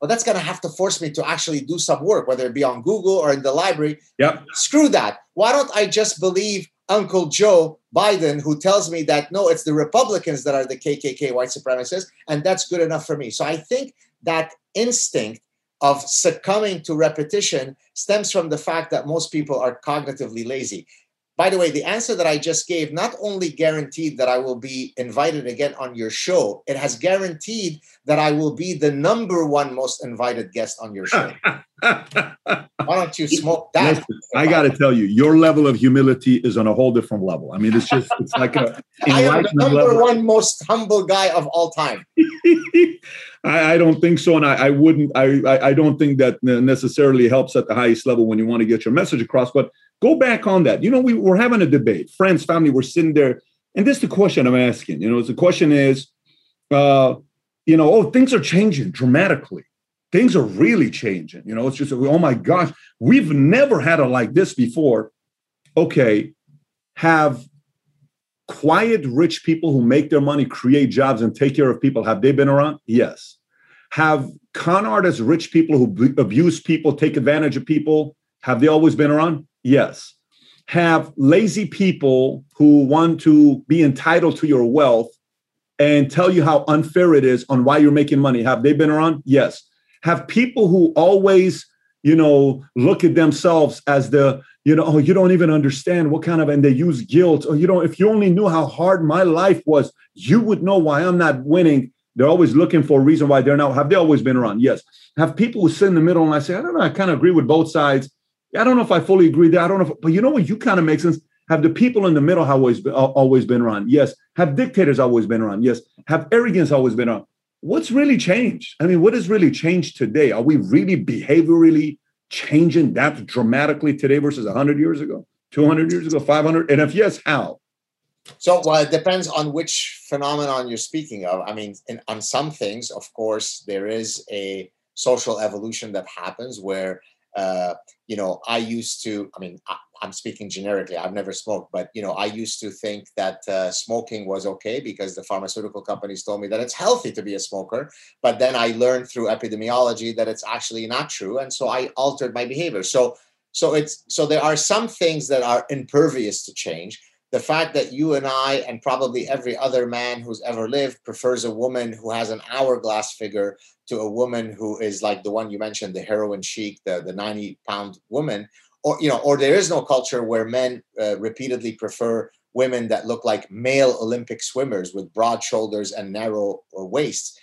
well, 0.00 0.08
that's 0.08 0.24
going 0.24 0.36
to 0.36 0.42
have 0.42 0.60
to 0.62 0.68
force 0.68 1.00
me 1.00 1.12
to 1.12 1.26
actually 1.26 1.60
do 1.60 1.78
some 1.78 2.02
work, 2.02 2.26
whether 2.26 2.46
it 2.46 2.54
be 2.54 2.64
on 2.64 2.82
Google 2.82 3.16
or 3.16 3.32
in 3.32 3.42
the 3.42 3.52
library. 3.52 4.00
Yep. 4.18 4.46
Screw 4.54 4.88
that. 4.88 5.18
Why 5.34 5.52
don't 5.52 5.70
I 5.76 5.86
just 5.86 6.18
believe 6.18 6.68
Uncle 6.88 7.26
Joe 7.26 7.78
Biden, 7.94 8.42
who 8.42 8.58
tells 8.58 8.90
me 8.90 9.04
that 9.04 9.30
no, 9.30 9.48
it's 9.48 9.62
the 9.62 9.74
Republicans 9.74 10.42
that 10.42 10.56
are 10.56 10.66
the 10.66 10.76
KKK 10.76 11.32
white 11.32 11.50
supremacists, 11.50 12.06
and 12.28 12.42
that's 12.42 12.66
good 12.66 12.80
enough 12.80 13.06
for 13.06 13.16
me. 13.16 13.30
So 13.30 13.44
I 13.44 13.58
think 13.58 13.94
that 14.24 14.50
instinct 14.74 15.42
of 15.80 16.02
succumbing 16.02 16.82
to 16.82 16.94
repetition 16.94 17.76
stems 17.94 18.30
from 18.30 18.48
the 18.48 18.58
fact 18.58 18.90
that 18.90 19.06
most 19.06 19.32
people 19.32 19.58
are 19.58 19.80
cognitively 19.84 20.46
lazy. 20.46 20.86
By 21.36 21.48
the 21.48 21.56
way, 21.56 21.70
the 21.70 21.84
answer 21.84 22.14
that 22.16 22.26
I 22.26 22.36
just 22.36 22.68
gave 22.68 22.92
not 22.92 23.14
only 23.18 23.48
guaranteed 23.48 24.18
that 24.18 24.28
I 24.28 24.36
will 24.36 24.56
be 24.56 24.92
invited 24.98 25.46
again 25.46 25.74
on 25.78 25.94
your 25.94 26.10
show, 26.10 26.62
it 26.66 26.76
has 26.76 26.98
guaranteed 26.98 27.80
that 28.04 28.18
I 28.18 28.30
will 28.30 28.54
be 28.54 28.74
the 28.74 28.92
number 28.92 29.46
one 29.46 29.74
most 29.74 30.04
invited 30.04 30.52
guest 30.52 30.76
on 30.82 30.94
your 30.94 31.06
show. 31.06 31.32
Why 31.82 32.96
don't 32.96 33.18
you 33.18 33.28
smoke 33.28 33.70
that? 33.74 33.96
Listen, 33.96 34.20
I 34.34 34.46
got 34.46 34.62
to 34.62 34.70
tell 34.70 34.92
you, 34.92 35.04
your 35.04 35.38
level 35.38 35.66
of 35.66 35.76
humility 35.76 36.36
is 36.36 36.56
on 36.56 36.66
a 36.66 36.74
whole 36.74 36.92
different 36.92 37.24
level. 37.24 37.52
I 37.52 37.58
mean, 37.58 37.74
it's 37.74 37.88
just, 37.88 38.10
it's 38.18 38.32
like 38.34 38.56
a 38.56 38.82
I 39.06 39.22
am 39.22 39.42
the 39.42 39.50
number 39.54 39.76
level. 39.76 40.00
one 40.00 40.24
most 40.24 40.64
humble 40.66 41.04
guy 41.04 41.28
of 41.28 41.46
all 41.48 41.70
time. 41.70 42.04
I, 43.44 43.74
I 43.74 43.78
don't 43.78 44.00
think 44.00 44.18
so, 44.18 44.36
and 44.36 44.44
I, 44.44 44.66
I 44.66 44.70
wouldn't. 44.70 45.12
I, 45.14 45.40
I 45.46 45.68
I 45.68 45.72
don't 45.72 45.98
think 45.98 46.18
that 46.18 46.42
necessarily 46.42 47.28
helps 47.28 47.56
at 47.56 47.68
the 47.68 47.74
highest 47.74 48.06
level 48.06 48.26
when 48.26 48.38
you 48.38 48.46
want 48.46 48.60
to 48.60 48.66
get 48.66 48.84
your 48.84 48.92
message 48.92 49.22
across. 49.22 49.50
But 49.50 49.70
go 50.02 50.16
back 50.16 50.46
on 50.46 50.64
that. 50.64 50.82
You 50.82 50.90
know, 50.90 51.00
we 51.00 51.14
were 51.14 51.36
having 51.36 51.62
a 51.62 51.66
debate, 51.66 52.10
friends, 52.10 52.44
family. 52.44 52.70
We're 52.70 52.82
sitting 52.82 53.14
there, 53.14 53.40
and 53.74 53.86
this 53.86 53.98
is 53.98 54.02
the 54.02 54.08
question 54.08 54.46
I'm 54.46 54.56
asking. 54.56 55.00
You 55.00 55.10
know, 55.10 55.22
the 55.22 55.34
question 55.34 55.72
is, 55.72 56.08
uh, 56.70 57.14
you 57.66 57.76
know, 57.76 57.92
oh, 57.92 58.10
things 58.10 58.34
are 58.34 58.40
changing 58.40 58.90
dramatically. 58.90 59.64
Things 60.12 60.34
are 60.34 60.42
really 60.42 60.90
changing. 60.90 61.42
You 61.46 61.54
know, 61.54 61.68
it's 61.68 61.76
just, 61.76 61.92
oh 61.92 62.18
my 62.18 62.34
gosh, 62.34 62.72
we've 62.98 63.30
never 63.30 63.80
had 63.80 64.00
a 64.00 64.06
like 64.06 64.32
this 64.34 64.54
before. 64.54 65.12
Okay, 65.76 66.32
have 66.96 67.44
quiet 68.48 69.06
rich 69.06 69.44
people 69.44 69.72
who 69.72 69.80
make 69.80 70.10
their 70.10 70.20
money 70.20 70.44
create 70.44 70.90
jobs 70.90 71.22
and 71.22 71.34
take 71.34 71.54
care 71.54 71.70
of 71.70 71.80
people 71.80 72.02
have 72.02 72.20
they 72.20 72.32
been 72.32 72.48
around? 72.48 72.78
Yes. 72.86 73.38
Have 73.92 74.28
con 74.54 74.84
artists 74.84 75.20
rich 75.20 75.52
people 75.52 75.78
who 75.78 76.12
abuse 76.18 76.60
people 76.60 76.94
take 76.94 77.16
advantage 77.16 77.56
of 77.56 77.64
people 77.64 78.16
have 78.42 78.60
they 78.60 78.66
always 78.66 78.96
been 78.96 79.10
around? 79.10 79.46
Yes. 79.62 80.14
Have 80.66 81.12
lazy 81.16 81.66
people 81.66 82.44
who 82.56 82.84
want 82.84 83.20
to 83.20 83.64
be 83.68 83.82
entitled 83.82 84.36
to 84.38 84.48
your 84.48 84.64
wealth 84.64 85.10
and 85.78 86.10
tell 86.10 86.30
you 86.30 86.42
how 86.42 86.64
unfair 86.66 87.14
it 87.14 87.24
is 87.24 87.44
on 87.48 87.64
why 87.64 87.78
you're 87.78 87.92
making 87.92 88.18
money 88.18 88.42
have 88.42 88.64
they 88.64 88.72
been 88.72 88.90
around? 88.90 89.22
Yes 89.24 89.69
have 90.02 90.26
people 90.28 90.68
who 90.68 90.92
always 90.96 91.66
you 92.02 92.16
know 92.16 92.64
look 92.76 93.04
at 93.04 93.14
themselves 93.14 93.82
as 93.86 94.10
the 94.10 94.42
you 94.64 94.76
know, 94.76 94.84
oh, 94.84 94.98
you 94.98 95.14
don't 95.14 95.32
even 95.32 95.50
understand 95.50 96.10
what 96.10 96.22
kind 96.22 96.40
of, 96.40 96.48
and 96.48 96.64
they 96.64 96.70
use 96.70 97.02
guilt. 97.02 97.46
or 97.46 97.56
you 97.56 97.66
don't, 97.66 97.84
if 97.84 97.98
you 97.98 98.08
only 98.08 98.30
knew 98.30 98.48
how 98.48 98.66
hard 98.66 99.04
my 99.04 99.22
life 99.22 99.62
was, 99.64 99.92
you 100.14 100.40
would 100.40 100.62
know 100.62 100.76
why 100.76 101.02
I'm 101.02 101.18
not 101.18 101.44
winning. 101.44 101.92
They're 102.14 102.28
always 102.28 102.54
looking 102.54 102.82
for 102.82 103.00
a 103.00 103.04
reason 103.04 103.28
why 103.28 103.40
they're 103.40 103.56
not. 103.56 103.74
Have 103.74 103.88
they 103.88 103.96
always 103.96 104.20
been 104.20 104.36
around? 104.36 104.60
Yes. 104.60 104.82
Have 105.16 105.36
people 105.36 105.62
who 105.62 105.70
sit 105.70 105.88
in 105.88 105.94
the 105.94 106.00
middle 106.00 106.24
and 106.24 106.34
I 106.34 106.40
say, 106.40 106.54
I 106.54 106.62
don't 106.62 106.74
know, 106.74 106.80
I 106.80 106.90
kind 106.90 107.10
of 107.10 107.18
agree 107.18 107.30
with 107.30 107.46
both 107.46 107.70
sides. 107.70 108.10
I 108.56 108.64
don't 108.64 108.76
know 108.76 108.82
if 108.82 108.92
I 108.92 109.00
fully 109.00 109.26
agree 109.26 109.48
there. 109.48 109.60
I 109.60 109.68
don't 109.68 109.78
know, 109.78 109.86
if, 109.86 110.00
but 110.00 110.12
you 110.12 110.20
know 110.20 110.30
what? 110.30 110.48
You 110.48 110.56
kind 110.56 110.78
of 110.78 110.84
make 110.84 111.00
sense. 111.00 111.18
Have 111.48 111.62
the 111.62 111.70
people 111.70 112.06
in 112.06 112.14
the 112.14 112.20
middle 112.20 112.44
always 112.44 112.84
always 112.86 113.44
been 113.44 113.60
around? 113.60 113.90
Yes. 113.90 114.14
Have 114.36 114.56
dictators 114.56 114.98
always 114.98 115.26
been 115.26 115.40
around? 115.40 115.64
Yes. 115.64 115.80
Have 116.06 116.28
arrogance 116.30 116.70
always 116.70 116.94
been 116.94 117.08
around? 117.08 117.24
What's 117.60 117.90
really 117.90 118.16
changed? 118.16 118.76
I 118.80 118.86
mean, 118.86 119.02
what 119.02 119.14
has 119.14 119.28
really 119.28 119.50
changed 119.50 119.96
today? 119.96 120.32
Are 120.32 120.42
we 120.42 120.56
really 120.56 121.02
behaviorally 121.02 121.98
changing 122.30 122.94
that 122.94 123.26
dramatically 123.26 123.96
today 123.96 124.18
versus 124.18 124.46
100 124.46 124.78
years 124.78 125.00
ago 125.00 125.26
200 125.50 125.90
years 125.90 126.06
ago 126.06 126.20
500 126.20 126.70
and 126.70 126.80
if 126.80 126.94
yes 126.94 127.20
how 127.26 127.58
So, 128.38 128.62
well, 128.64 128.82
it 128.82 128.90
depends 128.90 129.26
on 129.26 129.52
which 129.52 130.04
phenomenon 130.08 130.68
you're 130.68 130.76
speaking 130.90 131.24
of. 131.24 131.40
I 131.48 131.52
mean, 131.52 131.74
in, 131.88 132.00
on 132.06 132.20
some 132.20 132.50
things, 132.50 132.90
of 132.90 133.04
course, 133.14 133.64
there 133.66 133.86
is 133.88 134.24
a 134.30 134.70
social 134.94 135.40
evolution 135.40 135.92
that 135.92 136.06
happens 136.06 136.60
where, 136.60 137.00
uh, 137.34 137.74
you 138.06 138.16
know, 138.16 138.40
I 138.46 138.58
used 138.58 139.02
to, 139.04 139.30
I 139.34 139.38
mean, 139.40 139.58
I, 139.66 139.76
I'm 140.02 140.12
speaking 140.12 140.48
generically, 140.48 140.96
I've 140.96 141.12
never 141.12 141.32
smoked, 141.32 141.72
but, 141.72 141.90
you 141.94 142.02
know, 142.02 142.12
I 142.12 142.26
used 142.26 142.60
to 142.60 142.70
think 142.70 143.08
that 143.16 143.46
uh, 143.48 143.70
smoking 143.70 144.26
was 144.26 144.46
okay 144.46 144.80
because 144.80 145.14
the 145.14 145.24
pharmaceutical 145.24 145.82
companies 145.82 146.22
told 146.22 146.40
me 146.40 146.48
that 146.48 146.60
it's 146.60 146.74
healthy 146.74 147.12
to 147.12 147.22
be 147.22 147.34
a 147.34 147.40
smoker. 147.40 147.90
But 148.22 148.38
then 148.38 148.56
I 148.56 148.68
learned 148.68 149.08
through 149.08 149.28
epidemiology 149.28 150.16
that 150.16 150.28
it's 150.28 150.44
actually 150.46 150.86
not 150.86 151.10
true. 151.10 151.38
And 151.38 151.52
so 151.52 151.68
I 151.68 151.88
altered 151.96 152.34
my 152.34 152.44
behavior. 152.44 152.82
So, 152.82 153.16
so 153.52 153.74
it's 153.74 154.04
so 154.08 154.26
there 154.26 154.42
are 154.42 154.56
some 154.56 154.86
things 154.86 155.26
that 155.28 155.42
are 155.42 155.66
impervious 155.70 156.44
to 156.44 156.54
change 156.54 157.00
the 157.32 157.40
fact 157.40 157.74
that 157.74 157.92
you 157.92 158.14
and 158.14 158.26
I 158.26 158.64
and 158.66 158.82
probably 158.82 159.28
every 159.28 159.56
other 159.56 159.86
man 159.86 160.20
who's 160.20 160.42
ever 160.42 160.68
lived 160.68 161.02
prefers 161.04 161.44
a 161.44 161.50
woman 161.50 161.92
who 161.92 162.10
has 162.10 162.30
an 162.30 162.40
hourglass 162.50 163.14
figure 163.14 163.56
to 163.86 164.00
a 164.00 164.10
woman 164.10 164.52
who 164.52 164.78
is 164.80 165.02
like 165.02 165.22
the 165.22 165.30
one 165.30 165.50
you 165.50 165.58
mentioned, 165.58 165.94
the 165.94 166.02
heroin 166.02 166.42
chic, 166.42 166.80
the, 166.84 167.02
the 167.02 167.12
90 167.12 167.58
pound 167.68 167.98
woman, 168.08 168.48
or 168.82 168.96
you 169.00 169.08
know, 169.08 169.18
or 169.18 169.36
there 169.36 169.54
is 169.54 169.70
no 169.70 169.82
culture 169.82 170.22
where 170.22 170.44
men 170.44 170.82
uh, 171.00 171.18
repeatedly 171.18 171.72
prefer 171.72 172.30
women 172.54 172.88
that 172.88 173.06
look 173.06 173.24
like 173.24 173.50
male 173.50 173.96
Olympic 174.00 174.42
swimmers 174.42 174.92
with 174.94 175.12
broad 175.12 175.42
shoulders 175.42 175.92
and 175.92 176.12
narrow 176.12 176.60
uh, 176.78 176.84
waists. 176.84 177.38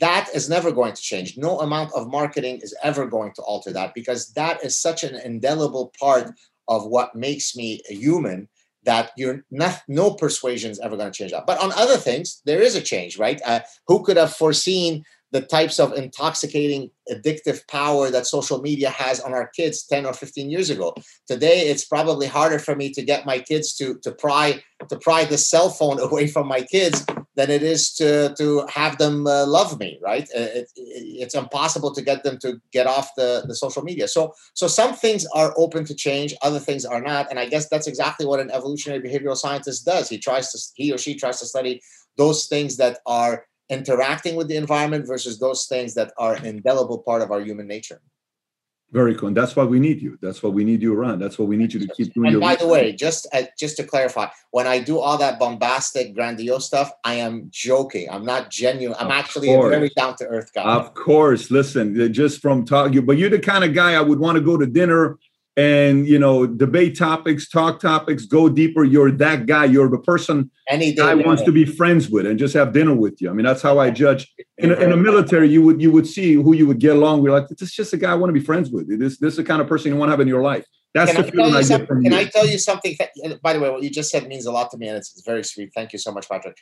That 0.00 0.28
is 0.34 0.48
never 0.48 0.72
going 0.72 0.94
to 0.94 1.02
change. 1.02 1.36
No 1.36 1.60
amount 1.60 1.92
of 1.92 2.08
marketing 2.08 2.60
is 2.62 2.74
ever 2.82 3.06
going 3.06 3.32
to 3.34 3.42
alter 3.42 3.72
that 3.72 3.94
because 3.94 4.32
that 4.32 4.64
is 4.64 4.76
such 4.76 5.04
an 5.04 5.14
indelible 5.16 5.92
part 5.98 6.32
of 6.68 6.86
what 6.86 7.14
makes 7.14 7.56
me 7.56 7.80
a 7.90 7.94
human 7.94 8.48
that 8.84 9.12
you're 9.16 9.44
not 9.50 9.82
no 9.88 10.10
persuasion 10.12 10.70
is 10.70 10.80
ever 10.80 10.96
going 10.96 11.10
to 11.10 11.16
change 11.16 11.32
that 11.32 11.46
but 11.46 11.60
on 11.62 11.72
other 11.72 11.96
things 11.96 12.42
there 12.44 12.60
is 12.60 12.74
a 12.74 12.80
change 12.80 13.18
right 13.18 13.40
uh, 13.44 13.60
who 13.86 14.02
could 14.02 14.16
have 14.16 14.34
foreseen 14.34 15.04
the 15.34 15.40
types 15.40 15.80
of 15.80 15.92
intoxicating 15.94 16.90
addictive 17.10 17.66
power 17.66 18.08
that 18.08 18.24
social 18.24 18.60
media 18.62 18.88
has 18.88 19.18
on 19.18 19.34
our 19.34 19.48
kids 19.48 19.84
10 19.84 20.06
or 20.06 20.12
15 20.12 20.48
years 20.48 20.70
ago. 20.70 20.94
Today 21.26 21.62
it's 21.70 21.84
probably 21.84 22.28
harder 22.28 22.60
for 22.60 22.76
me 22.76 22.90
to 22.90 23.02
get 23.02 23.26
my 23.26 23.40
kids 23.40 23.74
to 23.78 23.98
to 24.04 24.12
pry 24.12 24.62
to 24.88 24.96
pry 24.96 25.24
the 25.24 25.36
cell 25.36 25.70
phone 25.70 25.98
away 26.08 26.28
from 26.28 26.46
my 26.46 26.62
kids 26.62 27.04
than 27.34 27.50
it 27.50 27.64
is 27.64 27.92
to 27.94 28.32
to 28.38 28.64
have 28.72 28.96
them 28.98 29.26
uh, 29.26 29.44
love 29.44 29.76
me 29.80 29.98
right? 30.00 30.28
Uh, 30.36 30.50
it, 30.60 30.68
it, 30.76 31.02
it's 31.22 31.34
impossible 31.34 31.92
to 31.94 32.00
get 32.00 32.22
them 32.22 32.38
to 32.38 32.60
get 32.72 32.86
off 32.86 33.10
the 33.16 33.42
the 33.48 33.56
social 33.56 33.82
media. 33.82 34.06
So 34.06 34.34
so 34.54 34.68
some 34.68 34.94
things 34.94 35.26
are 35.34 35.52
open 35.56 35.84
to 35.86 35.96
change 35.96 36.32
other 36.42 36.60
things 36.60 36.84
are 36.84 37.02
not 37.02 37.28
and 37.28 37.40
i 37.40 37.46
guess 37.46 37.68
that's 37.68 37.88
exactly 37.88 38.24
what 38.24 38.38
an 38.38 38.52
evolutionary 38.52 39.02
behavioral 39.02 39.36
scientist 39.36 39.84
does. 39.84 40.08
He 40.08 40.18
tries 40.18 40.52
to 40.52 40.58
he 40.76 40.92
or 40.92 40.98
she 40.98 41.16
tries 41.16 41.40
to 41.40 41.46
study 41.46 41.82
those 42.16 42.46
things 42.46 42.76
that 42.76 43.00
are 43.04 43.46
interacting 43.68 44.36
with 44.36 44.48
the 44.48 44.56
environment 44.56 45.06
versus 45.06 45.38
those 45.38 45.66
things 45.66 45.94
that 45.94 46.12
are 46.18 46.34
an 46.34 46.46
indelible 46.46 46.98
part 46.98 47.22
of 47.22 47.30
our 47.30 47.40
human 47.40 47.66
nature. 47.66 48.00
Very 48.94 49.16
cool. 49.16 49.26
And 49.26 49.36
that's 49.36 49.56
why 49.56 49.64
we 49.64 49.80
need 49.80 50.00
you. 50.00 50.16
That's 50.22 50.40
why 50.40 50.50
we 50.50 50.62
need 50.62 50.80
you 50.80 50.94
around. 50.94 51.18
That's 51.18 51.36
why 51.36 51.46
we 51.46 51.56
need 51.56 51.74
you 51.74 51.80
to 51.80 51.94
keep 51.94 52.14
doing 52.14 52.30
and 52.30 52.40
by 52.40 52.54
the 52.54 52.68
way 52.68 52.92
just 52.92 53.26
uh, 53.32 53.42
just 53.58 53.76
to 53.76 53.82
clarify 53.82 54.28
when 54.52 54.68
i 54.68 54.78
do 54.78 55.00
all 55.00 55.18
that 55.18 55.36
bombastic 55.40 56.14
grandiose 56.14 56.64
stuff 56.64 56.92
i 57.02 57.14
am 57.14 57.48
joking. 57.50 58.08
I'm 58.08 58.24
not 58.24 58.50
genuine. 58.50 58.96
I'm 59.00 59.06
Of 59.06 59.12
actually 59.12 59.52
a 59.52 59.60
very 59.60 59.90
down 59.96 60.14
to 60.18 60.26
earth 60.26 60.52
guy. 60.54 60.62
Of 60.62 60.94
course. 60.94 61.50
Listen, 61.50 62.12
just 62.12 62.40
from 62.40 62.64
talking, 62.64 63.04
but 63.04 63.18
you're 63.18 63.30
the 63.30 63.40
kind 63.40 63.64
of 63.64 63.74
guy 63.74 63.94
I 63.94 64.00
would 64.00 64.20
want 64.20 64.36
to 64.36 64.40
go 64.40 64.56
to 64.56 64.66
dinner 64.66 65.18
and 65.56 66.06
you 66.08 66.18
know 66.18 66.46
debate 66.46 66.98
topics 66.98 67.48
talk 67.48 67.80
topics 67.80 68.26
go 68.26 68.48
deeper. 68.48 68.84
You're 68.84 69.12
that 69.12 69.46
guy. 69.46 69.66
You're 69.66 69.88
the 69.88 69.98
person 69.98 70.50
Any 70.68 70.92
guy 70.92 71.14
wants 71.14 71.42
to 71.42 71.52
be 71.52 71.64
friends 71.64 72.08
with 72.08 72.26
and 72.26 72.38
just 72.38 72.54
have 72.54 72.72
dinner 72.72 72.94
with 72.94 73.20
you. 73.20 73.30
I 73.30 73.32
mean 73.32 73.46
that's 73.46 73.62
how 73.62 73.78
i 73.78 73.90
judge. 73.90 74.32
In, 74.58 74.72
in 74.72 74.90
the 74.90 74.96
military 74.96 75.48
you 75.48 75.62
would 75.62 75.80
you 75.80 75.92
would 75.92 76.06
see 76.06 76.34
who 76.34 76.54
you 76.54 76.66
would 76.66 76.80
get 76.80 76.96
along 76.96 77.22
with. 77.22 77.32
Like 77.32 77.48
this 77.48 77.62
is 77.62 77.72
just 77.72 77.92
a 77.92 77.96
guy 77.96 78.12
i 78.12 78.14
want 78.14 78.30
to 78.30 78.38
be 78.38 78.44
friends 78.44 78.70
with. 78.70 78.88
This 78.88 79.18
this 79.18 79.32
is 79.32 79.36
the 79.36 79.44
kind 79.44 79.62
of 79.62 79.68
person 79.68 79.92
you 79.92 79.98
want 79.98 80.08
to 80.08 80.12
have 80.12 80.20
in 80.20 80.28
your 80.28 80.42
life. 80.42 80.66
That's 80.94 81.12
Can, 81.12 81.22
the 81.22 81.26
I 81.26 81.30
tell, 81.30 81.32
feeling 81.32 81.52
you 81.52 81.58
i 81.58 81.62
get 81.62 81.88
from 81.88 82.02
can 82.02 82.12
you. 82.12 82.18
I 82.18 82.24
tell 82.24 82.46
you 82.46 82.58
something? 82.58 82.96
by 83.42 83.52
the 83.52 83.60
way, 83.60 83.68
what 83.68 83.82
you 83.82 83.90
just 83.90 84.10
said 84.10 84.28
means 84.28 84.46
a 84.46 84.52
lot 84.52 84.70
to 84.70 84.78
me, 84.78 84.86
and 84.86 84.96
it's, 84.96 85.10
it's 85.10 85.26
very 85.26 85.42
sweet. 85.42 85.70
Thank 85.74 85.92
you 85.92 85.98
so 85.98 86.12
much, 86.12 86.28
Patrick. 86.28 86.56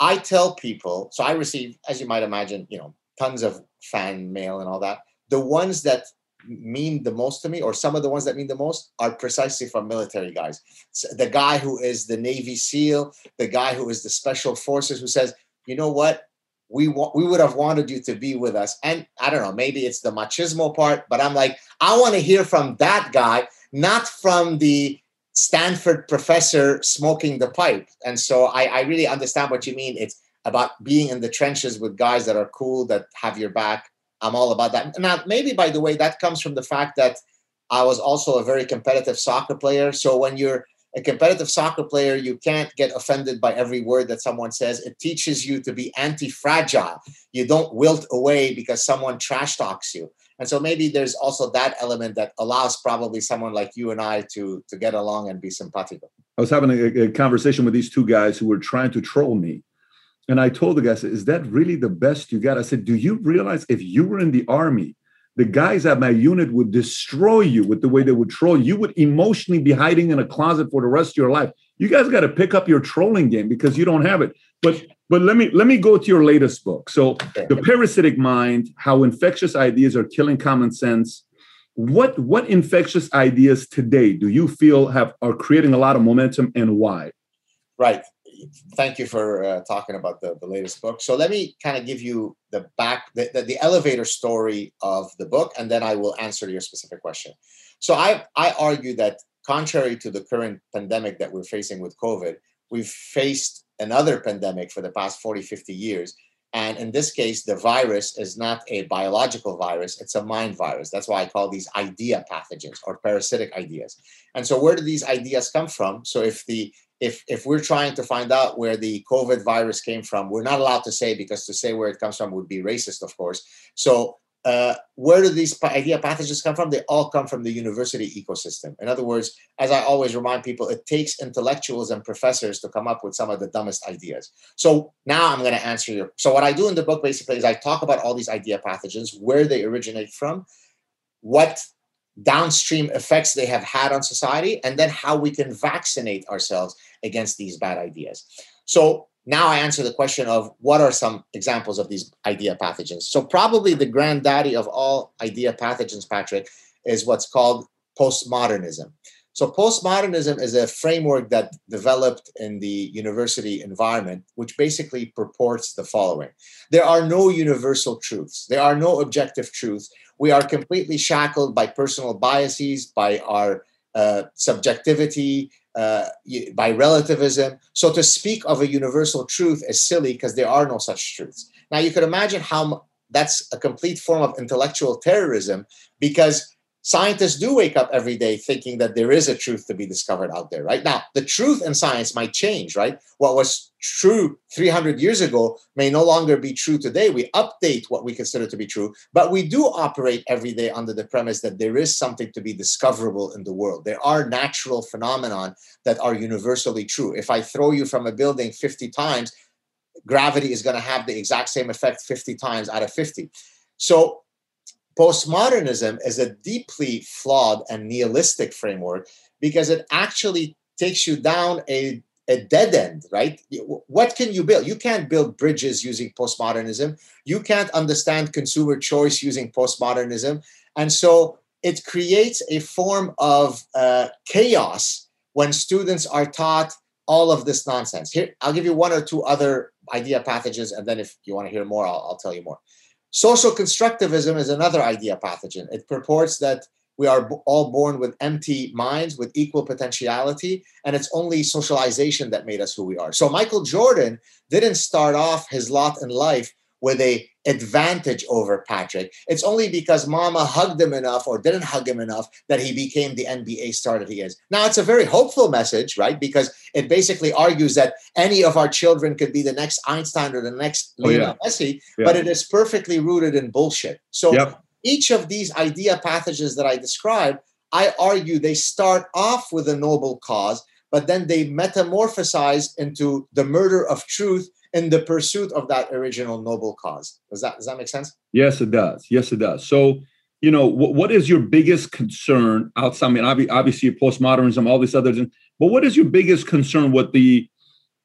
I 0.00 0.16
tell 0.16 0.56
people, 0.56 1.10
so 1.12 1.22
I 1.24 1.32
receive, 1.32 1.78
as 1.88 2.00
you 2.00 2.08
might 2.08 2.24
imagine, 2.24 2.66
you 2.68 2.78
know, 2.78 2.94
tons 3.20 3.44
of 3.44 3.60
fan 3.82 4.32
mail 4.32 4.58
and 4.58 4.68
all 4.68 4.80
that. 4.80 4.98
The 5.30 5.40
ones 5.40 5.84
that 5.84 6.04
mean 6.48 7.02
the 7.02 7.10
most 7.10 7.42
to 7.42 7.48
me, 7.48 7.60
or 7.60 7.74
some 7.74 7.96
of 7.96 8.02
the 8.02 8.08
ones 8.08 8.24
that 8.24 8.36
mean 8.36 8.46
the 8.46 8.54
most, 8.56 8.92
are 8.98 9.12
precisely 9.12 9.68
from 9.68 9.88
military 9.88 10.32
guys. 10.32 10.62
S- 10.94 11.14
The 11.16 11.28
guy 11.28 11.58
who 11.58 11.78
is 11.78 12.06
the 12.06 12.16
Navy 12.16 12.56
SEAL, 12.56 13.12
the 13.38 13.48
guy 13.48 13.74
who 13.74 13.88
is 13.88 14.02
the 14.02 14.10
Special 14.10 14.54
Forces, 14.56 15.00
who 15.00 15.06
says, 15.06 15.34
you 15.66 15.76
know 15.76 15.90
what? 15.90 16.24
We 16.68 16.88
wa- 16.88 17.12
we 17.14 17.26
would 17.26 17.40
have 17.40 17.54
wanted 17.54 17.90
you 17.90 18.00
to 18.02 18.14
be 18.14 18.34
with 18.34 18.56
us. 18.56 18.76
And 18.82 19.06
I 19.20 19.30
don't 19.30 19.42
know, 19.42 19.52
maybe 19.52 19.86
it's 19.86 20.00
the 20.00 20.10
machismo 20.10 20.74
part, 20.74 21.04
but 21.08 21.20
I'm 21.20 21.34
like, 21.34 21.58
I 21.80 21.98
want 21.98 22.14
to 22.14 22.20
hear 22.20 22.44
from 22.44 22.76
that 22.76 23.10
guy, 23.12 23.48
not 23.72 24.08
from 24.08 24.58
the 24.58 24.98
Stanford 25.32 26.08
professor 26.08 26.82
smoking 26.82 27.38
the 27.38 27.50
pipe. 27.50 27.88
And 28.04 28.18
so 28.18 28.46
I, 28.46 28.64
I 28.64 28.80
really 28.82 29.06
understand 29.06 29.50
what 29.50 29.66
you 29.66 29.76
mean. 29.76 29.96
It's 29.98 30.20
about 30.44 30.82
being 30.82 31.08
in 31.08 31.20
the 31.20 31.28
trenches 31.28 31.78
with 31.78 31.96
guys 31.96 32.24
that 32.26 32.36
are 32.36 32.48
cool, 32.48 32.86
that 32.86 33.06
have 33.14 33.36
your 33.36 33.50
back. 33.50 33.90
I'm 34.20 34.34
all 34.34 34.52
about 34.52 34.72
that. 34.72 34.98
Now, 34.98 35.22
maybe 35.26 35.52
by 35.52 35.70
the 35.70 35.80
way, 35.80 35.96
that 35.96 36.18
comes 36.18 36.40
from 36.40 36.54
the 36.54 36.62
fact 36.62 36.96
that 36.96 37.18
I 37.70 37.82
was 37.82 37.98
also 37.98 38.34
a 38.34 38.44
very 38.44 38.64
competitive 38.64 39.18
soccer 39.18 39.54
player. 39.54 39.92
So 39.92 40.16
when 40.16 40.36
you're 40.36 40.66
a 40.96 41.02
competitive 41.02 41.50
soccer 41.50 41.84
player, 41.84 42.16
you 42.16 42.38
can't 42.38 42.74
get 42.76 42.90
offended 42.94 43.40
by 43.40 43.52
every 43.52 43.82
word 43.82 44.08
that 44.08 44.22
someone 44.22 44.50
says. 44.50 44.80
It 44.80 44.98
teaches 44.98 45.46
you 45.46 45.60
to 45.60 45.72
be 45.72 45.94
anti 45.96 46.30
fragile. 46.30 47.00
You 47.32 47.46
don't 47.46 47.74
wilt 47.74 48.06
away 48.10 48.54
because 48.54 48.84
someone 48.84 49.18
trash 49.18 49.56
talks 49.56 49.94
you. 49.94 50.10
And 50.38 50.48
so 50.48 50.60
maybe 50.60 50.88
there's 50.88 51.14
also 51.14 51.50
that 51.50 51.76
element 51.80 52.14
that 52.16 52.32
allows 52.38 52.80
probably 52.80 53.20
someone 53.20 53.52
like 53.52 53.72
you 53.74 53.90
and 53.90 54.00
I 54.00 54.24
to 54.32 54.64
to 54.68 54.76
get 54.76 54.94
along 54.94 55.28
and 55.28 55.40
be 55.40 55.50
simpatico. 55.50 56.08
I 56.38 56.40
was 56.42 56.50
having 56.50 56.70
a, 56.70 57.02
a 57.04 57.10
conversation 57.10 57.64
with 57.64 57.74
these 57.74 57.90
two 57.90 58.06
guys 58.06 58.38
who 58.38 58.46
were 58.46 58.58
trying 58.58 58.90
to 58.92 59.00
troll 59.00 59.34
me. 59.34 59.62
And 60.28 60.40
I 60.40 60.48
told 60.48 60.76
the 60.76 60.82
guy, 60.82 60.92
I 60.92 60.96
said, 60.96 61.12
Is 61.12 61.24
that 61.26 61.46
really 61.46 61.76
the 61.76 61.88
best 61.88 62.32
you 62.32 62.40
got? 62.40 62.58
I 62.58 62.62
said, 62.62 62.84
Do 62.84 62.94
you 62.94 63.14
realize 63.16 63.64
if 63.68 63.82
you 63.82 64.04
were 64.04 64.18
in 64.18 64.32
the 64.32 64.44
army, 64.48 64.96
the 65.36 65.44
guys 65.44 65.86
at 65.86 66.00
my 66.00 66.10
unit 66.10 66.52
would 66.52 66.70
destroy 66.70 67.40
you 67.40 67.62
with 67.62 67.82
the 67.82 67.88
way 67.88 68.02
they 68.02 68.12
would 68.12 68.30
troll 68.30 68.60
you? 68.60 68.76
Would 68.76 68.94
emotionally 68.96 69.62
be 69.62 69.72
hiding 69.72 70.10
in 70.10 70.18
a 70.18 70.26
closet 70.26 70.70
for 70.70 70.80
the 70.80 70.88
rest 70.88 71.10
of 71.10 71.16
your 71.16 71.30
life. 71.30 71.50
You 71.78 71.88
guys 71.88 72.08
got 72.08 72.20
to 72.20 72.28
pick 72.28 72.54
up 72.54 72.68
your 72.68 72.80
trolling 72.80 73.28
game 73.28 73.48
because 73.48 73.76
you 73.76 73.84
don't 73.84 74.04
have 74.04 74.22
it. 74.22 74.36
But 74.62 74.84
but 75.08 75.22
let 75.22 75.36
me 75.36 75.50
let 75.50 75.66
me 75.66 75.76
go 75.76 75.98
to 75.98 76.06
your 76.06 76.24
latest 76.24 76.64
book. 76.64 76.90
So 76.90 77.16
the 77.34 77.62
parasitic 77.64 78.18
mind, 78.18 78.70
how 78.76 79.04
infectious 79.04 79.54
ideas 79.54 79.94
are 79.94 80.04
killing 80.04 80.36
common 80.36 80.72
sense. 80.72 81.24
What 81.74 82.18
what 82.18 82.48
infectious 82.48 83.12
ideas 83.12 83.68
today 83.68 84.14
do 84.14 84.28
you 84.28 84.48
feel 84.48 84.88
have 84.88 85.12
are 85.22 85.34
creating 85.34 85.74
a 85.74 85.78
lot 85.78 85.94
of 85.94 86.02
momentum 86.02 86.50
and 86.56 86.78
why? 86.78 87.12
Right. 87.78 88.02
Thank 88.76 88.98
you 88.98 89.06
for 89.06 89.44
uh, 89.44 89.60
talking 89.62 89.96
about 89.96 90.20
the, 90.20 90.36
the 90.40 90.46
latest 90.46 90.80
book. 90.80 91.00
So 91.00 91.16
let 91.16 91.30
me 91.30 91.56
kind 91.62 91.76
of 91.76 91.86
give 91.86 92.00
you 92.00 92.36
the 92.50 92.66
back, 92.76 93.10
the, 93.14 93.30
the, 93.32 93.42
the 93.42 93.58
elevator 93.60 94.04
story 94.04 94.72
of 94.82 95.10
the 95.18 95.26
book, 95.26 95.52
and 95.58 95.70
then 95.70 95.82
I 95.82 95.94
will 95.94 96.14
answer 96.18 96.48
your 96.48 96.60
specific 96.60 97.00
question. 97.00 97.32
So 97.78 97.94
I, 97.94 98.24
I 98.36 98.54
argue 98.58 98.96
that 98.96 99.18
contrary 99.46 99.96
to 99.96 100.10
the 100.10 100.22
current 100.22 100.60
pandemic 100.74 101.18
that 101.18 101.32
we're 101.32 101.44
facing 101.44 101.80
with 101.80 101.96
COVID, 102.02 102.36
we've 102.70 102.88
faced 102.88 103.64
another 103.78 104.20
pandemic 104.20 104.72
for 104.72 104.80
the 104.80 104.90
past 104.90 105.20
40, 105.20 105.42
50 105.42 105.72
years. 105.72 106.14
And 106.52 106.78
in 106.78 106.90
this 106.90 107.12
case, 107.12 107.44
the 107.44 107.56
virus 107.56 108.18
is 108.18 108.38
not 108.38 108.62
a 108.68 108.84
biological 108.84 109.58
virus, 109.58 110.00
it's 110.00 110.14
a 110.14 110.24
mind 110.24 110.56
virus. 110.56 110.90
That's 110.90 111.08
why 111.08 111.22
I 111.22 111.26
call 111.26 111.50
these 111.50 111.68
idea 111.76 112.24
pathogens 112.30 112.78
or 112.86 112.98
parasitic 112.98 113.52
ideas. 113.52 114.00
And 114.34 114.46
so, 114.46 114.58
where 114.58 114.74
do 114.74 114.82
these 114.82 115.04
ideas 115.04 115.50
come 115.50 115.68
from? 115.68 116.04
So, 116.04 116.22
if 116.22 116.46
the 116.46 116.72
if 117.00 117.22
if 117.28 117.44
we're 117.44 117.60
trying 117.60 117.94
to 117.94 118.02
find 118.02 118.32
out 118.32 118.58
where 118.58 118.76
the 118.76 119.04
COVID 119.10 119.44
virus 119.44 119.80
came 119.80 120.02
from, 120.02 120.30
we're 120.30 120.42
not 120.42 120.60
allowed 120.60 120.84
to 120.84 120.92
say 120.92 121.14
because 121.14 121.44
to 121.46 121.54
say 121.54 121.72
where 121.72 121.88
it 121.88 122.00
comes 122.00 122.16
from 122.16 122.30
would 122.32 122.48
be 122.48 122.62
racist, 122.62 123.02
of 123.02 123.16
course. 123.16 123.46
So, 123.74 124.18
uh, 124.46 124.74
where 124.94 125.20
do 125.22 125.28
these 125.28 125.60
idea 125.64 125.98
pathogens 125.98 126.42
come 126.42 126.54
from? 126.54 126.70
They 126.70 126.82
all 126.88 127.10
come 127.10 127.26
from 127.26 127.42
the 127.42 127.50
university 127.50 128.08
ecosystem. 128.10 128.76
In 128.80 128.88
other 128.88 129.02
words, 129.02 129.36
as 129.58 129.70
I 129.72 129.82
always 129.82 130.14
remind 130.14 130.44
people, 130.44 130.68
it 130.68 130.86
takes 130.86 131.20
intellectuals 131.20 131.90
and 131.90 132.04
professors 132.04 132.60
to 132.60 132.68
come 132.68 132.86
up 132.86 133.02
with 133.02 133.14
some 133.14 133.28
of 133.28 133.40
the 133.40 133.48
dumbest 133.48 133.86
ideas. 133.88 134.30
So 134.54 134.92
now 135.04 135.32
I'm 135.32 135.40
going 135.40 135.52
to 135.52 135.66
answer 135.66 135.92
your. 135.92 136.12
So 136.16 136.32
what 136.32 136.44
I 136.44 136.52
do 136.52 136.68
in 136.68 136.76
the 136.76 136.84
book 136.84 137.02
basically 137.02 137.36
is 137.36 137.44
I 137.44 137.54
talk 137.54 137.82
about 137.82 137.98
all 137.98 138.14
these 138.14 138.28
idea 138.28 138.60
pathogens, 138.64 139.20
where 139.20 139.44
they 139.44 139.64
originate 139.64 140.10
from, 140.10 140.46
what 141.20 141.60
downstream 142.22 142.90
effects 142.92 143.34
they 143.34 143.46
have 143.46 143.62
had 143.62 143.92
on 143.92 144.02
society, 144.02 144.62
and 144.64 144.78
then 144.78 144.88
how 144.88 145.16
we 145.16 145.30
can 145.30 145.52
vaccinate 145.52 146.26
ourselves 146.28 146.74
against 147.04 147.36
these 147.36 147.56
bad 147.58 147.78
ideas. 147.78 148.24
So 148.64 149.08
now 149.26 149.48
I 149.48 149.58
answer 149.58 149.82
the 149.82 149.92
question 149.92 150.26
of 150.28 150.50
what 150.60 150.80
are 150.80 150.92
some 150.92 151.24
examples 151.34 151.78
of 151.78 151.88
these 151.88 152.12
idea 152.26 152.56
pathogens. 152.60 153.02
So 153.02 153.24
probably 153.24 153.74
the 153.74 153.86
granddaddy 153.86 154.54
of 154.54 154.68
all 154.68 155.14
idea 155.20 155.52
pathogens, 155.52 156.08
Patrick, 156.08 156.48
is 156.84 157.06
what's 157.06 157.28
called 157.28 157.66
postmodernism. 157.98 158.92
So 159.32 159.50
postmodernism 159.50 160.40
is 160.40 160.54
a 160.54 160.66
framework 160.66 161.28
that 161.28 161.52
developed 161.68 162.30
in 162.36 162.60
the 162.60 162.90
university 162.94 163.60
environment, 163.60 164.24
which 164.36 164.56
basically 164.56 165.12
purports 165.14 165.74
the 165.74 165.84
following: 165.84 166.30
there 166.70 166.84
are 166.84 167.06
no 167.06 167.28
universal 167.28 167.96
truths. 167.96 168.46
There 168.48 168.62
are 168.62 168.76
no 168.76 169.00
objective 169.00 169.52
truths. 169.52 169.90
We 170.18 170.30
are 170.30 170.42
completely 170.42 170.96
shackled 170.96 171.54
by 171.54 171.66
personal 171.66 172.14
biases, 172.14 172.86
by 172.86 173.18
our 173.18 173.64
uh, 173.96 174.24
subjectivity, 174.34 175.50
uh, 175.74 176.06
by 176.54 176.70
relativism. 176.70 177.58
So 177.72 177.92
to 177.92 178.02
speak 178.02 178.44
of 178.46 178.60
a 178.60 178.70
universal 178.70 179.24
truth 179.26 179.62
is 179.68 179.82
silly 179.82 180.12
because 180.12 180.34
there 180.34 180.48
are 180.48 180.66
no 180.68 180.78
such 180.78 181.16
truths. 181.16 181.50
Now 181.70 181.78
you 181.78 181.90
could 181.90 182.04
imagine 182.04 182.40
how 182.40 182.84
that's 183.10 183.48
a 183.52 183.58
complete 183.58 183.98
form 183.98 184.22
of 184.22 184.38
intellectual 184.38 184.96
terrorism 184.96 185.66
because 185.98 186.55
scientists 186.86 187.36
do 187.36 187.52
wake 187.52 187.76
up 187.76 187.90
every 187.92 188.16
day 188.16 188.36
thinking 188.36 188.78
that 188.78 188.94
there 188.94 189.10
is 189.10 189.26
a 189.26 189.34
truth 189.34 189.66
to 189.66 189.74
be 189.74 189.86
discovered 189.86 190.30
out 190.30 190.52
there, 190.52 190.62
right? 190.62 190.84
Now, 190.84 191.02
the 191.14 191.24
truth 191.24 191.60
in 191.66 191.74
science 191.74 192.14
might 192.14 192.32
change, 192.32 192.76
right? 192.76 192.96
What 193.18 193.34
was 193.34 193.72
true 193.82 194.38
300 194.54 195.00
years 195.00 195.20
ago 195.20 195.58
may 195.74 195.90
no 195.90 196.04
longer 196.04 196.36
be 196.36 196.52
true 196.52 196.78
today. 196.78 197.10
We 197.10 197.28
update 197.34 197.86
what 197.88 198.04
we 198.04 198.14
consider 198.14 198.46
to 198.46 198.56
be 198.56 198.66
true, 198.66 198.94
but 199.12 199.32
we 199.32 199.48
do 199.48 199.64
operate 199.64 200.22
every 200.28 200.52
day 200.52 200.70
under 200.70 200.92
the 200.92 201.08
premise 201.08 201.40
that 201.40 201.58
there 201.58 201.76
is 201.76 201.98
something 201.98 202.30
to 202.34 202.40
be 202.40 202.52
discoverable 202.52 203.32
in 203.32 203.42
the 203.42 203.52
world. 203.52 203.84
There 203.84 204.00
are 204.06 204.28
natural 204.28 204.82
phenomenon 204.82 205.56
that 205.84 205.98
are 205.98 206.14
universally 206.14 206.84
true. 206.84 207.16
If 207.16 207.30
I 207.30 207.42
throw 207.42 207.72
you 207.72 207.84
from 207.84 208.06
a 208.06 208.12
building 208.12 208.52
50 208.52 208.90
times, 208.90 209.32
gravity 210.06 210.52
is 210.52 210.62
going 210.62 210.76
to 210.76 210.80
have 210.80 211.04
the 211.04 211.18
exact 211.18 211.48
same 211.48 211.68
effect 211.68 212.02
50 212.02 212.36
times 212.36 212.68
out 212.68 212.84
of 212.84 212.92
50. 212.92 213.28
So 213.76 214.22
postmodernism 214.98 215.98
is 216.04 216.18
a 216.18 216.30
deeply 216.30 217.00
flawed 217.00 217.62
and 217.68 217.88
nihilistic 217.88 218.52
framework 218.52 219.08
because 219.40 219.68
it 219.68 219.86
actually 219.90 220.56
takes 220.78 221.06
you 221.06 221.16
down 221.16 221.62
a, 221.68 222.02
a 222.28 222.44
dead 222.44 222.74
end, 222.74 223.04
right? 223.12 223.40
What 223.86 224.16
can 224.16 224.32
you 224.32 224.42
build? 224.42 224.66
You 224.66 224.76
can't 224.76 225.08
build 225.08 225.36
bridges 225.36 225.84
using 225.84 226.12
postmodernism. 226.18 226.98
You 227.24 227.40
can't 227.40 227.70
understand 227.70 228.32
consumer 228.32 228.76
choice 228.78 229.22
using 229.22 229.52
postmodernism. 229.52 230.42
And 230.76 230.92
so 230.92 231.38
it 231.62 231.84
creates 231.84 232.42
a 232.50 232.60
form 232.60 233.14
of 233.18 233.62
uh, 233.74 234.08
chaos 234.26 235.08
when 235.32 235.52
students 235.52 236.06
are 236.06 236.26
taught 236.26 236.72
all 237.06 237.30
of 237.30 237.44
this 237.44 237.66
nonsense. 237.66 238.10
Here, 238.10 238.34
I'll 238.40 238.52
give 238.52 238.64
you 238.64 238.74
one 238.74 238.92
or 238.92 239.00
two 239.00 239.22
other 239.22 239.72
idea 239.94 240.20
pathogens, 240.20 240.76
and 240.76 240.86
then 240.86 240.98
if 240.98 241.16
you 241.24 241.34
want 241.34 241.46
to 241.46 241.52
hear 241.52 241.64
more, 241.64 241.86
I'll, 241.86 242.04
I'll 242.08 242.16
tell 242.16 242.34
you 242.34 242.42
more. 242.42 242.58
Social 243.16 243.50
constructivism 243.50 244.36
is 244.36 244.50
another 244.50 244.82
idea 244.82 245.18
pathogen. 245.24 245.72
It 245.72 245.88
purports 245.88 246.36
that 246.40 246.66
we 246.98 247.06
are 247.06 247.26
all 247.46 247.72
born 247.72 247.98
with 247.98 248.14
empty 248.20 248.72
minds 248.74 249.16
with 249.16 249.32
equal 249.34 249.64
potentiality, 249.64 250.62
and 250.84 250.94
it's 250.94 251.08
only 251.14 251.42
socialization 251.42 252.28
that 252.28 252.44
made 252.44 252.60
us 252.60 252.74
who 252.74 252.84
we 252.84 252.98
are. 252.98 253.14
So 253.14 253.30
Michael 253.30 253.62
Jordan 253.62 254.20
didn't 254.50 254.74
start 254.74 255.14
off 255.14 255.48
his 255.48 255.70
lot 255.70 255.96
in 256.02 256.10
life 256.10 256.52
with 256.86 257.00
a 257.00 257.28
advantage 257.46 258.24
over 258.28 258.64
Patrick. 258.68 259.12
It's 259.26 259.42
only 259.42 259.68
because 259.68 260.06
mama 260.06 260.44
hugged 260.44 260.80
him 260.80 260.92
enough 260.92 261.26
or 261.26 261.36
didn't 261.36 261.64
hug 261.64 261.88
him 261.88 261.98
enough 261.98 262.26
that 262.48 262.60
he 262.60 262.72
became 262.72 263.16
the 263.16 263.24
NBA 263.24 263.74
star 263.74 263.98
that 263.98 264.08
he 264.08 264.20
is. 264.20 264.36
Now 264.52 264.66
it's 264.66 264.78
a 264.78 264.84
very 264.92 265.04
hopeful 265.04 265.48
message, 265.48 265.98
right? 265.98 266.18
Because 266.26 266.48
it 266.78 266.88
basically 266.88 267.32
argues 267.32 267.74
that 267.74 267.94
any 268.26 268.44
of 268.44 268.56
our 268.56 268.68
children 268.68 269.16
could 269.16 269.32
be 269.32 269.42
the 269.42 269.58
next 269.62 269.80
Einstein 269.88 270.32
or 270.36 270.42
the 270.42 270.56
next 270.64 270.94
Oh, 271.02 271.08
yeah. 271.10 271.34
Messi, 271.44 271.70
Yeah. 271.98 272.04
but 272.06 272.14
it 272.20 272.28
is 272.34 272.44
perfectly 272.58 272.98
rooted 273.00 273.34
in 273.34 273.50
bullshit. 273.50 273.98
So 274.22 274.26
Yep. 274.32 274.48
each 274.84 275.10
of 275.10 275.22
these 275.32 275.50
idea 275.68 276.00
pathogens 276.08 276.54
that 276.56 276.66
I 276.72 276.76
described, 276.76 277.38
I 277.72 277.84
argue 277.98 278.38
they 278.38 278.54
start 278.54 279.04
off 279.28 279.44
with 279.56 279.66
a 279.68 279.76
noble 279.86 280.14
cause, 280.30 280.58
but 280.92 281.08
then 281.08 281.26
they 281.26 281.42
metamorphosize 281.62 282.66
into 282.78 283.06
the 283.32 283.44
murder 283.58 283.80
of 283.92 284.06
truth 284.18 284.46
in 284.76 284.90
the 284.90 285.00
pursuit 285.00 285.50
of 285.52 285.68
that 285.68 285.90
original 285.90 286.42
noble 286.42 286.74
cause. 286.74 287.18
Does 287.30 287.40
that 287.40 287.56
does 287.56 287.66
that 287.66 287.78
make 287.78 287.88
sense? 287.88 288.14
Yes, 288.32 288.60
it 288.60 288.70
does. 288.70 289.06
Yes, 289.10 289.32
it 289.32 289.38
does. 289.38 289.66
So, 289.66 290.00
you 290.42 290.50
know, 290.50 290.66
what, 290.66 290.94
what 290.94 291.10
is 291.10 291.30
your 291.30 291.40
biggest 291.40 291.92
concern 291.92 292.70
outside? 292.76 293.06
I 293.06 293.34
mean, 293.34 293.50
obviously, 293.50 293.90
postmodernism, 293.90 294.68
all 294.68 294.78
these 294.78 294.94
others, 294.94 295.18
but 295.58 295.68
what 295.68 295.84
is 295.84 295.96
your 295.96 296.04
biggest 296.04 296.46
concern 296.46 296.92
with 296.92 297.12
the 297.12 297.48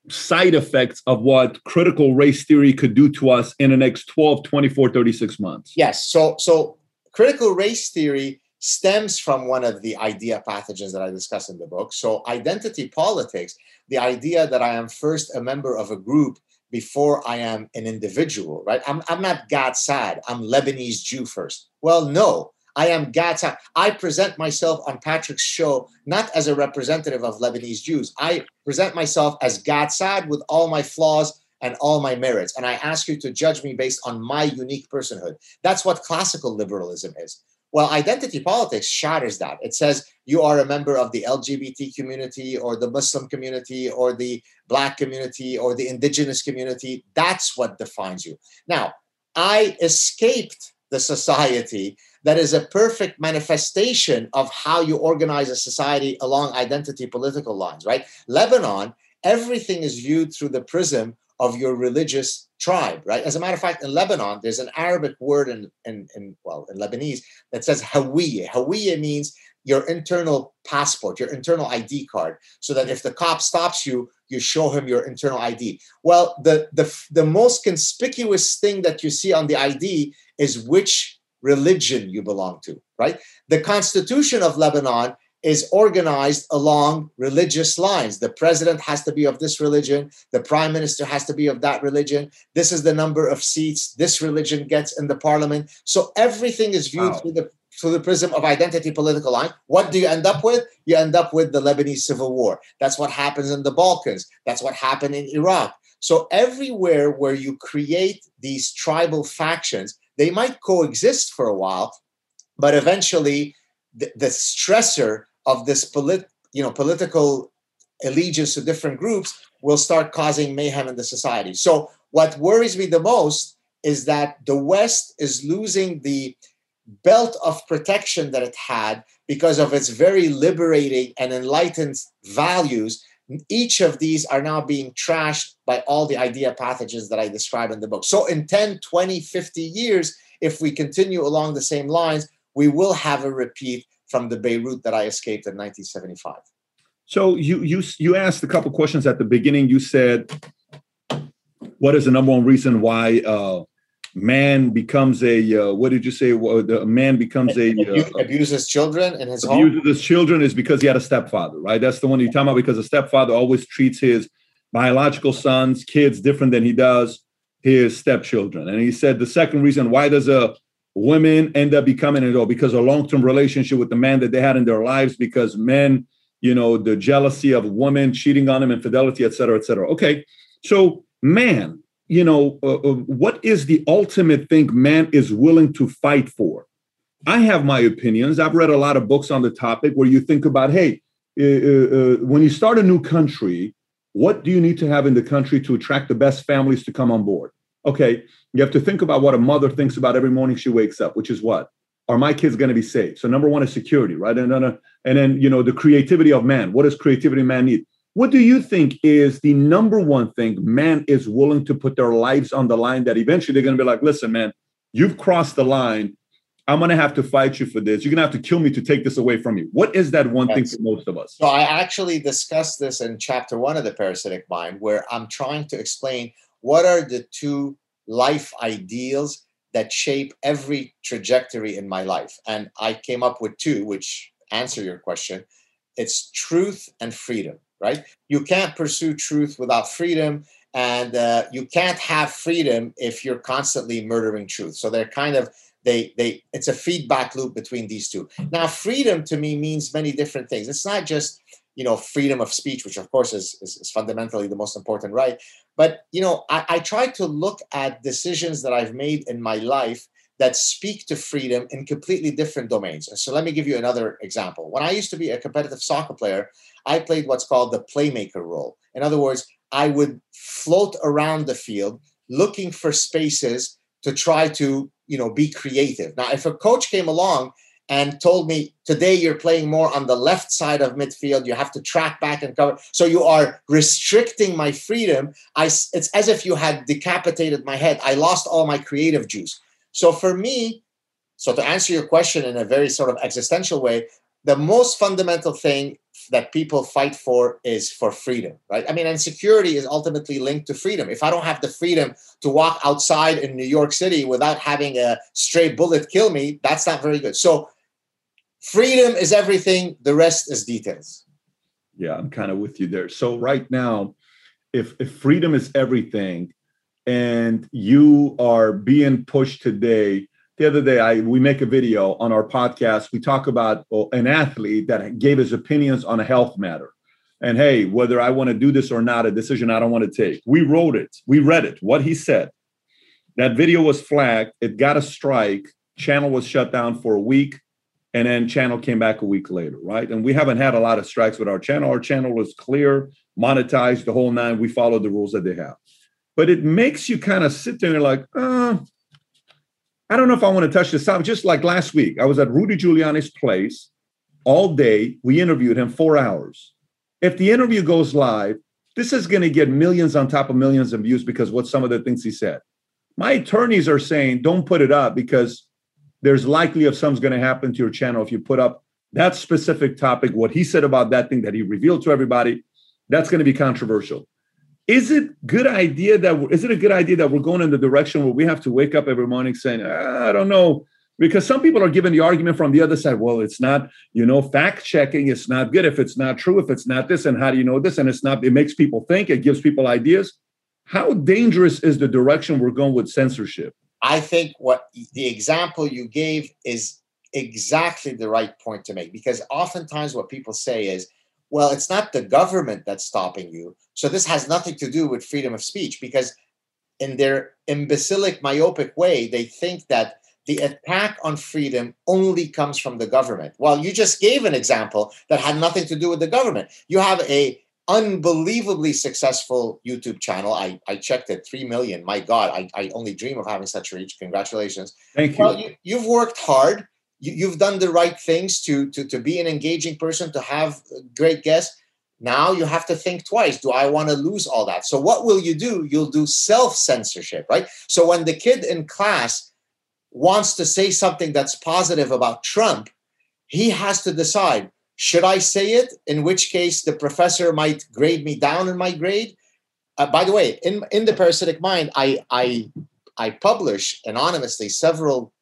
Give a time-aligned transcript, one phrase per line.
[0.09, 4.43] side effects of what critical race theory could do to us in the next 12,
[4.43, 5.73] 24, 36 months?
[5.75, 6.07] Yes.
[6.07, 6.77] So, so
[7.11, 11.67] critical race theory stems from one of the idea pathogens that I discuss in the
[11.67, 11.91] book.
[11.91, 13.55] So, identity politics,
[13.89, 16.37] the idea that I am first a member of a group
[16.71, 18.81] before I am an individual, right?
[18.87, 21.69] I'm, I'm not Gad Saad, I'm Lebanese Jew first.
[21.81, 23.57] Well, no, I am Gad Saad.
[23.75, 28.13] I present myself on Patrick's show not as a representative of Lebanese Jews.
[28.17, 32.57] I present myself as Gad Saad with all my flaws and all my merits.
[32.57, 35.35] And I ask you to judge me based on my unique personhood.
[35.63, 37.43] That's what classical liberalism is.
[37.71, 39.57] Well, identity politics shatters that.
[39.61, 44.13] It says you are a member of the LGBT community or the Muslim community or
[44.13, 47.05] the Black community or the indigenous community.
[47.13, 48.37] That's what defines you.
[48.67, 48.93] Now,
[49.35, 56.17] I escaped the society that is a perfect manifestation of how you organize a society
[56.21, 58.05] along identity political lines, right?
[58.27, 58.93] Lebanon,
[59.23, 63.23] everything is viewed through the prism of your religious tribe, right?
[63.23, 66.67] As a matter of fact, in Lebanon, there's an Arabic word in, in, in well,
[66.71, 67.21] in Lebanese
[67.51, 68.47] that says hawiye.
[68.47, 73.87] Hawiye means your internal passport, your internal ID card, so that if the cop stops
[73.87, 75.81] you, you show him your internal ID.
[76.03, 81.19] Well, the, the, the most conspicuous thing that you see on the ID is which
[81.41, 83.19] religion you belong to, right?
[83.49, 88.19] The Constitution of Lebanon is organized along religious lines.
[88.19, 91.61] The president has to be of this religion, the prime minister has to be of
[91.61, 92.31] that religion.
[92.53, 95.71] This is the number of seats this religion gets in the parliament.
[95.83, 97.17] So everything is viewed wow.
[97.17, 99.53] through the through the prism of identity political line.
[99.67, 100.65] What do you end up with?
[100.85, 102.59] You end up with the Lebanese civil war.
[102.79, 104.27] That's what happens in the Balkans.
[104.45, 105.73] That's what happened in Iraq.
[105.99, 111.95] So everywhere where you create these tribal factions, they might coexist for a while,
[112.57, 113.55] but eventually
[113.95, 117.51] the, the stressor of this polit, you know, political
[118.03, 121.53] allegiance to different groups will start causing mayhem in the society.
[121.53, 126.35] So what worries me the most is that the West is losing the
[127.03, 133.03] belt of protection that it had because of its very liberating and enlightened values.
[133.49, 137.71] Each of these are now being trashed by all the idea pathogens that I describe
[137.71, 138.03] in the book.
[138.03, 142.93] So, in 10, 20, 50 years, if we continue along the same lines, we will
[142.93, 146.35] have a repeat from the Beirut that I escaped in 1975.
[147.05, 149.69] So you you you asked a couple questions at the beginning.
[149.69, 150.31] You said,
[151.79, 153.63] "What is the number one reason why uh,
[154.13, 156.31] man becomes a uh, what did you say?
[156.31, 159.87] The man becomes a uh, abuses children in his abuses home.
[159.87, 161.81] his children is because he had a stepfather, right?
[161.81, 164.29] That's the one you're talking about because a stepfather always treats his
[164.71, 167.19] biological sons, kids different than he does
[167.61, 168.67] his stepchildren.
[168.67, 170.55] And he said the second reason why does a
[170.93, 174.41] women end up becoming it all because a long-term relationship with the man that they
[174.41, 176.05] had in their lives because men
[176.41, 179.89] you know the jealousy of women cheating on them infidelity et cetera et cetera.
[179.89, 180.25] Okay
[180.65, 185.87] so man you know uh, uh, what is the ultimate thing man is willing to
[185.87, 186.67] fight for?
[187.27, 188.39] I have my opinions.
[188.39, 191.01] I've read a lot of books on the topic where you think about hey
[191.39, 193.73] uh, uh, uh when you start a new country
[194.13, 196.91] what do you need to have in the country to attract the best families to
[196.91, 197.51] come on board
[197.85, 198.23] okay
[198.53, 201.15] you have to think about what a mother thinks about every morning she wakes up,
[201.15, 201.69] which is what?
[202.09, 203.17] Are my kids going to be safe?
[203.17, 204.37] So number one is security, right?
[204.37, 204.75] And then, uh,
[205.05, 206.73] and then you know the creativity of man.
[206.73, 207.85] What does creativity man need?
[208.13, 212.11] What do you think is the number one thing man is willing to put their
[212.11, 214.51] lives on the line that eventually they're going to be like, listen, man,
[214.91, 216.17] you've crossed the line.
[216.67, 218.03] I'm going to have to fight you for this.
[218.03, 219.69] You're going to have to kill me to take this away from you.
[219.71, 220.55] What is that one yes.
[220.55, 221.35] thing for most of us?
[221.37, 225.67] So I actually discussed this in chapter one of the parasitic mind, where I'm trying
[225.69, 232.37] to explain what are the two life ideals that shape every trajectory in my life.
[232.47, 235.45] And I came up with two, which answer your question.
[235.97, 238.03] It's truth and freedom, right?
[238.27, 244.05] You can't pursue truth without freedom, and uh, you can't have freedom if you're constantly
[244.05, 244.75] murdering truth.
[244.75, 245.49] So they're kind of
[245.83, 248.29] they they it's a feedback loop between these two.
[248.51, 250.67] Now, freedom to me means many different things.
[250.67, 251.41] It's not just
[251.81, 255.11] you know freedom of speech, which of course is, is, is fundamentally the most important
[255.21, 255.37] right,
[255.75, 259.55] but you know, I, I try to look at decisions that I've made in my
[259.55, 260.01] life
[260.37, 263.07] that speak to freedom in completely different domains.
[263.07, 264.69] And so let me give you another example.
[264.69, 266.49] When I used to be a competitive soccer player,
[266.85, 268.77] I played what's called the playmaker role.
[268.93, 269.41] In other words,
[269.71, 271.99] I would float around the field
[272.29, 276.15] looking for spaces to try to, you know, be creative.
[276.15, 277.51] Now, if a coach came along
[277.91, 281.45] and told me today you're playing more on the left side of midfield.
[281.45, 282.77] You have to track back and cover.
[282.93, 285.33] So you are restricting my freedom.
[285.57, 287.99] I, it's as if you had decapitated my head.
[288.01, 289.59] I lost all my creative juice.
[289.91, 290.83] So for me,
[291.35, 294.07] so to answer your question in a very sort of existential way,
[294.45, 295.97] the most fundamental thing
[296.29, 298.85] that people fight for is for freedom, right?
[298.89, 301.09] I mean, and security is ultimately linked to freedom.
[301.09, 304.97] If I don't have the freedom to walk outside in New York City without having
[304.97, 307.35] a stray bullet kill me, that's not very good.
[307.35, 307.69] So,
[308.61, 311.25] freedom is everything, the rest is details.
[311.97, 313.09] Yeah, I'm kind of with you there.
[313.09, 314.15] So, right now,
[314.73, 316.53] if, if freedom is everything
[317.05, 320.27] and you are being pushed today
[320.61, 323.11] the other day I we make a video on our podcast.
[323.11, 326.91] We talk about oh, an athlete that gave his opinions on a health matter.
[327.41, 330.03] And hey, whether I want to do this or not, a decision I don't want
[330.03, 330.43] to take.
[330.45, 332.51] We wrote it, we read it, what he said.
[333.37, 335.67] That video was flagged, it got a strike,
[335.97, 337.59] channel was shut down for a week,
[338.13, 340.09] and then channel came back a week later, right?
[340.09, 341.89] And we haven't had a lot of strikes with our channel.
[341.89, 343.09] Our channel was clear,
[343.39, 344.59] monetized the whole nine.
[344.59, 345.75] We followed the rules that they have.
[346.35, 348.77] But it makes you kind of sit there and like, uh,
[350.09, 351.25] I don't know if I want to touch this topic.
[351.25, 353.89] Just like last week, I was at Rudy Giuliani's place
[354.43, 355.17] all day.
[355.23, 356.73] We interviewed him four hours.
[357.21, 358.57] If the interview goes live,
[358.97, 361.83] this is going to get millions on top of millions of views because what some
[361.83, 362.59] of the things he said.
[363.17, 365.65] My attorneys are saying don't put it up because
[366.21, 368.83] there's likely of something's going to happen to your channel if you put up
[369.13, 372.63] that specific topic, what he said about that thing that he revealed to everybody.
[373.09, 374.27] That's going to be controversial.
[374.87, 377.77] Is it good idea that is it a good idea that we're going in the
[377.77, 380.85] direction where we have to wake up every morning saying ah, i don't know
[381.19, 384.25] because some people are giving the argument from the other side well it's not you
[384.25, 387.37] know fact checking it's not good if it's not true if it's not this and
[387.37, 387.99] how do you know this?
[387.99, 390.33] And it's not it makes people think it gives people ideas.
[390.85, 393.73] How dangerous is the direction we're going with censorship
[394.03, 396.99] i think what the example you gave is
[397.33, 401.07] exactly the right point to make because oftentimes what people say is
[401.51, 403.75] well, it's not the government that's stopping you.
[403.93, 406.33] So this has nothing to do with freedom of speech because,
[406.99, 412.97] in their imbecilic, myopic way, they think that the attack on freedom only comes from
[412.97, 413.53] the government.
[413.59, 416.69] Well, you just gave an example that had nothing to do with the government.
[416.87, 417.61] You have a
[417.91, 420.53] unbelievably successful YouTube channel.
[420.53, 422.05] I, I checked it, 3 million.
[422.05, 424.17] My God, I, I only dream of having such reach.
[424.19, 424.95] Congratulations.
[425.15, 425.43] Thank you.
[425.43, 426.87] Well, you you've worked hard
[427.21, 430.81] you, have done the right things to, to to be an engaging person to have
[431.15, 431.77] great guests
[432.19, 435.25] now you have to think twice do i want to lose all that so what
[435.25, 439.51] will you do you'll do self censorship right so when the kid in class
[440.11, 442.89] wants to say something that's positive about trump
[443.47, 444.71] he has to decide
[445.07, 448.91] should i say it in which case the professor might grade me down in my
[448.91, 449.35] grade
[449.97, 452.69] uh, by the way in in the parasitic mind i i
[453.17, 455.33] i publish anonymously several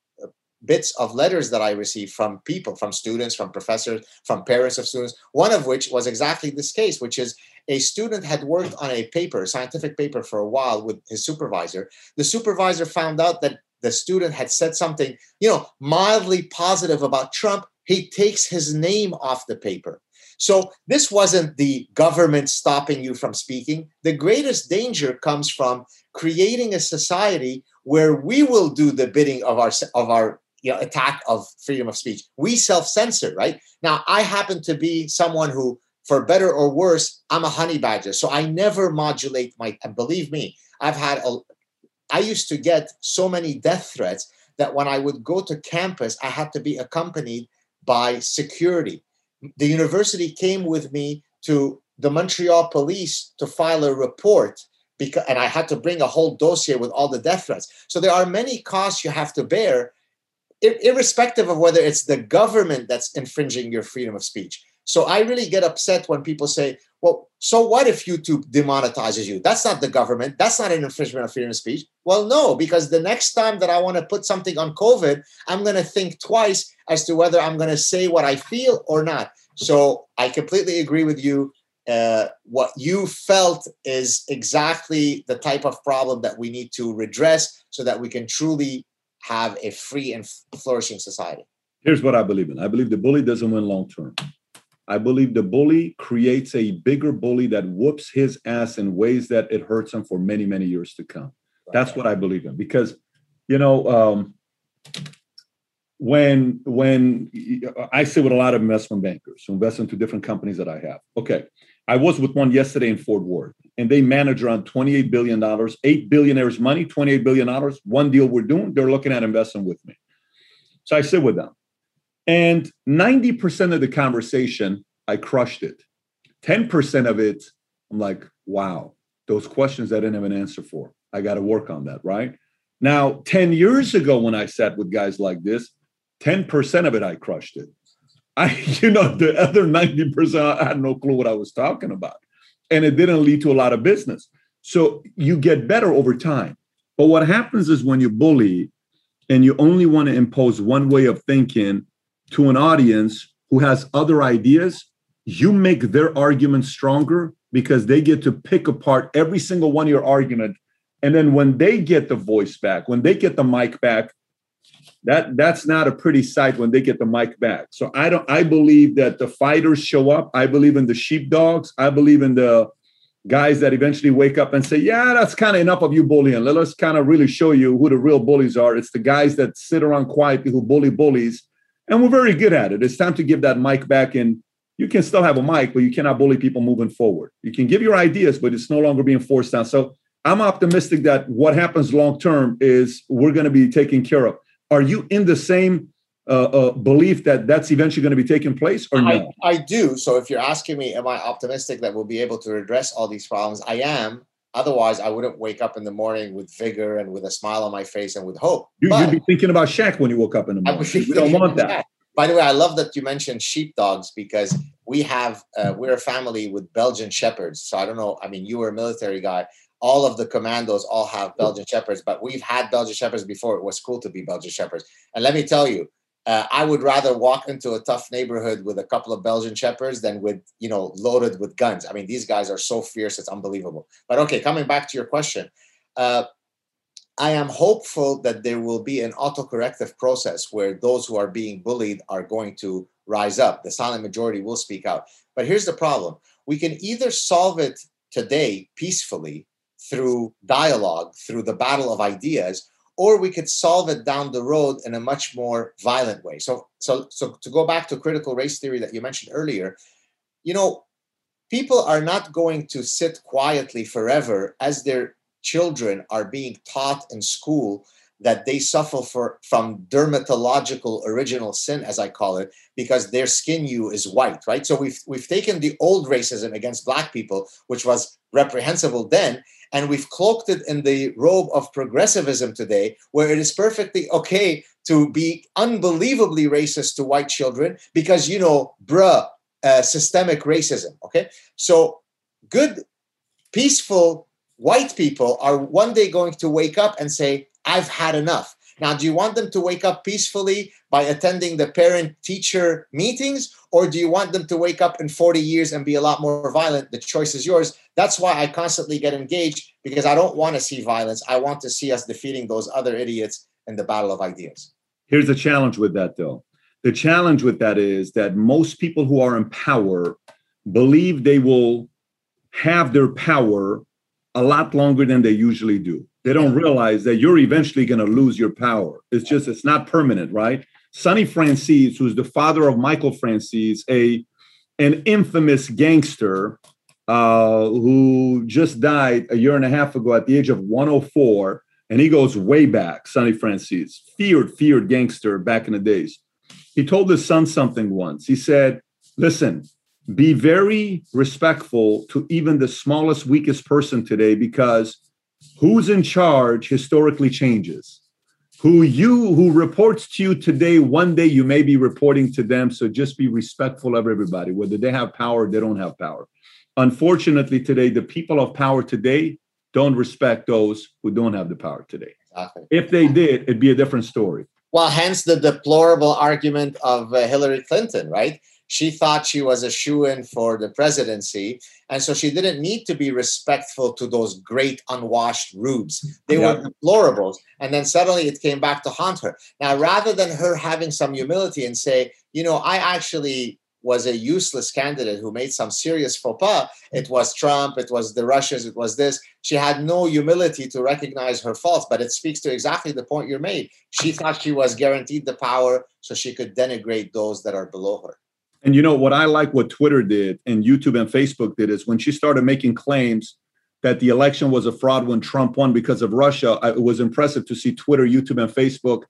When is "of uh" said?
376.84-377.28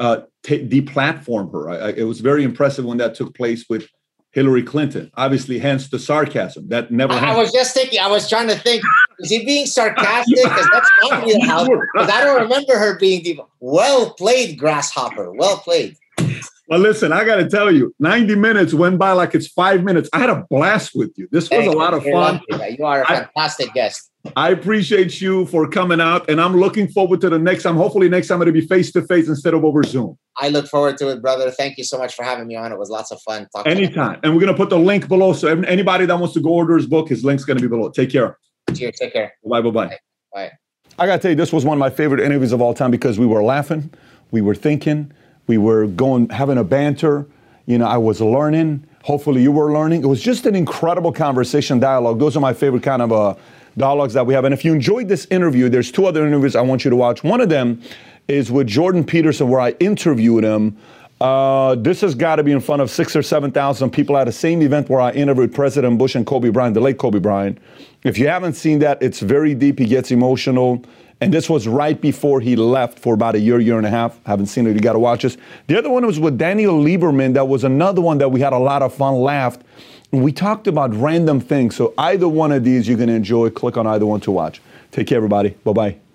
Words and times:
uh, 0.00 0.22
t- 0.42 0.66
deplatform 0.66 1.52
her. 1.52 1.70
I, 1.70 1.76
I, 1.76 1.88
it 1.90 2.04
was 2.04 2.20
very 2.20 2.42
impressive 2.42 2.84
when 2.84 2.98
that 2.98 3.14
took 3.14 3.34
place 3.34 3.66
with 3.68 3.88
Hillary 4.32 4.62
Clinton. 4.62 5.10
Obviously, 5.14 5.58
hence 5.58 5.88
the 5.88 5.98
sarcasm. 5.98 6.68
That 6.68 6.90
never. 6.90 7.12
I, 7.12 7.32
I 7.32 7.36
was 7.36 7.52
just 7.52 7.74
thinking. 7.74 7.98
I 8.00 8.08
was 8.08 8.28
trying 8.28 8.48
to 8.48 8.56
think. 8.56 8.82
Is 9.20 9.30
he 9.30 9.44
being 9.44 9.66
sarcastic? 9.66 10.36
Because 10.36 10.68
that's 10.72 10.90
not 11.02 11.24
wheelhouse. 11.24 11.68
Because 11.94 12.10
I 12.10 12.22
don't 12.22 12.42
remember 12.42 12.78
her 12.78 12.98
being 12.98 13.22
deep. 13.22 13.40
Well 13.60 14.14
played, 14.14 14.58
grasshopper. 14.58 15.32
Well 15.32 15.58
played. 15.58 15.96
Well, 16.68 16.80
listen, 16.80 17.12
I 17.12 17.24
got 17.24 17.36
to 17.36 17.48
tell 17.48 17.72
you, 17.72 17.94
90 17.98 18.34
minutes 18.34 18.74
went 18.74 18.98
by 18.98 19.12
like 19.12 19.34
it's 19.34 19.48
five 19.48 19.82
minutes. 19.82 20.10
I 20.12 20.18
had 20.18 20.28
a 20.28 20.44
blast 20.50 20.92
with 20.94 21.12
you. 21.16 21.26
This 21.32 21.44
was 21.44 21.60
Thank 21.60 21.74
a 21.74 21.76
lot 21.76 21.94
of 21.94 22.04
fun. 22.04 22.42
You 22.78 22.84
are 22.84 23.02
a 23.02 23.06
fantastic 23.06 23.70
I, 23.70 23.72
guest. 23.72 24.10
I 24.36 24.50
appreciate 24.50 25.18
you 25.18 25.46
for 25.46 25.66
coming 25.66 25.98
out, 25.98 26.28
and 26.28 26.38
I'm 26.42 26.54
looking 26.54 26.86
forward 26.86 27.22
to 27.22 27.30
the 27.30 27.38
next 27.38 27.62
time. 27.62 27.76
Hopefully, 27.76 28.10
next 28.10 28.28
time 28.28 28.42
it'll 28.42 28.52
be 28.52 28.66
face 28.66 28.92
to 28.92 29.02
face 29.06 29.28
instead 29.28 29.54
of 29.54 29.64
over 29.64 29.82
Zoom. 29.82 30.18
I 30.36 30.50
look 30.50 30.66
forward 30.66 30.98
to 30.98 31.08
it, 31.08 31.22
brother. 31.22 31.50
Thank 31.50 31.78
you 31.78 31.84
so 31.84 31.96
much 31.96 32.14
for 32.14 32.22
having 32.22 32.46
me 32.46 32.56
on. 32.56 32.70
It 32.70 32.78
was 32.78 32.90
lots 32.90 33.10
of 33.12 33.20
fun. 33.22 33.48
Talk 33.54 33.66
Anytime. 33.66 34.20
And 34.22 34.34
we're 34.34 34.40
going 34.40 34.52
to 34.52 34.56
put 34.56 34.68
the 34.68 34.78
link 34.78 35.08
below. 35.08 35.32
So 35.32 35.48
anybody 35.48 36.04
that 36.04 36.18
wants 36.18 36.34
to 36.34 36.40
go 36.40 36.50
order 36.50 36.76
his 36.76 36.86
book, 36.86 37.08
his 37.08 37.24
link's 37.24 37.44
going 37.44 37.56
to 37.56 37.62
be 37.62 37.68
below. 37.68 37.88
Take 37.88 38.10
care. 38.10 38.36
Cheers. 38.74 38.96
Take 39.00 39.14
care. 39.14 39.32
Bye. 39.48 39.62
Bye. 39.62 39.70
Bye. 39.70 39.98
Bye. 40.34 40.52
I 40.98 41.06
got 41.06 41.16
to 41.16 41.18
tell 41.22 41.30
you, 41.30 41.36
this 41.36 41.52
was 41.52 41.64
one 41.64 41.76
of 41.76 41.80
my 41.80 41.90
favorite 41.90 42.20
interviews 42.20 42.52
of 42.52 42.60
all 42.60 42.74
time 42.74 42.90
because 42.90 43.18
we 43.18 43.26
were 43.26 43.42
laughing, 43.42 43.90
we 44.32 44.42
were 44.42 44.54
thinking, 44.54 45.12
we 45.48 45.58
were 45.58 45.88
going, 45.88 46.28
having 46.28 46.58
a 46.58 46.64
banter 46.64 47.26
you 47.68 47.76
know, 47.76 47.86
I 47.86 47.98
was 47.98 48.22
learning. 48.22 48.82
Hopefully, 49.02 49.42
you 49.42 49.52
were 49.52 49.70
learning. 49.74 50.02
It 50.02 50.06
was 50.06 50.22
just 50.22 50.46
an 50.46 50.54
incredible 50.54 51.12
conversation 51.12 51.78
dialogue. 51.78 52.18
Those 52.18 52.34
are 52.34 52.40
my 52.40 52.54
favorite 52.54 52.82
kind 52.82 53.02
of 53.02 53.12
uh, 53.12 53.34
dialogues 53.76 54.14
that 54.14 54.24
we 54.24 54.32
have. 54.32 54.46
And 54.46 54.54
if 54.54 54.64
you 54.64 54.72
enjoyed 54.72 55.06
this 55.06 55.26
interview, 55.26 55.68
there's 55.68 55.92
two 55.92 56.06
other 56.06 56.26
interviews 56.26 56.56
I 56.56 56.62
want 56.62 56.84
you 56.84 56.88
to 56.88 56.96
watch. 56.96 57.22
One 57.22 57.42
of 57.42 57.50
them 57.50 57.82
is 58.26 58.50
with 58.50 58.68
Jordan 58.68 59.04
Peterson, 59.04 59.50
where 59.50 59.60
I 59.60 59.72
interviewed 59.80 60.44
him. 60.44 60.78
Uh, 61.20 61.74
this 61.74 62.00
has 62.00 62.14
got 62.14 62.36
to 62.36 62.42
be 62.42 62.52
in 62.52 62.60
front 62.60 62.80
of 62.80 62.90
six 62.90 63.14
or 63.14 63.22
7,000 63.22 63.90
people 63.90 64.16
at 64.16 64.24
the 64.24 64.32
same 64.32 64.62
event 64.62 64.88
where 64.88 65.02
I 65.02 65.10
interviewed 65.10 65.54
President 65.54 65.98
Bush 65.98 66.14
and 66.14 66.24
Kobe 66.24 66.48
Bryant, 66.48 66.72
the 66.72 66.80
late 66.80 66.96
Kobe 66.96 67.18
Bryant. 67.18 67.58
If 68.02 68.16
you 68.16 68.28
haven't 68.28 68.54
seen 68.54 68.78
that, 68.78 69.02
it's 69.02 69.20
very 69.20 69.54
deep. 69.54 69.78
He 69.78 69.84
gets 69.84 70.10
emotional. 70.10 70.82
And 71.20 71.34
this 71.34 71.50
was 71.50 71.66
right 71.66 72.00
before 72.00 72.40
he 72.40 72.54
left 72.54 72.98
for 72.98 73.14
about 73.14 73.34
a 73.34 73.40
year, 73.40 73.58
year 73.58 73.76
and 73.76 73.86
a 73.86 73.90
half. 73.90 74.20
Haven't 74.24 74.46
seen 74.46 74.66
it. 74.66 74.74
You 74.74 74.80
got 74.80 74.92
to 74.92 75.00
watch 75.00 75.22
this. 75.22 75.36
The 75.66 75.76
other 75.76 75.90
one 75.90 76.06
was 76.06 76.20
with 76.20 76.38
Daniel 76.38 76.80
Lieberman. 76.80 77.34
That 77.34 77.48
was 77.48 77.64
another 77.64 78.00
one 78.00 78.18
that 78.18 78.28
we 78.28 78.40
had 78.40 78.52
a 78.52 78.58
lot 78.58 78.82
of 78.82 78.94
fun, 78.94 79.14
laughed. 79.16 79.62
We 80.12 80.32
talked 80.32 80.68
about 80.68 80.94
random 80.94 81.40
things. 81.40 81.74
So 81.74 81.92
either 81.98 82.28
one 82.28 82.52
of 82.52 82.62
these 82.62 82.86
you 82.86 82.96
can 82.96 83.08
enjoy. 83.08 83.50
Click 83.50 83.76
on 83.76 83.86
either 83.86 84.06
one 84.06 84.20
to 84.20 84.30
watch. 84.30 84.62
Take 84.92 85.08
care, 85.08 85.16
everybody. 85.16 85.50
Bye 85.64 85.72
bye. 85.72 86.07